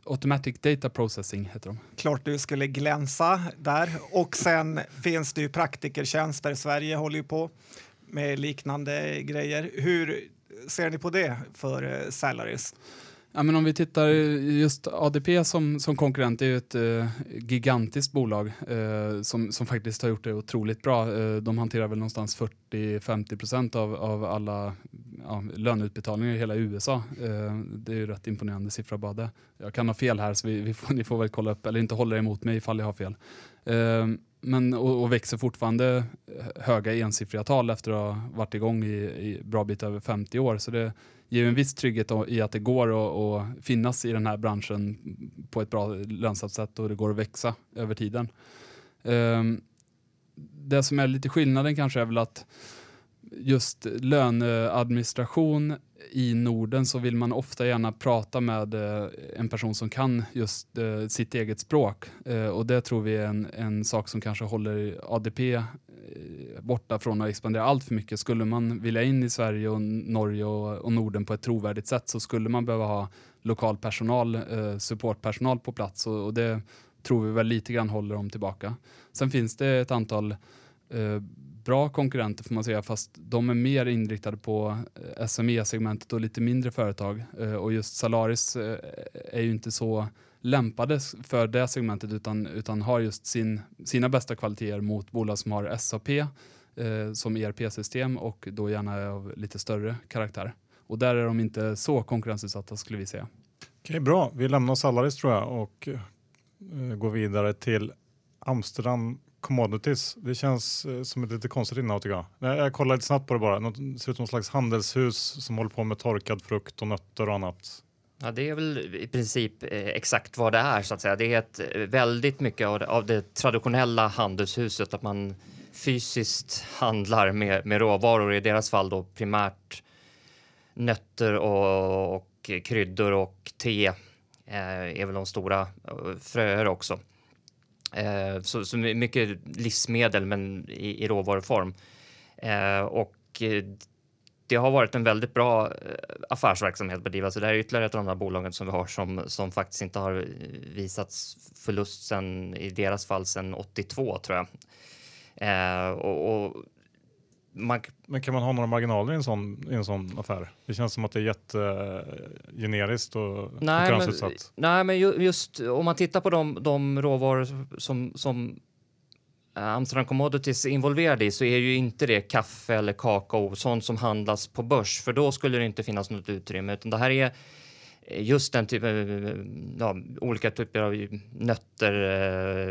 [0.05, 1.79] Automatic Data Processing heter de.
[1.95, 3.89] Klart du skulle glänsa där.
[4.11, 6.53] Och sen finns det ju praktikertjänster.
[6.53, 7.49] Sverige håller ju på
[8.07, 9.71] med liknande grejer.
[9.73, 10.19] Hur
[10.67, 12.75] ser ni på det för eh, Salaries?
[13.37, 17.07] Ja, men om vi tittar just ADP som, som konkurrent, det är ju ett eh,
[17.49, 21.13] gigantiskt bolag eh, som, som faktiskt har gjort det otroligt bra.
[21.19, 22.41] Eh, de hanterar väl någonstans
[22.71, 24.73] 40-50 av, av alla
[25.23, 26.95] ja, löneutbetalningar i hela USA.
[26.95, 29.29] Eh, det är ju rätt imponerande siffra bara det.
[29.57, 31.79] Jag kan ha fel här så vi, vi får, ni får väl kolla upp eller
[31.79, 33.15] inte hålla emot mig ifall jag har fel.
[33.65, 34.07] Eh,
[34.41, 36.03] men, och, och, växer fortfarande
[36.55, 40.57] höga ensiffriga tal efter att ha varit igång i, i bra bit över 50 år.
[40.57, 40.91] Så det
[41.29, 44.97] ger en viss trygghet i att det går att, att finnas i den här branschen
[45.49, 48.29] på ett bra lönsamt sätt och det går att växa över tiden.
[49.03, 49.61] Ehm,
[50.67, 52.45] det som är lite skillnaden kanske är väl att
[53.31, 55.73] just löneadministration
[56.11, 60.77] i Norden så vill man ofta gärna prata med eh, en person som kan just
[60.77, 62.05] eh, sitt eget språk.
[62.25, 65.61] Eh, och det tror vi är en, en sak som kanske håller ADP
[66.59, 68.19] borta från att expandera allt för mycket.
[68.19, 72.09] Skulle man vilja in i Sverige och Norge och, och Norden på ett trovärdigt sätt
[72.09, 73.09] så skulle man behöva ha
[73.41, 74.39] lokal personal,
[74.79, 76.61] supportpersonal på plats och, och det
[77.03, 78.75] tror vi väl lite grann håller dem tillbaka.
[79.13, 80.35] Sen finns det ett antal
[81.67, 84.77] bra konkurrenter får man säga, fast de är mer inriktade på
[85.17, 87.23] eh, SME-segmentet och lite mindre företag.
[87.39, 88.77] Eh, och just Salaris eh,
[89.13, 90.07] är ju inte så
[90.41, 95.51] lämpade för det segmentet utan, utan har just sin, sina bästa kvaliteter mot bolag som
[95.51, 96.25] har SAP eh,
[97.13, 100.53] som ERP-system och då gärna av lite större karaktär.
[100.87, 103.27] Och där är de inte så konkurrensutsatta skulle vi säga.
[103.79, 104.31] Okej, bra.
[104.35, 105.89] Vi lämnar Salaris tror jag och
[106.71, 107.91] eh, går vidare till
[108.39, 110.15] Amsterdam commodities.
[110.15, 112.57] Det känns eh, som ett lite konstigt innehav tycker jag.
[112.57, 113.59] Jag kollar lite snabbt på det bara.
[113.59, 117.29] Det ser ut som ett slags handelshus som håller på med torkad frukt och nötter
[117.29, 117.83] och annat.
[118.21, 121.15] Ja, det är väl i princip eh, exakt vad det är så att säga.
[121.15, 125.35] Det är ett, eh, väldigt mycket av det, av det traditionella handelshuset att man
[125.73, 128.33] fysiskt handlar med, med råvaror.
[128.33, 129.83] I deras fall då primärt
[130.73, 133.87] nötter och, och kryddor och te
[134.45, 136.99] eh, är väl de stora eh, fröer också.
[137.93, 141.73] Eh, så, så, mycket livsmedel men i, i råvaruform.
[142.37, 143.63] Eh, och eh,
[144.47, 145.71] det har varit en väldigt bra eh,
[146.29, 147.31] affärsverksamhet att bedriva.
[147.31, 149.51] Så det här är ytterligare ett av de här bolagen som vi har som, som
[149.51, 150.25] faktiskt inte har
[150.75, 154.47] visats förlust sen, i deras fall sedan 82 tror jag.
[155.35, 156.63] Eh, och, och
[157.57, 157.81] man...
[158.07, 160.51] Men kan man ha några marginaler i en sån, i en sån affär?
[160.65, 164.51] Det känns som att det är jättegeneriskt och nej, konkurrensutsatt.
[164.55, 167.47] Men, nej, men just om man tittar på de, de råvaror
[167.77, 168.59] som, som
[169.57, 173.85] eh, Amsterdam Commodities är involverade i så är ju inte det kaffe eller kakao, sånt
[173.85, 177.09] som handlas på börs, för då skulle det inte finnas något utrymme, utan det här
[177.09, 177.33] är
[178.07, 179.35] just den typen eh,
[179.79, 181.93] ja, olika typer av nötter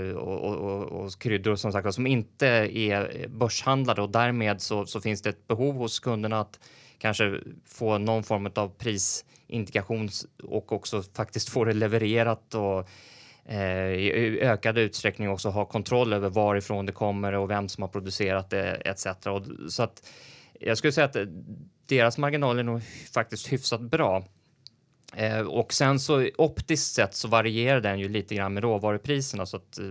[0.08, 5.00] eh, och, och, och kryddor som sagt som inte är börshandlade och därmed så, så,
[5.00, 6.60] finns det ett behov hos kunderna att
[6.98, 10.08] kanske få någon form av prisindikation
[10.42, 12.88] och också faktiskt få det levererat och
[13.44, 17.88] eh, i ökad utsträckning också ha kontroll över varifrån det kommer och vem som har
[17.88, 19.06] producerat det etc.
[19.06, 20.08] Och, så att
[20.60, 21.16] jag skulle säga att
[21.86, 22.82] deras marginaler är nog
[23.14, 24.24] faktiskt hyfsat bra.
[25.14, 29.56] Eh, och sen så optiskt sett så varierar den ju lite grann med råvarupriserna så
[29.56, 29.84] att eh,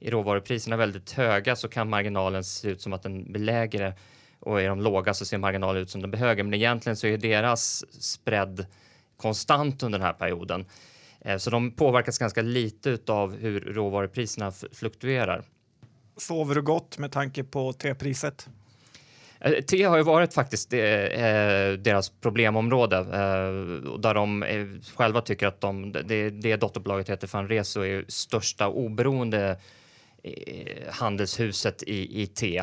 [0.00, 3.94] är råvarupriserna väldigt höga så kan marginalen se ut som att den blir lägre
[4.40, 6.42] och är de låga så ser marginalen ut som den blir högre.
[6.42, 8.66] Men egentligen så är deras spread
[9.16, 10.64] konstant under den här perioden.
[11.20, 15.44] Eh, så de påverkas ganska lite av hur råvarupriserna fluktuerar.
[16.16, 18.48] Sover du gott med tanke på T-priset?
[19.44, 22.96] Eh, T har ju varit faktiskt eh, eh, deras problemområde
[23.98, 24.44] där de
[24.96, 29.56] själva tycker att de, det, det dotterbolaget heter Fanreso är största oberoende
[30.90, 32.62] handelshuset i, i T.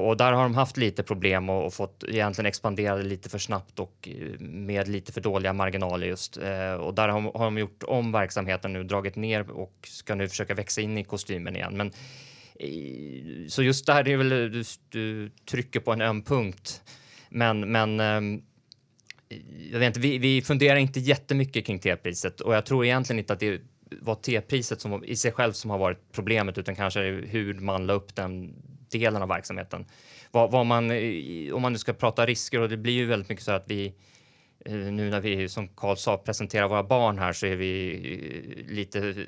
[0.00, 4.08] och där har de haft lite problem och, fått egentligen expandera lite för snabbt och
[4.38, 6.36] med lite för dåliga marginaler just.
[6.80, 10.54] och där har, har de gjort om verksamheten nu, dragit ner och ska nu försöka
[10.54, 11.76] växa in i kostymen igen.
[11.76, 11.92] Men
[13.48, 16.82] så just där, det är väl du, du trycker på en öm punkt.
[17.28, 18.42] Men, men ehm,
[19.72, 23.32] jag vet inte, vi, vi funderar inte jättemycket kring T-priset och jag tror egentligen inte
[23.32, 23.60] att det
[24.00, 27.92] var T-priset som i sig själv som har varit problemet utan kanske hur man la
[27.92, 28.54] upp den
[28.90, 29.86] delen av verksamheten.
[30.30, 30.90] Vad, vad man,
[31.52, 33.94] om man nu ska prata risker och det blir ju väldigt mycket så att vi
[34.64, 37.94] eh, nu när vi som Karl sa presenterar våra barn här så är vi
[38.66, 39.26] eh, lite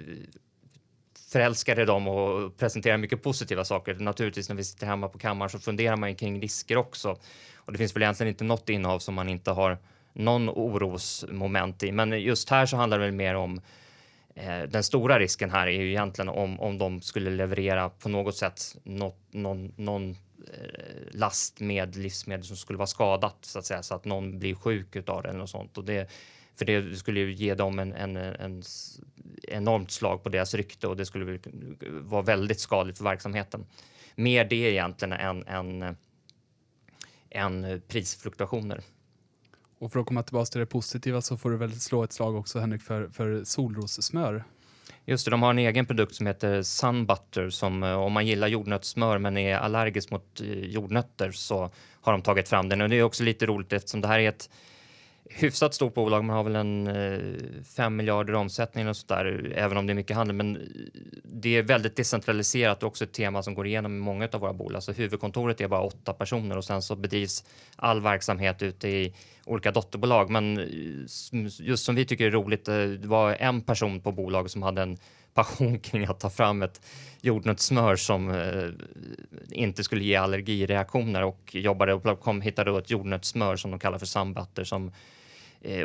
[1.29, 3.95] förälskade i dem och presenterar mycket positiva saker.
[3.95, 7.17] Naturligtvis när vi sitter hemma på kammaren så funderar man kring risker också.
[7.55, 9.79] Och det finns väl egentligen inte något innehav som man inte har
[10.13, 11.93] någon orosmoment i.
[11.93, 13.61] Men just här så handlar det väl mer om
[14.35, 18.37] eh, den stora risken här är ju egentligen om, om de skulle leverera på något
[18.37, 20.17] sätt något, någon, någon eh,
[21.11, 24.97] last med livsmedel som skulle vara skadat så att säga så att någon blir sjuk
[24.97, 26.11] utav det eller något sånt och det
[26.59, 28.63] för det skulle ju ge dem en, en, en
[29.49, 31.39] enormt slag på deras rykte och det skulle
[31.91, 33.67] vara väldigt skadligt för verksamheten.
[34.15, 35.97] Mer det egentligen än, än,
[37.31, 38.81] än prisfluktuationer.
[39.79, 42.37] Och för att komma tillbaka till det positiva så får du väl slå ett slag
[42.37, 44.45] också Henrik för, för solrossmör.
[45.05, 48.49] Just det, de har en egen produkt som heter Sunbutter som eh, om man gillar
[48.49, 51.71] jordnötssmör men är allergisk mot eh, jordnötter så
[52.01, 54.29] har de tagit fram den och det är också lite roligt eftersom det här är
[54.29, 54.51] ett
[55.29, 56.25] hyfsat stort bolag.
[56.25, 60.17] Man har väl en eh, 5 miljarder omsättning och sådär, även om det är mycket
[60.17, 60.37] handel.
[60.37, 60.63] Men eh,
[61.25, 64.53] det är väldigt decentraliserat och också ett tema som går igenom i många av våra
[64.53, 64.83] bolag.
[64.83, 67.45] Så huvudkontoret är bara åtta personer och sen så bedrivs
[67.77, 70.31] all verksamhet ute i olika dotterbolag.
[70.31, 74.63] Men eh, just som vi tycker är roligt, det var en person på bolaget som
[74.63, 74.99] hade en
[75.37, 76.81] passion kring att ta fram ett
[77.21, 78.69] jordnötssmör som eh,
[79.51, 83.99] inte skulle ge allergireaktioner och jobbade och kom, hittade då ett jordnötssmör som de kallar
[83.99, 84.93] för Sunbutter som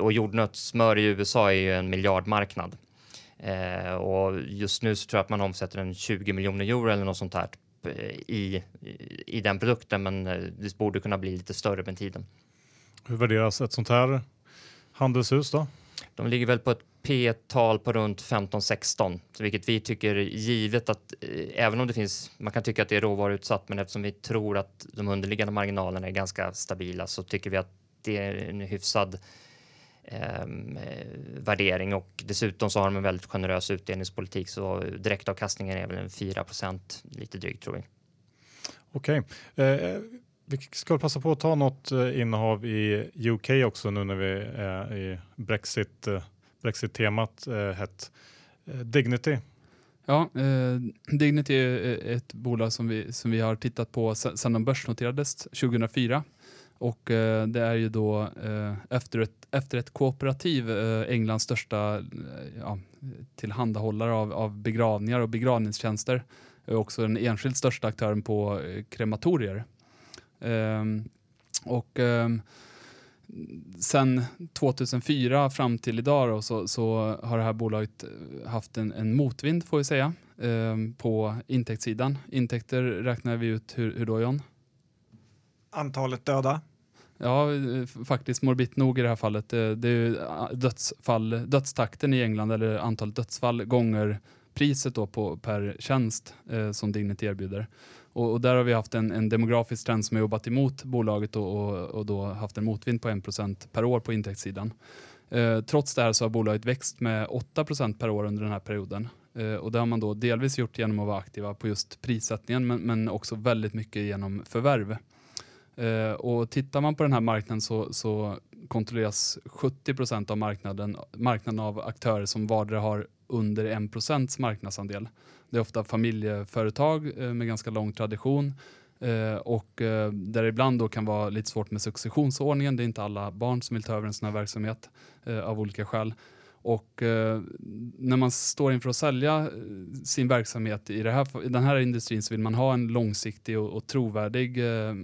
[0.02, 2.78] och jordnötssmör i USA är ju en miljardmarknad.
[3.44, 7.06] Eh, och just nu så tror jag att man omsätter en 20 miljoner euro eller
[7.06, 7.50] något sånt här
[7.84, 7.92] eh,
[8.28, 8.64] i,
[9.28, 10.24] i den produkten, men
[10.60, 12.26] det borde kunna bli lite större med tiden.
[13.08, 14.22] Hur värderas ett sånt här
[14.92, 15.68] handelshus då?
[16.16, 21.14] De ligger väl på ett P tal på runt 15-16, vilket vi tycker givet att
[21.54, 24.58] även om det finns, man kan tycka att det är råvaruutsatt, men eftersom vi tror
[24.58, 27.72] att de underliggande marginalerna är ganska stabila så tycker vi att
[28.02, 29.20] det är en hyfsad
[30.04, 30.46] eh,
[31.38, 36.10] värdering och dessutom så har de en väldigt generös utdelningspolitik så direktavkastningen är väl en
[36.10, 37.84] 4% lite drygt tror vi.
[38.92, 39.24] Okej,
[39.56, 39.66] okay.
[39.66, 40.00] eh,
[40.46, 44.32] vi ska passa på att ta något eh, innehav i UK också nu när vi
[44.56, 46.24] är i Brexit, eh,
[46.62, 48.12] Brexit-temat eh, hett.
[48.66, 49.38] Eh, Dignity.
[50.06, 50.80] Ja, eh,
[51.18, 56.24] Dignity är ett bolag som vi, som vi har tittat på sedan de börsnoterades 2004.
[56.82, 61.98] Och eh, det är ju då eh, efter, ett, efter ett kooperativ, eh, Englands största
[61.98, 62.04] eh,
[62.60, 62.80] ja,
[63.36, 66.24] tillhandahållare av, av begravningar och begravningstjänster,
[66.66, 69.64] är också den enskilt största aktören på eh, krematorier.
[70.40, 71.10] Ehm,
[71.66, 72.42] och ehm,
[73.80, 74.22] sen
[74.54, 79.16] 2004 fram till idag då, så, så, har det här bolaget eh, haft en, en
[79.16, 82.18] motvind får vi säga ehm, på intäktssidan.
[82.32, 84.42] Intäkter räknar vi ut hur, hur då John?
[85.70, 86.62] Antalet döda.
[87.24, 87.48] Ja,
[88.06, 89.54] faktiskt morbid nog i det här fallet.
[89.54, 94.20] Eh, det, är är eh, dödsfall, dödstakten i England eller antalet dödsfall gånger
[94.54, 97.68] priset då på, per tjänst eh, som Dignity erbjuder.
[98.14, 101.36] Och, och, där har vi haft en, en, demografisk trend som har jobbat emot bolaget
[101.36, 104.74] och, och, och då haft en motvind på 1% per år på intäktssidan.
[105.30, 108.60] Eh, trots det här så har bolaget växt med 8% per år under den här
[108.60, 109.10] perioden.
[109.36, 112.68] Eh, och det har man då delvis gjort genom att vara aktiva på just prissättningen
[112.68, 114.98] men, men också väldigt mycket genom förvärv.
[115.76, 118.38] Eh, och tittar man på den här marknaden så, så
[118.68, 125.10] kontrolleras 70 procent av marknaden, marknaden av aktörer som vardera har under 1 procents marknadsandel.
[125.50, 128.54] Det är ofta familjeföretag eh, med ganska lång tradition
[129.00, 132.76] eh, och eh, där det ibland då kan vara lite svårt med successionsordningen.
[132.76, 134.90] Det är inte alla barn som vill ta över en sån här verksamhet
[135.24, 136.14] eh, av olika skäl.
[136.64, 137.42] Och eh,
[137.98, 139.48] när man står inför att sälja eh,
[140.04, 143.70] sin verksamhet i, här, i, den här industrin så vill man ha en långsiktig och,
[143.70, 144.96] och trovärdig eh,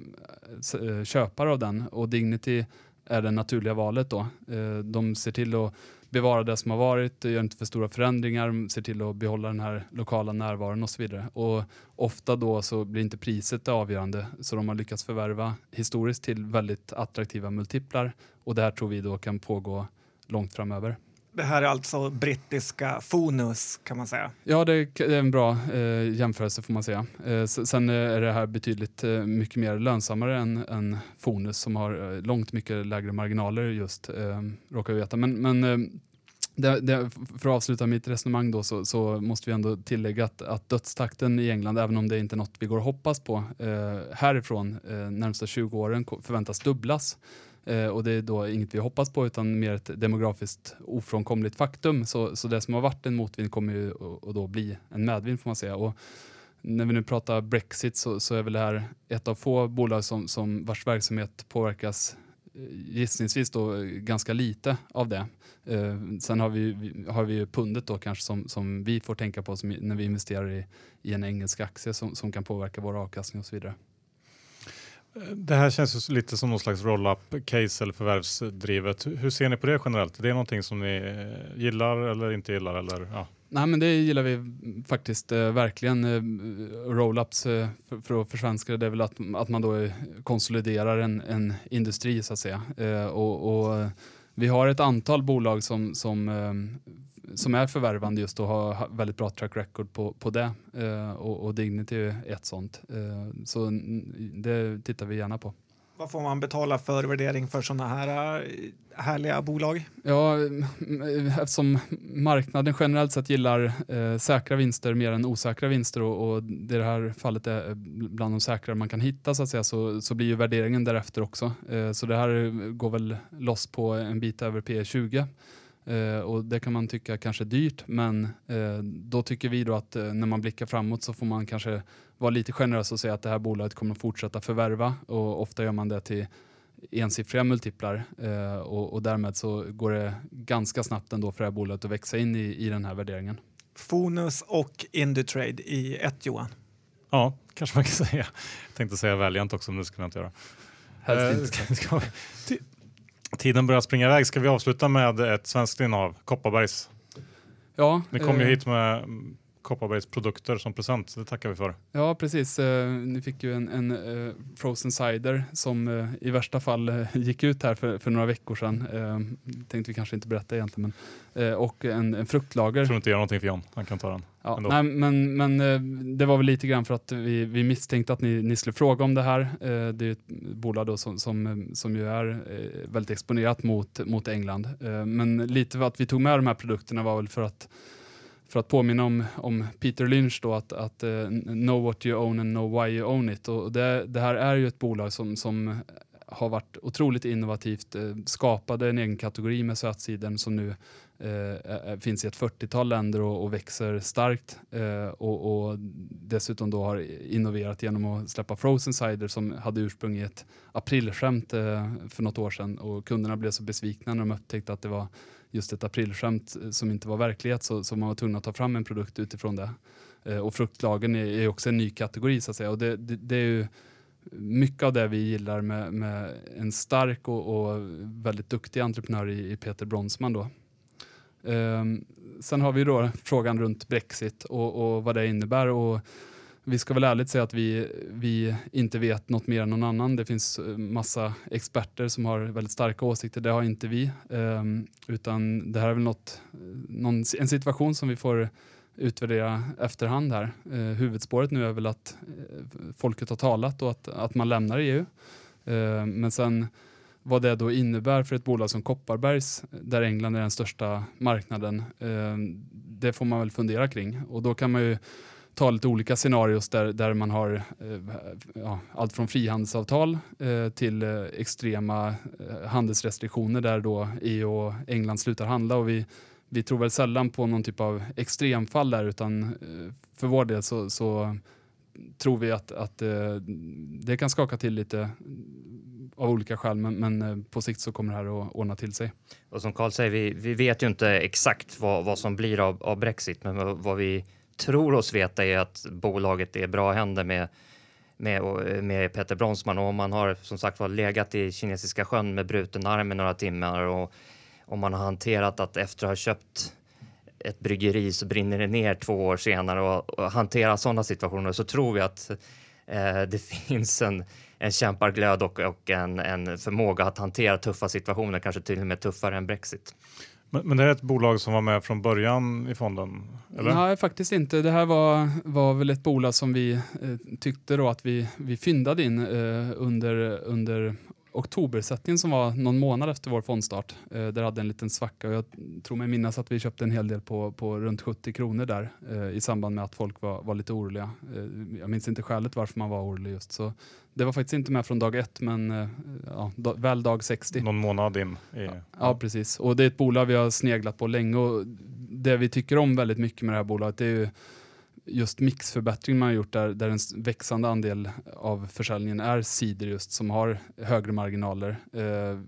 [0.82, 2.66] eh, köpare av den och Dignity
[3.06, 4.20] är det naturliga valet då.
[4.48, 5.74] Eh, de ser till att
[6.10, 9.60] bevara det som har varit, gör inte för stora förändringar, ser till att behålla den
[9.60, 11.30] här lokala närvaron och så vidare.
[11.34, 11.64] Och
[11.96, 16.46] ofta då så blir inte priset det avgörande, så de har lyckats förvärva historiskt till
[16.46, 18.14] väldigt attraktiva multiplar
[18.44, 19.88] och det här tror vi då kan pågå
[20.28, 20.98] långt framöver.
[21.38, 24.32] Det här är alltså brittiska Fonus kan man säga.
[24.44, 27.06] Ja, det är en bra eh, jämförelse får man säga.
[27.26, 31.76] Eh, sen eh, är det här betydligt eh, mycket mer lönsammare än, än Fonus som
[31.76, 34.42] har eh, långt mycket lägre marginaler just, eh,
[34.72, 35.18] råkar vi veta.
[35.18, 35.78] Men, men eh,
[36.56, 40.42] det, det, för att avsluta mitt resonemang då så, så, måste vi ändå tillägga att,
[40.42, 43.44] att dödstakten i England, även om det inte är något vi går och hoppas på
[43.60, 47.18] eh, härifrån eh, närmsta 20 åren förväntas dubblas.
[47.68, 52.06] Eh, och det är då inget vi hoppas på utan mer ett demografiskt ofrånkomligt faktum.
[52.06, 53.92] Så, så det som har varit en motvind kommer ju
[54.22, 55.76] att då bli en medvind får man säga.
[55.76, 55.94] Och
[56.62, 60.04] när vi nu pratar Brexit så, så är väl det här ett av få bolag
[60.04, 62.18] som, som vars verksamhet påverkas
[62.56, 65.26] eh, gissningsvis då ganska lite av det.
[65.66, 69.42] Eh, sen har vi, har vi ju pundet då kanske som, som vi får tänka
[69.42, 70.66] på som, när vi investerar i,
[71.02, 73.74] i en engelsk aktie som, som kan påverka vår avkastning och så vidare.
[75.34, 79.08] Det här känns lite som någon slags roll-up case eller förvärvsdrivet.
[79.08, 80.20] Hur ser ni på det generellt?
[80.20, 82.76] Är det någonting som ni eh, gillar eller inte gillar?
[82.76, 83.28] Eller, ja?
[83.50, 84.54] Nej men det gillar vi
[84.88, 86.04] faktiskt eh, verkligen.
[86.04, 86.22] Eh,
[86.92, 89.92] Rollups eh, för, för att försvenska det, är väl att, att man då eh,
[90.24, 92.62] konsoliderar en, en industri så att säga.
[92.78, 93.90] Eh, och, och,
[94.40, 96.54] vi har ett antal bolag som, som, eh,
[97.36, 100.52] som är förvärvande just och har ha- väldigt bra track record på, på det.
[100.74, 102.82] Eh, och, och Dignity är ett sånt.
[102.90, 103.70] Eh, så
[104.34, 105.54] det tittar vi gärna på.
[105.98, 109.90] Vad får man betala för värdering för sådana här eh, härliga bolag?
[110.04, 111.80] Ja, mm, eftersom
[112.14, 117.14] marknaden generellt sett gillar eh, säkra vinster mer än osäkra vinster och, och det här
[117.18, 117.74] fallet är
[118.10, 121.22] bland de säkrare man kan hitta så att säga så, så blir ju värderingen därefter
[121.22, 121.52] också.
[121.70, 125.28] Eh, så det här går väl loss på en bit över P 20
[125.88, 129.76] eh, och det kan man tycka kanske är dyrt men eh, då tycker vi då
[129.76, 131.82] att eh, när man blickar framåt så får man kanske
[132.18, 135.64] vara lite generös och säga att det här bolaget kommer att fortsätta förvärva och ofta
[135.64, 136.28] gör man det till
[136.92, 141.52] ensiffriga multiplar eh, och, och därmed så går det ganska snabbt ändå för det här
[141.52, 143.40] bolaget att växa in i, i den här värderingen.
[143.76, 146.48] Fonus och Indutrade i ett Johan.
[147.10, 148.26] Ja, kanske man kan säga.
[148.68, 150.32] Jag tänkte säga Valiant också, men det skulle jag inte göra.
[151.02, 152.64] Helst Eh, inte.
[153.38, 154.28] tiden börjar springa iväg.
[154.28, 156.90] Ska vi avsluta med ett svenskt innehav, Kopparbergs?
[157.76, 159.04] Ja, Ni kom ju eh, hit med
[159.68, 161.76] Kopparbergs produkter som present, det tackar vi för.
[161.92, 162.60] Ja, precis.
[162.60, 167.44] Eh, ni fick ju en, en eh, frozen cider som eh, i värsta fall gick
[167.44, 168.88] ut här för, för några veckor sedan.
[169.68, 170.94] Tänkte vi kanske inte berätta egentligen.
[171.34, 172.82] Men, och en, en fruktlager.
[172.82, 174.22] Jag tror inte det gör någonting för John, han kan ta den.
[174.42, 178.22] Ja, nej, men men det var väl lite grann för att vi, vi misstänkte att
[178.22, 179.48] ni, ni skulle fråga om det här.
[179.92, 182.44] Det är ett bolag som, som, som ju är
[182.92, 184.70] väldigt exponerat mot, mot England.
[185.06, 187.68] Men lite för att vi tog med de här produkterna var väl för att
[188.50, 192.40] för att påminna om, om Peter Lynch då att, att uh, know what you own
[192.40, 193.48] and know why you own it.
[193.48, 195.82] Och det, det här är ju ett bolag som, som
[196.28, 200.76] har varit otroligt innovativt, eh, skapade en egen kategori med sötsidern som nu
[201.20, 205.76] eh, finns i ett 40-tal länder och, och växer starkt eh, och, och
[206.10, 211.54] dessutom då har innoverat genom att släppa Frozen Cider som hade ursprung i ett aprilskämt
[211.54, 214.90] eh, för något år sedan och kunderna blev så besvikna när de upptäckte att det
[214.90, 215.08] var
[215.52, 218.54] just ett aprilskämt eh, som inte var verklighet så, så man var tvungen att ta
[218.54, 219.70] fram en produkt utifrån det.
[220.24, 223.16] Eh, och fruktlagen är, är också en ny kategori så att säga och det, det,
[223.16, 223.68] det är ju
[224.32, 229.52] mycket av det vi gillar med, med en stark och, och väldigt duktig entreprenör i,
[229.52, 230.48] i Peter Bronsman då.
[231.44, 232.06] Ehm,
[232.40, 235.68] sen har vi då frågan runt Brexit och, och vad det innebär.
[235.68, 236.00] Och
[236.70, 240.16] vi ska väl ärligt säga att vi, vi inte vet något mer än någon annan.
[240.16, 243.42] Det finns eh, massa experter som har väldigt starka åsikter.
[243.42, 244.12] Det har inte vi.
[244.30, 246.42] Ehm, utan det här är väl något,
[246.90, 248.50] någon, en situation som vi får
[248.96, 250.52] utvärdera efterhand här.
[250.72, 252.64] Eh, huvudspåret nu är väl att eh,
[252.98, 255.06] folket har talat och att, att man lämnar EU.
[255.66, 256.68] Ehm, men sen
[257.24, 261.84] vad det då innebär för ett bolag som Kopparbergs, där England är den största marknaden,
[262.00, 264.22] ehm, det får man väl fundera kring.
[264.30, 264.98] Och då kan man ju
[265.58, 268.16] ta lite olika scenarios där, där man har eh,
[268.56, 275.18] ja, allt från frihandelsavtal eh, till eh, extrema eh, handelsrestriktioner där då EU och England
[275.18, 275.76] slutar handla.
[275.76, 276.06] Och vi,
[276.50, 280.64] vi tror väl sällan på någon typ av extremfall där utan eh, för vår del
[280.64, 281.38] så, så
[282.18, 283.36] tror vi att, att eh,
[284.02, 285.10] det kan skaka till lite
[286.16, 288.94] av olika skäl men, men eh, på sikt så kommer det här att ordna till
[288.94, 289.12] sig.
[289.50, 292.84] Och som Carl säger, vi, vi vet ju inte exakt vad, vad som blir av,
[292.84, 294.26] av Brexit, men vad, vad vi
[294.58, 297.48] tror oss veta är att bolaget är i bra händer med,
[298.18, 298.44] med,
[298.84, 302.46] med Peter Bronsman och om man har som sagt var legat i kinesiska sjön med
[302.46, 304.12] bruten arm i några timmar och
[304.66, 306.74] om man har hanterat att efter att ha köpt
[307.40, 311.64] ett bryggeri så brinner det ner två år senare och, och hantera sådana situationer så
[311.64, 312.30] tror vi att
[312.86, 314.26] eh, det finns en,
[314.60, 319.00] en kämparglöd och, och en, en förmåga att hantera tuffa situationer, kanske till och med
[319.00, 319.96] tuffare än Brexit.
[320.50, 323.24] Men, men det är ett bolag som var med från början i fonden?
[323.58, 323.74] Eller?
[323.74, 324.62] Nej, faktiskt inte.
[324.62, 328.58] Det här var, var väl ett bolag som vi eh, tyckte då att vi, vi
[328.58, 330.96] fyndade in eh, under, under
[331.38, 333.96] oktobersättningen som var någon månad efter vår fondstart.
[334.12, 335.46] Eh, där hade en liten svacka och jag
[335.84, 338.92] tror mig minnas att vi köpte en hel del på, på runt 70 kronor där
[339.12, 341.10] eh, i samband med att folk var, var lite oroliga.
[341.36, 343.74] Eh, jag minns inte skälet varför man var orolig just så.
[344.14, 345.88] Det var faktiskt inte med från dag ett men eh,
[346.28, 347.62] ja, da, väl dag 60.
[347.62, 348.38] Någon månad in?
[348.54, 348.70] I,
[349.00, 349.60] Ja, precis.
[349.60, 351.66] Och det är ett bolag vi har sneglat på länge och
[352.10, 354.30] det vi tycker om väldigt mycket med det här bolaget är ju
[355.08, 360.12] just mixförbättring man har gjort där, där en växande andel av försäljningen är cider just
[360.12, 361.78] som har högre marginaler.
[361.94, 362.40] Eh,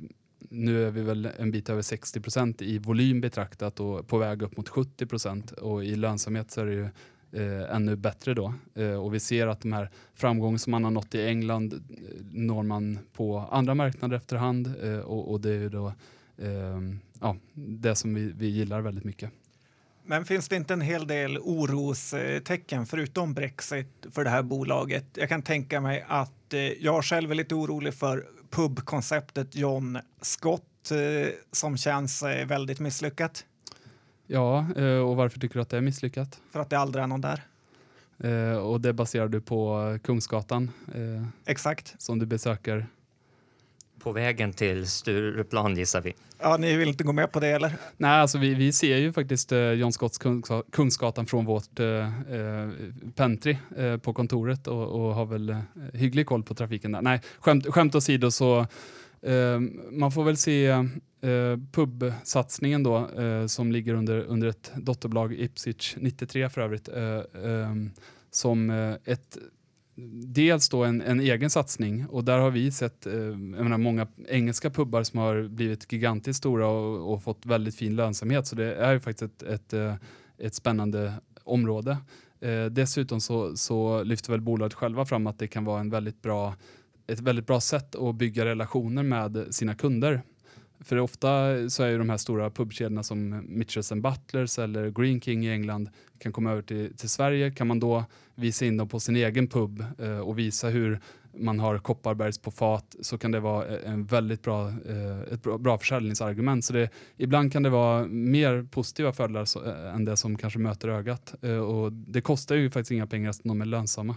[0.49, 4.41] nu är vi väl en bit över 60 procent i volym betraktat och på väg
[4.41, 6.87] upp mot 70 procent och i lönsamhet så är det ju
[7.31, 8.53] eh, ännu bättre då.
[8.75, 11.79] Eh, och vi ser att de här framgång som man har nått i England eh,
[12.31, 15.93] når man på andra marknader efterhand eh, och, och det är ju då
[16.37, 16.79] eh,
[17.21, 19.31] ja, det som vi, vi gillar väldigt mycket.
[20.09, 25.05] Men finns det inte en hel del orostecken förutom Brexit för det här bolaget?
[25.13, 30.91] Jag kan tänka mig att eh, jag själv är lite orolig för pubkonceptet John Scott
[30.91, 33.45] eh, som känns eh, väldigt misslyckat.
[34.27, 34.59] Ja,
[35.05, 36.41] och varför tycker du att det är misslyckat?
[36.51, 37.43] För att det aldrig är någon där.
[38.61, 40.71] Och det baserar du på Kungsgatan
[41.45, 41.95] Exakt.
[41.97, 42.87] som du besöker.
[43.99, 46.13] På vägen till Stureplan gissar vi.
[46.39, 47.73] Ja, ni vill inte gå med på det eller?
[47.97, 51.87] Nej, alltså vi, vi ser ju faktiskt eh, John Scotts Kungs, Kungsgatan från vårt eh,
[51.87, 52.69] eh,
[53.15, 55.57] pentry eh, på kontoret och, och har väl eh,
[55.93, 57.01] hygglig koll på trafiken där.
[57.01, 58.59] Nej, skämt, skämt åsido så
[59.21, 59.59] eh,
[59.91, 60.85] man får väl se eh,
[61.71, 66.89] pubsatsningen då eh, som ligger under, under ett dotterbolag Ipswich 93 för övrigt
[68.31, 69.37] som eh, ett
[70.23, 74.07] dels då en, en egen satsning och där har vi sett eh, jag menar, många
[74.27, 78.75] engelska pubbar som har blivit gigantiskt stora och, och fått väldigt fin lönsamhet så det
[78.75, 79.95] är ju faktiskt ett, ett, eh,
[80.37, 81.13] ett spännande
[81.43, 81.97] område.
[82.41, 86.21] Eh, dessutom så, så lyfter väl bolaget själva fram att det kan vara en väldigt
[86.21, 86.55] bra,
[87.07, 90.21] ett väldigt bra sätt att bygga relationer med sina kunder.
[90.79, 91.29] För ofta
[91.69, 95.89] så är ju de här stora pubkedjorna som Mitchells Butlers eller Green King i England
[96.19, 97.51] kan komma över till, till Sverige.
[97.51, 98.05] Kan man då
[98.39, 100.99] visa in dem på sin egen pub eh, och visa hur
[101.33, 105.43] man har Kopparbergs på fat så kan det vara eh, en väldigt bra, eh, ett
[105.43, 106.65] bra, bra försäljningsargument.
[106.65, 110.59] Så det, ibland kan det vara mer positiva fördelar så, eh, än det som kanske
[110.59, 111.33] möter ögat.
[111.41, 114.15] Eh, och det kostar ju faktiskt inga pengar att de är lönsamma.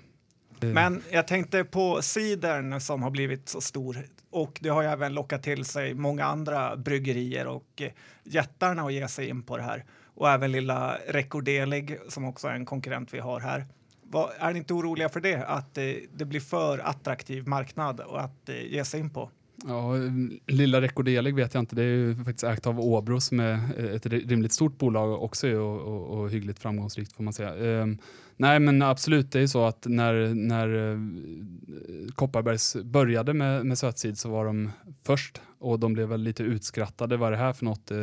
[0.62, 3.96] Eh, Men jag tänkte på cidern som har blivit så stor
[4.30, 7.90] och det har ju även lockat till sig många andra bryggerier och eh,
[8.24, 9.84] jättarna att ge sig in på det här.
[10.14, 13.66] Och även lilla Recordelig som också är en konkurrent vi har här.
[14.12, 15.44] Vad, är ni inte oroliga för det?
[15.46, 15.84] Att eh,
[16.14, 19.30] det blir för attraktiv marknad att eh, ge sig in på?
[19.66, 19.92] Ja,
[20.46, 21.76] lilla Recordelig vet jag inte.
[21.76, 25.48] Det är ju faktiskt ägt av Åbro som är eh, ett rimligt stort bolag också
[25.48, 27.82] och, och, och hyggligt framgångsrikt får man säga.
[27.82, 27.98] Ehm,
[28.36, 30.98] nej men absolut, det är ju så att när, när eh,
[32.14, 34.70] Kopparbergs började med, med sötsid så var de
[35.04, 37.16] först och de blev väl lite utskrattade.
[37.16, 37.90] Vad är det här för något?
[37.90, 37.98] Eh,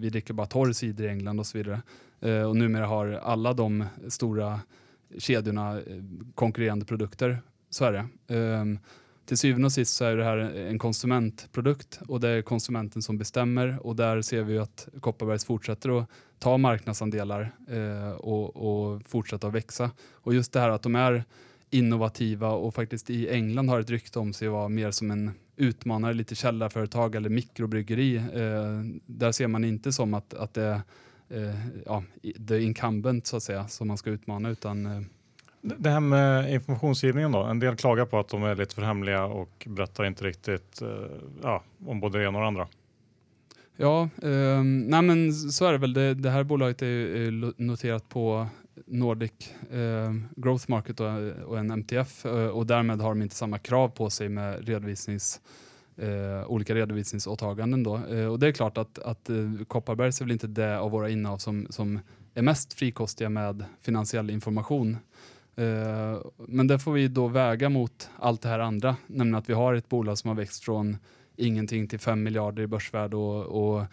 [0.00, 1.82] vi dricker bara torr cider i England och så vidare.
[2.20, 4.60] Eh, och numera har alla de stora
[5.18, 5.82] kedjorna eh,
[6.34, 7.42] konkurrerande produkter.
[7.70, 8.34] Så är det.
[8.36, 8.78] Um,
[9.26, 13.18] till syvende och sist så är det här en konsumentprodukt och det är konsumenten som
[13.18, 16.08] bestämmer och där ser vi att Kopparbergs fortsätter att
[16.38, 19.90] ta marknadsandelar eh, och, och fortsätta att växa.
[20.12, 21.24] Och just det här att de är
[21.70, 25.30] innovativa och faktiskt i England har ett rykte om sig att vara mer som en
[25.56, 28.16] utmanare, lite källarföretag eller mikrobryggeri.
[28.16, 30.80] Eh, där ser man inte som att, att det är
[31.84, 32.02] ja,
[32.48, 35.02] the incumbent så att säga som man ska utmana utan eh,
[35.60, 37.42] Det här med informationsgivningen då.
[37.42, 40.88] En del klagar på att de är lite för hemliga och berättar inte riktigt eh,
[41.42, 42.68] ja, om både det ena och det andra.
[43.76, 45.92] Ja, eh, nej men så är det väl.
[45.92, 48.46] Det, det här bolaget är, är noterat på
[48.86, 49.32] Nordic
[49.70, 51.06] eh, Growth Market och,
[51.46, 55.40] och en MTF eh, och därmed har de inte samma krav på sig med redovisnings,
[55.96, 57.82] eh, olika redovisningsåtaganden.
[57.82, 57.96] Då.
[57.96, 59.36] Eh, och det är klart att, att eh,
[59.68, 62.00] Kopparbergs är väl inte det av våra innehav som, som
[62.34, 64.96] är mest frikostiga med finansiell information.
[65.56, 69.54] Eh, men det får vi då väga mot allt det här andra, nämligen att vi
[69.54, 70.96] har ett bolag som har växt från
[71.36, 73.86] ingenting till 5 miljarder i börsvärde och, och eh,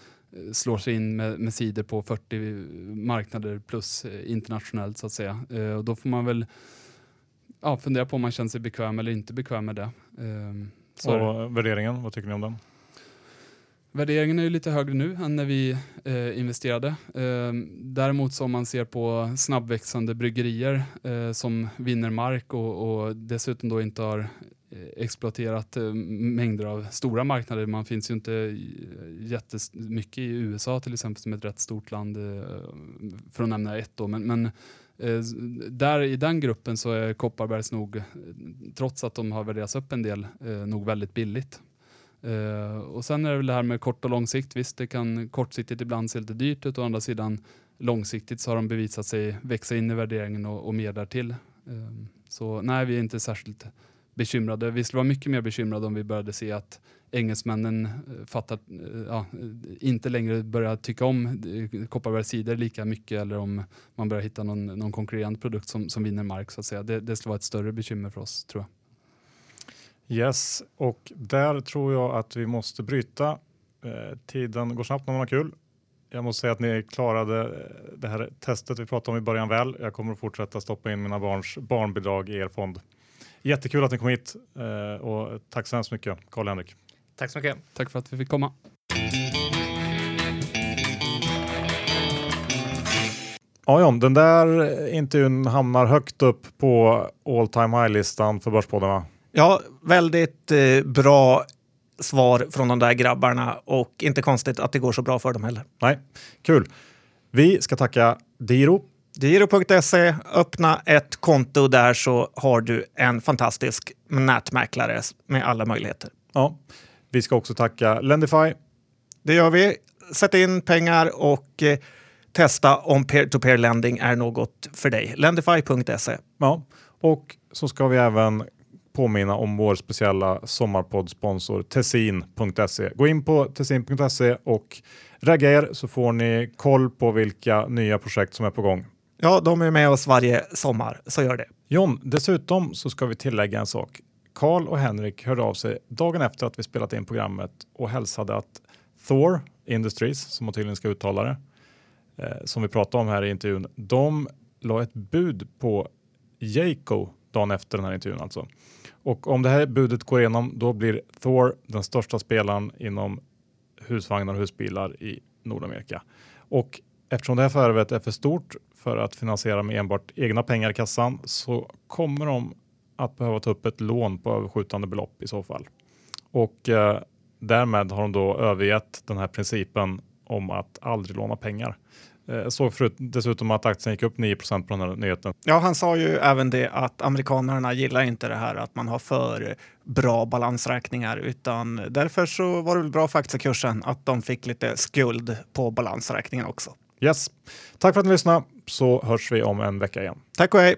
[0.52, 2.36] slår sig in med, med sidor på 40
[2.96, 5.46] marknader plus eh, internationellt så att säga.
[5.50, 6.46] Eh, och då får man väl
[7.62, 9.90] ja, fundera på om man känner sig bekväm eller inte bekväm med det.
[10.18, 11.20] Eh, så.
[11.20, 12.56] Och värderingen, vad tycker ni om den?
[13.95, 16.88] Värderingen är ju lite högre nu än när vi eh, investerade.
[17.14, 23.15] Eh, däremot så om man ser på snabbväxande bryggerier eh, som vinner mark och, och
[23.15, 24.20] dessutom då inte har
[24.70, 27.65] eh, exploaterat eh, mängder av stora marknader.
[27.65, 28.57] Man finns ju inte
[29.20, 32.44] jättemycket i USA till exempel som ett rätt stort land eh,
[33.32, 34.07] för att nämna ett då.
[34.07, 34.52] Men, men
[34.98, 35.20] Eh,
[35.70, 38.03] där i den gruppen så är Kopparbergs nog, eh,
[38.76, 41.61] trots att de har värderats upp en del, eh, nog väldigt billigt.
[42.22, 44.56] Eh, och sen är det väl det här med kort och lång sikt.
[44.56, 46.78] Visst, det kan kortsiktigt ibland se lite dyrt ut.
[46.78, 47.38] Å andra sidan
[47.78, 51.32] långsiktigt så har de bevisat sig växa in i värderingen och, och mer därtill.
[51.68, 53.65] Eh, så nej, vi är inte särskilt
[54.14, 54.72] bekymrade.
[54.72, 56.81] Vi skulle vara mycket mer bekymrade om vi började se att
[57.11, 59.26] engelsmännen eh, fattar, eh, ja,
[59.80, 63.64] inte längre börjar tycka om eh, Kopparbergs sidor lika mycket eller om
[63.95, 66.52] man börjar hitta någon, någon konkurrerande produkt som, som vinner mark.
[66.52, 66.84] Så att säga.
[66.84, 68.69] Det, det skulle vara ett större bekymmer för oss tror jag.
[70.18, 73.40] Yes, och där tror jag att vi måste bryta.
[73.84, 75.52] Eh, tiden går snabbt när man har kul.
[76.10, 79.77] Jag måste säga att ni klarade det här testet vi pratade om i början väl.
[79.80, 82.80] Jag kommer att fortsätta stoppa in mina barns barnbidrag i er fond.
[83.45, 86.76] Jättekul att ni kom hit eh, och tack så hemskt mycket Karl-Henrik.
[87.15, 87.57] Tack så mycket.
[87.74, 88.53] Tack för att vi fick komma.
[93.65, 99.02] Ja, John, den där intervjun hamnar högt upp på all time high-listan för Börspodden.
[99.32, 101.45] Ja, väldigt eh, bra
[101.99, 105.44] svar från de där grabbarna och inte konstigt att det går så bra för dem
[105.44, 105.64] heller.
[105.82, 105.99] Nej,
[106.41, 106.68] kul.
[107.32, 108.84] Vi ska tacka Diro.
[109.15, 116.10] Diro.se, öppna ett konto där så har du en fantastisk nätmäklare med alla möjligheter.
[116.34, 116.57] Ja,
[117.11, 118.53] vi ska också tacka Lendify.
[119.23, 119.76] Det gör vi.
[120.14, 121.77] Sätt in pengar och eh,
[122.31, 125.14] testa om peer-to-peer lending är något för dig.
[125.18, 126.18] Lendify.se.
[126.38, 126.65] Ja,
[127.02, 128.44] och så ska vi även
[128.95, 132.90] påminna om vår speciella sommarpoddsponsor Tessin.se.
[132.95, 134.81] Gå in på Tessin.se och
[135.22, 138.85] ragga er så får ni koll på vilka nya projekt som är på gång.
[139.24, 141.45] Ja, de är med oss varje sommar, så gör det.
[141.68, 144.02] John, dessutom så ska vi tillägga en sak.
[144.34, 148.36] Karl och Henrik hörde av sig dagen efter att vi spelat in programmet och hälsade
[148.36, 148.62] att
[149.08, 151.38] Thor Industries, som man tydligen ska uttala det,
[152.18, 154.28] eh, som vi pratade om här i intervjun, de
[154.60, 155.88] la ett bud på
[156.40, 158.48] Jayco dagen efter den här intervjun alltså.
[159.04, 163.20] Och om det här budet går igenom, då blir Thor den största spelaren inom
[163.88, 166.04] husvagnar och husbilar i Nordamerika.
[166.36, 166.82] Och
[167.14, 170.73] eftersom det här förvärvet är för stort för att finansiera med enbart egna pengar i
[170.73, 172.53] kassan så kommer de
[172.95, 175.68] att behöva ta upp ett lån på överskjutande belopp i så fall.
[176.31, 176.99] Och eh,
[177.40, 181.77] därmed har de då övergett den här principen om att aldrig låna pengar.
[182.26, 185.34] Jag såg förut dessutom att aktien gick upp 9% på den här nyheten.
[185.44, 188.99] Ja, han sa ju även det att amerikanerna gillar inte det här att man har
[188.99, 194.45] för bra balansräkningar utan därför så var det väl bra för aktiekursen att de fick
[194.45, 196.73] lite skuld på balansräkningen också.
[197.04, 197.32] Yes,
[197.78, 200.18] tack för att ni lyssnade så hörs vi om en vecka igen.
[200.38, 200.76] Tack och hej!